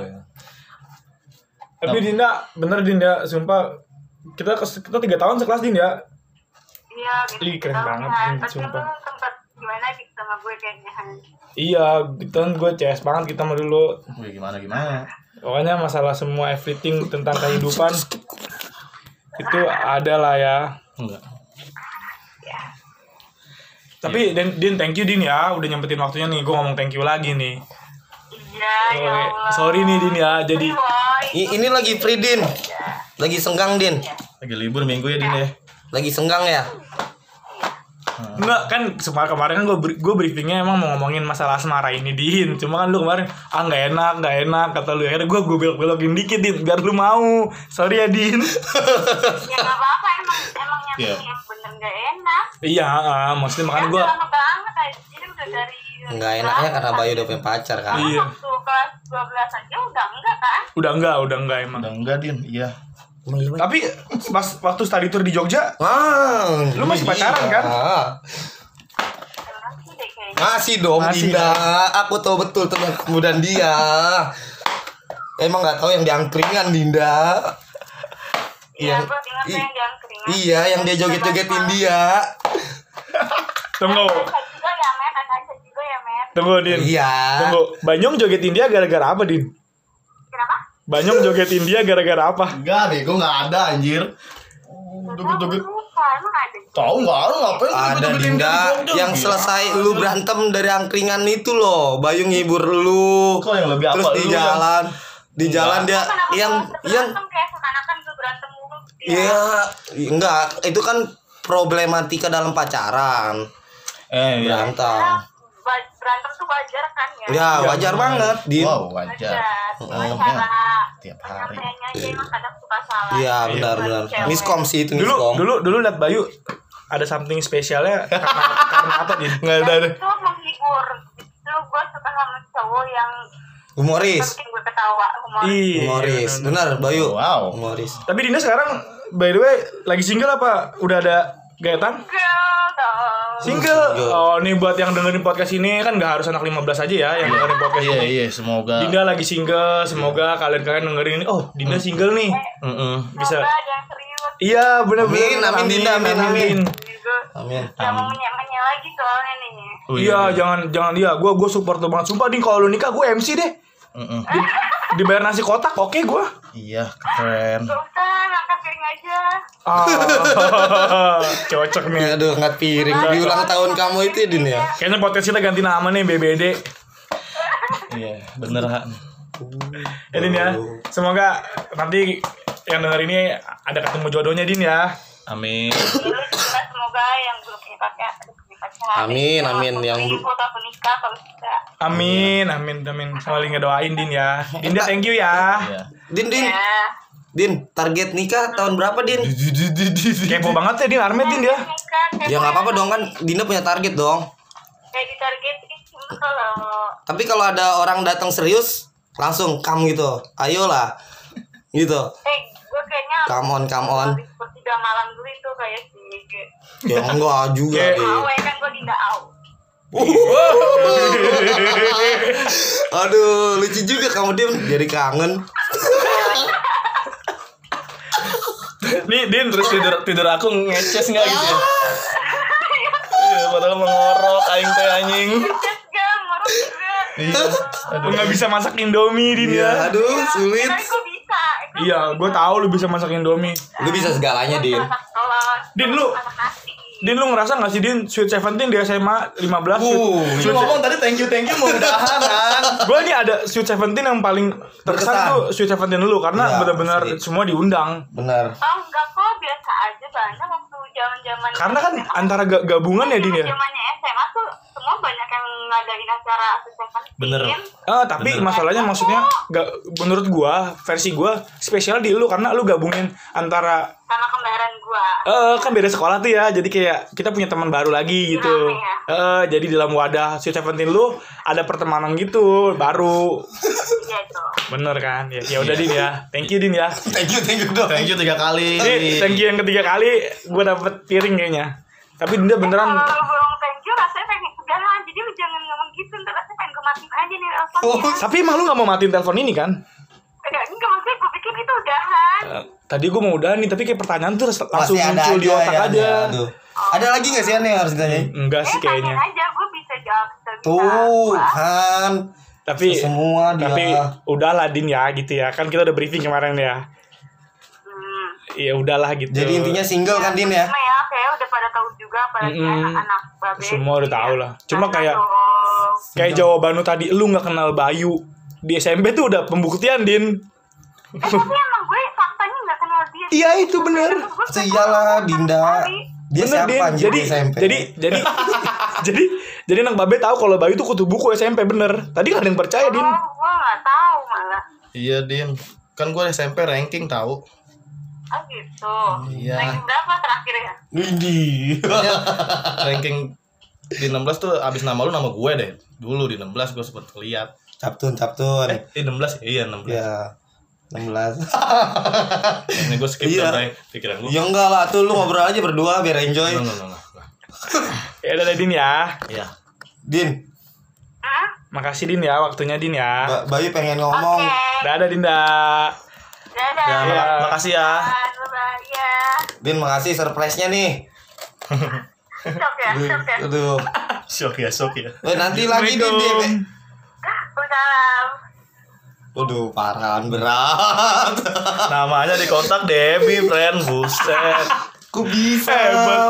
Tapi 1.78 1.98
Dinda, 2.02 2.42
bener 2.58 2.82
Dinda, 2.82 3.22
sumpah 3.30 3.78
kita 4.34 4.58
kita 4.58 4.98
tiga 4.98 5.18
tahun 5.22 5.38
sekelas 5.38 5.62
Din 5.62 5.78
ya. 5.78 6.02
iya 6.98 7.16
gitu 7.30 7.46
Ih, 7.46 7.62
keren 7.62 7.78
banget, 7.78 8.10
kan. 8.10 8.26
Jun, 8.34 8.38
tapi 8.42 8.54
sumpah. 8.58 8.84
lu 8.90 8.98
sempet 9.06 9.34
gimana 9.54 9.88
gitu 9.94 10.12
sama 10.18 10.34
gue 10.42 10.54
kayaknya 10.58 10.92
Iya, 11.54 11.88
gitu 12.18 12.36
kan 12.42 12.52
gue 12.58 12.72
CS 12.74 13.06
banget 13.06 13.24
kita 13.38 13.46
mah 13.46 13.54
dulu. 13.54 14.02
Wih, 14.18 14.34
gimana 14.34 14.58
gimana? 14.58 15.06
Pokoknya 15.38 15.78
masalah 15.78 16.18
semua 16.18 16.50
everything 16.50 17.06
tentang 17.06 17.38
kehidupan 17.38 17.94
itu 19.46 19.60
ada 19.70 20.14
lah 20.18 20.36
ya. 20.42 20.58
Enggak. 20.98 21.37
Tapi 23.98 24.32
Din, 24.32 24.50
Din 24.56 24.74
thank 24.78 24.94
you 24.94 25.04
Din 25.04 25.22
ya, 25.22 25.52
udah 25.52 25.66
nyempetin 25.66 25.98
waktunya 25.98 26.28
nih. 26.28 26.42
Gue 26.42 26.54
ngomong 26.54 26.78
thank 26.78 26.94
you 26.94 27.02
lagi 27.02 27.34
nih. 27.34 27.58
iya 28.54 28.76
ya 28.94 28.98
Oke, 28.98 29.10
Allah 29.10 29.52
Sorry 29.54 29.82
nih 29.82 29.98
Din 29.98 30.16
ya, 30.16 30.32
jadi 30.44 30.68
Boy. 30.70 31.26
Ini 31.58 31.68
lagi 31.68 31.98
free 31.98 32.18
Din. 32.18 32.42
Lagi 33.18 33.38
senggang 33.38 33.78
Din. 33.78 33.98
Lagi 34.38 34.54
libur 34.54 34.86
minggu 34.86 35.08
ya, 35.08 35.18
Din 35.18 35.34
ya. 35.34 35.48
Lagi 35.90 36.10
senggang 36.10 36.46
ya. 36.46 36.62
Enggak 38.18 38.66
kan 38.66 38.82
kemarin 38.98 39.30
kemarin 39.30 39.54
kan 39.62 39.66
gue 39.68 39.78
gue 39.94 40.14
briefingnya 40.18 40.66
emang 40.66 40.82
mau 40.82 40.98
ngomongin 40.98 41.22
masalah 41.22 41.54
asmara 41.54 41.94
ini 41.94 42.18
din 42.18 42.58
cuma 42.58 42.82
kan 42.82 42.90
lu 42.90 43.06
kemarin 43.06 43.30
ah 43.54 43.62
nggak 43.62 43.94
enak 43.94 44.14
nggak 44.18 44.36
enak 44.42 44.68
kata 44.74 44.90
lu 44.98 45.06
akhirnya 45.06 45.30
gue 45.30 45.40
gue 45.46 45.58
belok 45.62 45.78
belokin 45.78 46.18
dikit 46.18 46.42
din 46.42 46.66
biar 46.66 46.82
lu 46.82 46.98
mau 46.98 47.46
sorry 47.70 48.02
ya 48.02 48.10
din 48.10 48.42
ya 49.54 49.58
nggak 49.62 49.70
apa-apa 49.70 50.08
emang 50.18 50.40
emang 50.50 50.82
yang, 50.82 50.98
Iya. 50.98 51.16
Nggak 51.78 51.96
enak 52.12 52.46
iya 52.62 52.86
ah, 52.86 53.34
maksudnya 53.34 53.66
makanya 53.70 53.86
ya 53.86 53.94
gue 53.94 54.04
lama 54.04 54.28
banget 54.28 54.74
jadi 55.08 55.26
udah 55.30 55.48
dari 55.48 55.80
Enggak 56.08 56.40
enaknya 56.40 56.70
karena 56.72 56.92
Bayu 56.96 57.12
udah 57.20 57.26
punya 57.28 57.42
pacar 57.44 57.78
kan. 57.84 58.00
Iya. 58.00 58.24
waktu 58.24 58.48
kelas 58.64 58.92
12 59.12 59.60
aja 59.60 59.76
udah 59.92 60.06
enggak 60.08 60.38
kan 60.40 60.62
udah 60.72 60.92
enggak 60.96 61.16
udah 61.20 61.38
enggak 61.44 61.60
emang 61.68 61.82
Udah 61.84 61.92
enggak, 61.92 62.18
Din. 62.24 62.38
Iya. 62.48 62.70
Iya, 63.28 63.50
tapi 63.60 63.84
pas 64.32 64.48
waktu 64.64 64.82
study 64.88 65.12
tour 65.12 65.20
di 65.20 65.36
Jogja 65.36 65.76
Ah, 65.84 66.64
Lu 66.80 66.88
masih 66.88 67.04
iya. 67.04 67.12
pacaran, 67.12 67.46
kan? 67.52 67.64
Kayaknya 69.84 70.40
Masih 70.40 70.76
dong 70.80 71.02
Masih, 71.04 71.28
Dinda. 71.28 71.52
Aku 72.08 72.16
tahu 72.24 72.40
betul 72.40 72.72
tentang 72.72 72.96
kemudahan 72.96 73.44
dia. 73.44 73.76
Emang 75.38 75.60
nggak 75.60 75.78
tahu 75.78 75.92
yang 75.92 76.08
diangkringan 76.08 76.72
Dinda. 76.72 77.44
Iya. 78.78 78.98
Yang- 78.98 79.06
gue 79.06 79.20
ingat 79.26 79.46
yang 79.74 79.94
keringat 79.98 80.28
Iya, 80.28 80.62
yang 80.70 80.82
dia 80.84 80.96
joget-jogetin 80.98 81.64
dia. 81.70 82.00
tunggu. 83.78 84.06
Ya 84.08 84.74
ya 84.78 86.24
tunggu 86.34 86.56
din. 86.62 86.80
Iya. 86.84 87.14
tunggu. 87.42 87.62
Banyong 87.82 88.16
jogetin 88.18 88.54
dia 88.54 88.66
gara-gara 88.68 89.06
apa 89.12 89.24
din? 89.24 89.44
Kenapa? 90.30 90.56
Banyong 90.86 91.20
jogetin 91.22 91.64
dia 91.66 91.82
gara-gara 91.82 92.24
apa? 92.30 92.46
Enggak, 92.56 92.84
bego 92.92 93.18
enggak 93.18 93.36
ada 93.50 93.62
anjir. 93.74 94.04
Joget-joget. 95.18 95.64
Tahu 96.72 96.96
enggak 97.02 97.22
lu 97.26 97.36
ngapain 97.42 97.74
Ada 97.74 98.08
Dinda. 98.14 98.56
Yang 98.94 99.12
selesai 99.18 99.82
lu 99.82 99.98
berantem 99.98 100.54
dari 100.54 100.70
angkringan 100.70 101.26
itu 101.26 101.58
loh. 101.58 101.98
Bayu 101.98 102.30
ngibur 102.30 102.62
lu. 102.62 103.42
Kok 103.42 103.54
yang 103.58 103.70
lebih 103.74 103.90
Terus 103.98 104.08
di 104.14 104.24
jalan. 104.30 104.84
Di 105.38 105.46
jalan 105.50 105.82
dia 105.86 106.02
yang 106.34 106.66
yang 106.86 107.14
gitu 109.08 109.16
ya? 109.16 109.32
Iya, 109.96 110.12
enggak, 110.12 110.44
itu 110.62 110.80
kan 110.84 110.98
problematika 111.42 112.28
dalam 112.28 112.52
pacaran. 112.52 113.48
Eh, 114.08 114.44
iya. 114.44 114.68
Berantem. 114.68 115.24
Ba- 115.64 115.88
berantem 115.96 116.32
tuh 116.34 116.48
wajar 116.48 116.86
kan 116.92 117.10
ya 117.16 117.28
Ya, 117.28 117.50
wajar 117.64 117.94
banget, 117.96 118.38
Din. 118.46 118.64
Wow, 118.64 118.92
wajar. 118.92 119.40
Oh, 119.80 119.88
cara 120.16 120.48
Tiap 121.00 121.20
hari. 121.22 121.56
Iya, 123.18 123.38
benar 123.48 123.76
benar. 123.78 124.04
Miskom 124.28 124.62
sih 124.64 124.84
itu 124.84 124.96
dulu 124.96 125.08
miskom. 125.08 125.34
dulu 125.38 125.54
dulu 125.62 125.78
liat 125.80 125.98
Bayu 125.98 126.28
ada 126.88 127.04
something 127.04 127.40
spesialnya 127.40 128.08
karena 128.08 128.44
karena 128.72 128.94
apa 129.04 129.14
din 129.20 129.32
nggak 129.38 129.58
ada 129.60 129.74
ada 129.76 129.88
itu 129.92 130.08
menghibur 130.24 130.86
itu 131.20 131.52
gue 131.52 131.84
suka 131.92 132.10
sama 132.10 132.38
cowok 132.48 132.86
yang 132.88 133.12
Humoris. 133.78 134.26
bikin 134.34 134.48
gue 134.48 134.64
ketawa 134.64 135.06
humor 135.20 135.42
Iya, 135.46 135.80
Humoris. 135.84 136.32
benar. 136.42 136.68
Bayu. 136.78 137.14
Wow. 137.14 137.54
Humoris. 137.54 137.94
Tapi 138.02 138.20
Dinda 138.20 138.38
sekarang 138.38 138.82
by 139.12 139.30
the 139.30 139.40
way 139.40 139.56
lagi 139.86 140.02
single 140.02 140.28
apa? 140.32 140.74
Udah 140.78 140.98
ada 140.98 141.18
gaetan? 141.56 142.02
Single. 143.38 143.86
Single. 143.94 144.10
Oh, 144.10 144.38
nih 144.38 144.54
buat 144.56 144.74
yang 144.74 144.92
dengerin 144.92 145.22
podcast 145.22 145.52
ini 145.52 145.78
kan 145.80 145.94
nggak 145.94 146.12
harus 146.12 146.28
anak 146.28 146.42
15 146.42 146.58
aja 146.80 146.96
ya 146.96 147.12
yang 147.20 147.30
dengerin 147.30 147.58
podcast 147.60 147.84
Iya, 147.84 147.94
ini. 147.96 148.06
iya, 148.12 148.26
semoga. 148.28 148.76
Dinda 148.80 149.02
lagi 149.04 149.22
single, 149.22 149.82
semoga 149.84 150.34
kalian-kalian 150.36 150.84
dengerin 150.88 151.14
ini. 151.22 151.26
Oh, 151.26 151.54
Dinda 151.54 151.78
single 151.78 152.14
nih. 152.14 152.34
Bisa. 153.14 153.38
Ada 153.38 153.46
yang 153.46 153.86
serius 153.86 154.22
Iya, 154.40 154.66
benar-benar. 154.84 155.22
Amin, 155.24 155.42
amin, 155.44 155.66
Dinda, 155.68 155.92
amin, 155.96 156.18
amin. 156.20 156.58
gitu 156.66 157.14
Amin. 157.36 157.64
jangan 157.74 158.06
menyamanya 158.06 158.60
lagi 158.64 158.90
soalnya 158.92 159.34
nih 159.36 159.54
Iya, 159.98 160.20
jangan 160.34 160.60
jangan 160.68 160.92
dia. 160.94 161.12
Gua 161.16 161.32
gua 161.34 161.48
support 161.48 161.78
banget. 161.80 162.10
Sumpah 162.10 162.28
Din 162.28 162.42
kalau 162.42 162.60
lu 162.60 162.70
nikah 162.70 162.90
gue 162.90 163.06
MC 163.08 163.34
deh. 163.34 163.52
Heeh. 163.98 164.22
Dibayar 164.96 165.26
nasi 165.26 165.42
kotak, 165.42 165.74
oke 165.74 166.00
gua. 166.06 166.30
Iya, 166.54 166.86
keren. 167.18 167.66
gak 167.68 167.76
usah 167.76 168.08
ngangkat 168.30 168.60
piring 168.64 168.84
aja 168.88 169.18
Ah, 169.68 171.20
cocok 171.52 171.86
nih. 171.92 172.02
Ya, 172.02 172.10
aduh, 172.16 172.32
angkat 172.40 172.54
piring. 172.56 172.96
Di 172.96 173.20
ulang 173.20 173.44
tahun 173.44 173.76
kamu 173.76 174.00
itu 174.08 174.18
ya, 174.24 174.28
Din 174.32 174.46
ya? 174.48 174.62
Kayaknya 174.80 174.98
podcast 175.04 175.28
kita 175.28 175.40
ganti 175.44 175.60
nama 175.60 175.90
nih 175.92 176.08
BBD. 176.08 176.44
Iya, 177.98 178.24
bener, 178.40 178.64
Han. 178.64 178.90
Ya 180.14 180.20
Din 180.24 180.34
ya. 180.34 180.56
Semoga 180.88 181.44
nanti 181.76 182.24
yang 182.70 182.80
denger 182.80 183.02
ini 183.04 183.34
ada 183.68 183.80
ketemu 183.84 184.08
jodohnya 184.08 184.46
Din 184.48 184.62
ya. 184.64 184.94
Amin. 185.28 185.74
Semoga 185.76 187.06
yang 187.28 187.38
belum 187.44 187.60
punya 187.60 187.78
Amin, 188.98 189.42
amin. 189.46 189.74
Yang 189.84 190.18
foto 190.20 190.42
aku 190.42 190.60
nikah 190.66 190.96
kalau 190.98 191.18
bisa 191.22 191.54
Amin, 191.78 192.46
amin, 192.50 192.82
amin. 192.82 193.10
Saling 193.22 193.54
ngedoain 193.54 193.94
Din 193.94 194.10
ya. 194.10 194.42
Dinda 194.64 194.82
thank 194.84 195.06
you 195.06 195.14
ya. 195.14 195.62
Iya. 195.62 195.82
Din, 196.10 196.28
Din. 196.34 196.46
ya 196.50 196.98
Din, 197.38 197.70
target 197.70 198.18
nikah 198.18 198.58
tahun 198.58 198.74
berapa, 198.74 198.98
Din? 199.06 199.22
Kepo 200.26 200.50
banget 200.58 200.86
ya 200.86 200.88
Din 200.90 201.02
Armet 201.02 201.28
Din 201.30 201.46
dia. 201.46 201.58
kayak 202.18 202.34
Ya 202.34 202.42
nggak 202.42 202.54
apa-apa 202.54 202.72
dong 202.74 202.90
kan 202.90 203.02
Dinda 203.22 203.46
punya 203.46 203.62
target 203.62 203.94
dong. 203.94 204.26
cuma 205.86 206.06
kalau 206.18 206.54
Tapi 207.06 207.24
kalau 207.30 207.46
ada 207.46 207.78
orang 207.86 208.02
datang 208.02 208.34
serius, 208.34 208.90
langsung 209.22 209.62
kamu 209.62 209.94
gitu. 209.94 210.18
Ayolah. 210.34 210.98
Gitu. 211.70 212.00
eh 212.26 212.40
gue 212.50 212.82
kayaknya 212.90 213.20
Come 213.30 213.50
on, 213.54 213.64
come 213.70 213.90
on. 213.92 214.10
Tiga 214.68 214.84
malam 214.84 215.16
dulu 215.16 215.32
itu 215.32 215.48
kayak 215.56 215.80
si 215.80 216.04
kayak 216.28 216.52
Ya 216.84 217.00
enggak 217.08 217.56
juga, 217.56 217.80
Kayak- 217.80 217.96
Din. 217.96 218.12
awe 218.20 218.36
kan 218.36 218.56
gue 218.60 218.72
tidak 218.76 219.00
au 219.08 219.20
Aduh, 223.00 223.56
lucu 223.56 223.88
juga 223.88 224.12
kamu 224.12 224.36
Din. 224.36 224.52
Jadi 224.68 224.84
kangen. 224.84 225.40
Nih 229.08 229.24
Din 229.32 229.48
terus 229.48 229.72
tidur 229.72 230.04
tidur 230.04 230.28
aku 230.28 230.52
ngeces 230.68 231.08
nggak 231.08 231.24
gitu 231.24 231.46
ya? 231.48 231.56
Iya, 233.18 233.48
padahal 233.48 233.76
mengorok 233.76 234.44
aing 234.50 234.68
teh 234.70 234.88
anjing. 234.94 235.30
Just 235.40 235.84
gak 235.88 236.12
juga 236.28 236.77
Iya. 237.18 237.42
Lu 237.98 238.10
nggak 238.10 238.30
bisa 238.30 238.46
masak 238.46 238.74
Indomie, 238.76 239.34
Din 239.34 239.50
Iya, 239.52 239.66
ya. 239.66 239.90
aduh 239.90 240.06
sulit. 240.32 240.70
gue 240.70 241.02
bisa 241.04 241.42
Gua 241.68 241.80
Iya, 241.80 242.00
gue 242.14 242.30
tahu 242.32 242.54
lu 242.60 242.68
bisa 242.68 242.86
masak 242.86 243.10
Indomie. 243.10 243.54
Lu 243.80 243.90
bisa 243.90 244.10
segalanya, 244.10 244.58
Din. 244.58 244.82
Din, 245.74 245.90
lu- 245.92 246.14
Din 246.98 247.14
lu 247.14 247.26
ngerasa 247.28 247.54
gak 247.56 247.70
sih 247.70 247.78
Din 247.78 248.06
Sweet 248.06 248.26
Seventeen 248.28 248.68
di 248.68 248.78
SMA 248.80 249.16
15 249.38 249.46
Uh, 249.78 250.18
Lu 250.40 250.50
ngomong 250.52 250.80
tadi 250.80 250.98
thank 250.98 251.14
you 251.16 251.28
thank 251.28 251.46
you 251.46 251.54
mau 251.56 251.70
udahan 251.70 252.18
kan. 252.20 252.62
Gue 252.84 253.00
nih 253.04 253.14
ada 253.16 253.36
Sweet 253.44 253.66
Seventeen 253.68 254.02
yang 254.04 254.18
paling 254.18 254.50
terkesan 254.82 255.14
Berkesan. 255.14 255.30
tuh 255.32 255.42
Sweet 255.52 255.70
Seventeen 255.70 256.02
dulu 256.02 256.18
Karena 256.20 256.48
Iya, 256.48 256.58
benar-benar 256.60 257.02
asli. 257.04 257.18
semua 257.20 257.44
diundang 257.44 258.02
Benar. 258.10 258.50
oh 258.50 258.78
enggak 258.80 259.06
kok 259.08 259.34
biasa 259.38 259.72
aja 259.84 260.08
banyak 260.08 260.48
waktu 260.48 260.77
zaman 260.98 261.20
zaman 261.22 261.50
Karena 261.54 261.80
kan 261.80 261.94
antara 262.16 262.44
ga- 262.44 262.66
gabungan 262.66 263.08
ya 263.08 263.20
Din 263.20 263.36
ya? 263.36 263.46
Zamannya 263.46 263.84
SMA 263.96 264.26
tuh 264.32 264.48
semua 264.68 264.96
banyak 264.98 265.28
yang 265.28 265.46
ngadain 265.68 266.10
acara 266.10 266.50
susukan 266.62 267.04
Bener. 267.18 267.42
Ah, 267.84 268.06
tapi 268.06 268.30
Bener. 268.32 268.44
masalahnya 268.44 268.82
maksudnya 268.82 269.22
gak, 269.48 269.68
menurut 269.98 270.26
gua 270.28 270.56
versi 270.80 271.12
gua 271.12 271.34
spesial 271.58 271.98
di 271.98 272.12
lu 272.12 272.26
karena 272.26 272.52
lu 272.52 272.62
gabungin 272.62 273.08
antara 273.32 273.90
sama 274.00 274.24
kembaran 274.30 274.72
gua. 274.80 275.06
Eh 275.26 275.56
kan 275.58 275.72
beda 275.72 275.90
sekolah 275.90 276.18
tuh 276.18 276.32
ya 276.32 276.48
jadi 276.48 276.64
kayak 276.66 277.00
kita 277.12 277.30
punya 277.30 277.46
teman 277.46 277.68
baru 277.68 277.92
lagi 277.92 278.34
gitu. 278.34 278.72
ya? 278.72 278.96
eh 279.08 279.42
jadi 279.50 279.66
dalam 279.70 279.92
wadah 279.92 280.38
Sweet 280.38 280.56
Seventeen 280.56 280.88
lu 280.88 281.16
ada 281.44 281.64
pertemanan 281.64 282.16
gitu 282.16 282.72
baru. 282.74 283.44
Iya 284.08 284.20
itu 284.24 284.42
bener 284.70 284.96
kan? 284.98 285.28
Ya 285.28 285.44
ya 285.44 285.58
udah 285.60 285.76
Din 285.76 285.92
ya. 285.92 286.08
Thank 286.30 286.48
you 286.48 286.58
Din 286.58 286.72
ya. 286.72 286.88
Thank 286.88 287.30
you, 287.30 287.40
thank 287.42 287.60
you 287.60 287.70
dong. 287.70 287.88
Thank 287.88 288.08
you 288.08 288.16
tiga 288.16 288.36
kali. 288.36 288.80
ini 288.80 289.12
thank 289.18 289.36
you 289.36 289.48
yang 289.48 289.58
ketiga 289.58 289.84
kali. 289.84 290.08
Gua 290.48 290.64
dapet 290.66 290.87
piring 291.02 291.36
kayaknya 291.36 291.66
tapi 292.16 292.34
Dinda 292.36 292.56
beneran 292.56 292.90
kalau 292.90 293.06
lu 293.08 293.24
belum 293.24 293.52
thank 293.58 293.82
you 293.82 293.94
rasanya 293.94 294.26
pengen 294.28 294.52
udah 294.56 294.78
lah 294.78 294.98
jadi 295.02 295.20
lu 295.20 295.32
jangan 295.34 295.62
ngomong 295.64 295.90
gitu 295.94 296.14
ntar 296.18 296.34
rasanya 296.34 296.58
pengen 296.58 296.72
gue 296.72 296.84
matiin 296.84 297.12
aja 297.14 297.36
nih 297.36 297.50
telepon 297.50 297.80
Oh. 297.84 298.00
tapi 298.18 298.36
emang 298.40 298.56
lu 298.56 298.64
gak 298.64 298.76
mau 298.76 298.88
matiin 298.88 299.12
telepon 299.12 299.36
ini 299.36 299.52
kan 299.52 299.70
enggak 300.42 300.64
enggak 300.66 300.90
maksudnya 300.90 301.16
gue 301.18 301.30
pikir 301.34 301.52
itu 301.56 301.74
udahan 301.76 302.16
Eh, 302.40 302.64
tadi 302.88 303.06
gua 303.08 303.20
mau 303.20 303.34
udah 303.34 303.52
nih 303.54 303.68
tapi 303.68 303.84
kayak 303.84 303.98
pertanyaan 303.98 304.34
tuh 304.34 304.46
langsung 304.48 304.70
Masih 304.70 305.02
ada 305.02 305.24
muncul 305.28 305.28
aja 305.28 305.36
di 305.36 305.48
otak 305.50 305.74
ya. 305.74 305.82
aja 305.84 306.08
Aduh. 306.28 306.48
Ada 306.78 307.08
lagi 307.10 307.28
gak 307.28 307.44
sih 307.44 307.52
An 307.52 307.64
yang 307.64 307.78
harus 307.78 307.94
ditanyain? 307.94 308.26
enggak 308.32 308.64
sih 308.64 308.78
eh 308.78 308.82
kayaknya 308.82 309.14
aja 309.14 309.44
gue 309.50 309.68
bisa 309.74 309.94
jawab 310.00 310.30
sebisa 310.38 310.64
Tuh, 310.64 311.34
kan. 311.36 312.12
tapi 312.64 312.88
Semua 312.94 313.44
dia. 313.52 313.66
tapi 313.66 313.84
udahlah 314.26 314.68
Din 314.70 314.88
ya 314.88 315.04
gitu 315.12 315.34
ya 315.34 315.50
kan 315.50 315.68
kita 315.68 315.82
udah 315.82 315.92
briefing 315.92 316.22
kemarin 316.22 316.56
ya. 316.56 316.88
Ya 318.54 318.72
udahlah 318.74 319.12
gitu 319.14 319.34
Jadi 319.34 319.52
intinya 319.56 319.82
single 319.82 320.18
kan 320.18 320.32
Din 320.32 320.48
ya? 320.48 320.66
Cuma 320.66 320.78
ya 320.78 320.98
kayak 321.06 321.30
udah 321.34 321.48
pada 321.48 321.68
tahu 321.70 321.88
juga 321.96 322.20
apalagi 322.24 322.56
Mm-mm. 322.56 322.80
anak-anak 322.86 323.22
babe 323.36 323.60
Semua 323.62 323.94
udah 323.98 324.12
tahu 324.14 324.34
lah. 324.36 324.52
Cuma 324.64 324.86
Karena 324.86 324.96
kayak- 324.96 325.18
dong. 325.18 325.36
kayak 326.14 326.34
jawaban 326.34 326.72
lu 326.74 326.84
tadi 326.84 327.06
lu 327.10 327.24
nggak 327.28 327.44
kenal 327.44 327.70
Bayu 327.72 328.14
di 328.60 328.74
SMP 328.76 329.12
tuh 329.12 329.28
udah 329.28 329.44
pembuktian 329.44 330.02
Din 330.02 330.32
eh 331.08 331.24
tapi 331.24 331.40
emang 331.48 331.84
gue 331.86 332.00
faktanya 332.12 332.58
nggak 332.62 332.78
kenal 332.78 333.02
dia 333.08 333.28
iya 333.32 333.50
itu 333.58 333.78
bener 333.80 334.12
iyalah 334.60 335.24
Dinda. 335.24 335.88
Dia 336.28 336.44
bener 336.44 336.52
siapa 336.68 336.68
Din 336.68 337.00
jadi 337.00 337.14
di 337.14 337.22
SMP? 337.24 337.56
jadi 337.58 337.78
jadi 337.96 338.20
jadi 339.08 339.24
jadi 339.64 339.80
anak 339.82 339.96
babe 339.98 340.18
tahu 340.18 340.36
kalau 340.38 340.56
Bayu 340.58 340.74
tuh 340.74 340.84
kutu 340.86 341.04
buku 341.04 341.32
SMP 341.32 341.64
bener 341.64 342.12
tadi 342.12 342.28
gak 342.30 342.42
ada 342.42 342.48
yang 342.48 342.60
percaya 342.60 342.88
Din 342.90 343.00
oh 343.00 343.08
gue 343.10 343.52
nggak 343.54 343.80
tahu 343.82 344.18
malah 344.26 344.64
Iya 344.92 345.18
Din. 345.24 345.54
Kan 345.94 346.10
gue 346.10 346.24
SMP 346.28 346.62
ranking 346.62 347.06
tahu. 347.06 347.42
Oh 348.28 348.42
gitu 348.46 348.98
Iya. 349.38 349.56
ranking 349.56 349.84
berapa 349.84 350.14
terakhir 350.18 350.54
ya. 350.58 350.74
Pokoknya 351.78 352.14
ranking 352.88 353.18
di 353.90 354.06
16 354.06 354.18
tuh 354.38 354.54
abis 354.58 354.82
nama 354.82 355.00
lu 355.00 355.10
nama 355.10 355.28
gue 355.28 355.52
deh. 355.54 355.72
Dulu 355.98 356.24
di 356.26 356.36
16 356.36 356.52
gue 356.72 356.84
sempet 356.84 357.08
lihat. 357.18 357.56
Captun, 357.78 358.14
captun. 358.14 358.68
Eh, 358.68 358.84
di 358.92 359.02
16 359.02 359.40
iya 359.42 359.64
16. 359.66 359.88
Ya. 359.88 360.36
16. 360.90 361.44
Ini 362.68 362.96
gue 362.96 363.10
skip 363.10 363.28
Iya. 363.28 363.44
sampai 363.46 363.68
pikiran 363.90 364.16
gue. 364.20 364.30
ya 364.30 364.42
enggak 364.42 364.68
lah 364.68 364.84
tuh 364.86 365.02
lu 365.02 365.12
ngobrol 365.12 365.42
aja 365.42 365.58
berdua 365.58 366.00
biar 366.00 366.20
enjoy. 366.22 366.52
No, 366.54 366.62
no, 366.62 366.74
no, 366.74 366.86
no. 366.88 366.98
ya 368.26 368.32
udah 368.34 368.46
deh, 368.46 368.56
Din 368.56 368.72
ya 368.72 368.92
Iya. 369.26 369.46
Din, 370.00 370.30
Hah? 371.20 371.48
makasih 371.70 372.08
Din 372.08 372.22
ya 372.22 372.40
waktunya 372.40 372.76
Din 372.76 372.92
ya 372.94 373.26
Ba- 373.26 373.46
Bayu 373.50 373.70
pengen 373.70 373.98
ngomong. 373.98 374.40
oke 374.40 374.56
dadah 374.80 375.08
Dinda 375.08 375.40
dadah 376.58 376.86
Ya, 376.88 376.98
maka- 377.06 377.40
makasih 377.44 377.72
ya. 377.72 377.90
bye 378.48 378.82
ya 378.84 379.14
Din 379.60 379.78
makasih 379.78 380.14
surprise-nya 380.14 380.68
nih. 380.68 381.06
shock 382.40 382.76
ya 382.78 382.92
shock 382.96 383.26
ya 383.26 383.38
Aduh. 383.44 383.78
Shock 384.28 384.56
ya, 384.58 384.70
shock 384.70 384.94
ya. 384.94 385.10
Eh, 385.22 385.36
nanti 385.36 385.64
lagi 385.64 385.94
Din, 385.94 386.14
Din. 386.14 386.54
Salam. 387.54 388.28
Waduh, 389.34 389.70
parahan 389.70 390.28
berat. 390.28 391.36
Namanya 391.88 392.34
di 392.34 392.46
kontak 392.46 392.84
Debbie, 392.84 393.46
friend. 393.46 393.84
Buset. 393.84 394.68
Kok 395.08 395.26
bisa? 395.26 395.74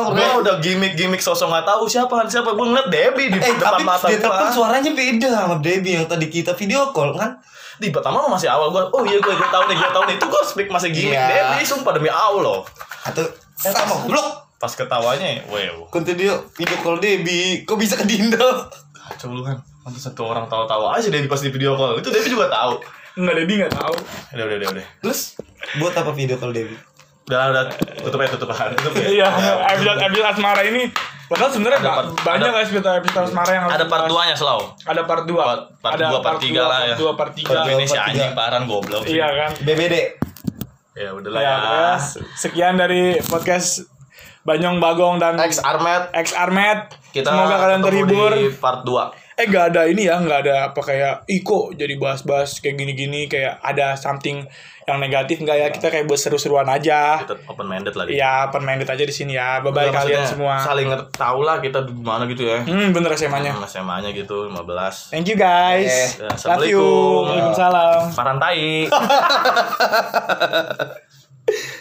Gue 0.07 0.27
udah 0.37 0.59
gimmick-gimmick 0.59 1.19
sosok 1.19 1.47
nggak 1.47 1.65
tahu 1.65 1.83
siapa 1.85 2.21
siapa. 2.25 2.51
Gue 2.51 2.65
ngeliat 2.65 2.87
Debbie 2.87 3.27
di 3.27 3.37
Eh, 3.37 3.47
depan 3.49 3.79
tapi 3.79 3.83
mata 3.83 4.05
dia 4.05 4.19
tapi 4.19 4.45
suaranya 4.49 4.91
beda 4.91 5.27
sama 5.29 5.55
Debbie 5.57 5.95
yang 5.95 6.05
tadi 6.05 6.27
kita 6.27 6.51
video 6.53 6.91
call 6.91 7.13
kan? 7.13 7.39
Di 7.77 7.93
pertama 7.93 8.25
masih 8.25 8.49
awal 8.49 8.73
gue. 8.73 8.83
Oh 8.93 9.03
iya 9.05 9.17
gue 9.21 9.33
gue 9.33 9.49
tahu 9.49 9.63
nih 9.69 9.75
gue 9.77 9.89
tahu 9.93 10.03
nih. 10.09 10.15
Itu 10.17 10.25
gue 10.25 10.41
speak 10.45 10.69
masih 10.69 10.89
gimmick 10.89 11.13
Iya. 11.13 11.25
Debbie. 11.53 11.65
Sumpah 11.65 11.93
demi 11.93 12.09
Allah. 12.09 12.65
Atau 13.05 13.23
sama 13.57 14.05
blok. 14.05 14.49
Pas 14.57 14.73
ketawanya, 14.73 15.45
wow. 15.53 15.85
Konten 15.93 16.17
dia 16.17 16.33
video 16.57 16.77
call 16.81 16.97
Debbie. 16.97 17.61
Kok 17.61 17.77
bisa 17.77 17.93
ke 17.93 18.09
Dinda? 18.09 18.41
Kacau 18.89 19.29
lu 19.29 19.45
kan. 19.45 19.61
Nanti 19.85 20.01
satu 20.01 20.25
orang 20.25 20.49
tahu-tahu 20.49 20.89
aja 20.89 21.07
Debbie 21.13 21.29
pas 21.29 21.37
di 21.37 21.53
video 21.53 21.77
call. 21.77 22.01
Itu 22.01 22.09
Debbie 22.09 22.33
juga 22.33 22.49
tahu. 22.49 22.81
Enggak 23.17 23.33
Debbie 23.37 23.57
nggak 23.61 23.73
tahu 23.73 23.93
Udah, 24.33 24.45
udah, 24.45 24.57
udah, 24.57 24.69
udah. 24.77 24.85
Terus 25.05 25.37
buat 25.77 25.93
apa 25.93 26.09
video 26.13 26.41
call 26.41 26.57
Debbie? 26.57 26.77
Udah, 27.29 27.53
udah. 27.53 27.63
Tutup 28.01 28.17
aja, 28.17 28.29
tutup 28.33 28.49
aja. 28.49 28.73
Tutup 28.73 28.93
ya. 28.97 29.05
Iya, 29.05 29.27
episode 29.77 30.01
episode 30.01 30.27
asmara 30.33 30.61
ini 30.65 30.89
padahal 31.27 31.49
sebenarnya 31.49 31.79
Ada 31.79 31.91
part- 31.93 32.13
banyak 32.21 32.49
ada- 32.49 32.61
episode 32.61 32.87
episode 32.97 33.23
asmara 33.25 33.51
yang 33.51 33.65
Ada 33.65 33.85
part 33.85 34.03
dibahas. 34.03 34.11
2-nya 34.23 34.35
selalu. 34.35 34.63
Ada 34.81 35.01
part 35.03 35.23
2. 35.23 35.35
Part, 35.37 35.63
part 35.77 35.93
ada 35.93 36.05
2, 36.09 36.19
part 36.21 36.39
3 36.39 36.61
lah 36.61 36.79
ya. 36.81 36.93
Part 36.93 37.01
2, 37.03 37.11
part 37.13 37.31
3. 37.33 37.45
Part 37.45 37.67
Ini 37.67 37.83
si 37.83 37.91
part 37.91 38.07
anjing 38.07 38.23
tiga. 38.25 38.37
paran 38.37 38.63
goblok. 38.65 39.03
Iya 39.03 39.27
kan? 39.29 39.51
BBD. 39.59 39.95
Ya 40.93 41.09
udahlah 41.11 41.37
Ya, 41.37 41.45
ya. 41.45 41.57
ya, 41.93 41.93
sekian 42.33 42.73
dari 42.73 43.03
podcast 43.21 43.85
Banyong 44.41 44.79
Bagong 44.79 45.19
dan 45.19 45.35
Ex 45.37 45.59
Armet 45.59 46.09
Ex 46.11 46.31
Armet. 46.31 46.89
kita 47.11 47.27
Semoga 47.27 47.55
kalian 47.59 47.81
terhibur. 47.81 48.31
di 48.31 48.49
part 48.51 48.81
2. 48.81 49.26
Eh 49.37 49.45
gak 49.45 49.69
ada 49.73 49.85
ini 49.85 50.09
ya, 50.09 50.17
gak 50.17 50.49
ada 50.49 50.73
apa 50.73 50.81
kayak 50.81 51.29
Iko 51.29 51.77
jadi 51.77 51.93
bahas-bahas 52.01 52.57
kayak 52.57 52.81
gini-gini 52.81 53.29
kayak 53.29 53.61
ada 53.61 53.93
something 53.93 54.49
yang 54.87 55.03
negatif 55.03 55.43
nggak 55.43 55.57
ya 55.59 55.67
kita 55.67 55.91
kayak 55.91 56.07
buat 56.07 56.15
seru-seruan 56.15 56.63
aja. 56.71 57.19
Kita 57.19 57.35
open 57.51 57.67
minded 57.67 57.91
lah 57.91 58.07
di. 58.07 58.15
Iya, 58.15 58.47
open 58.47 58.63
minded 58.63 58.87
aja 58.87 59.03
di 59.03 59.11
sini 59.11 59.35
ya. 59.35 59.59
Bye 59.59 59.75
bye 59.75 59.91
kalian 59.91 60.23
semua. 60.23 60.63
Saling 60.63 60.87
tahu 61.11 61.43
lah 61.43 61.59
kita 61.59 61.83
di 61.83 61.91
mana 61.91 62.23
gitu 62.25 62.47
ya. 62.47 62.63
Hmm, 62.63 62.95
bener 62.95 63.11
SMA-nya. 63.13 63.51
Hmm, 63.51 63.67
SMA-nya 63.67 64.15
gitu 64.15 64.47
15. 64.47 65.11
Thank 65.11 65.27
you 65.27 65.35
guys. 65.35 66.15
Ya, 66.15 66.31
Love 66.31 66.63
you. 66.65 66.87
Assalamualaikum. 66.87 67.27
Waalaikumsalam. 67.27 68.15
Parantai. 68.15 68.87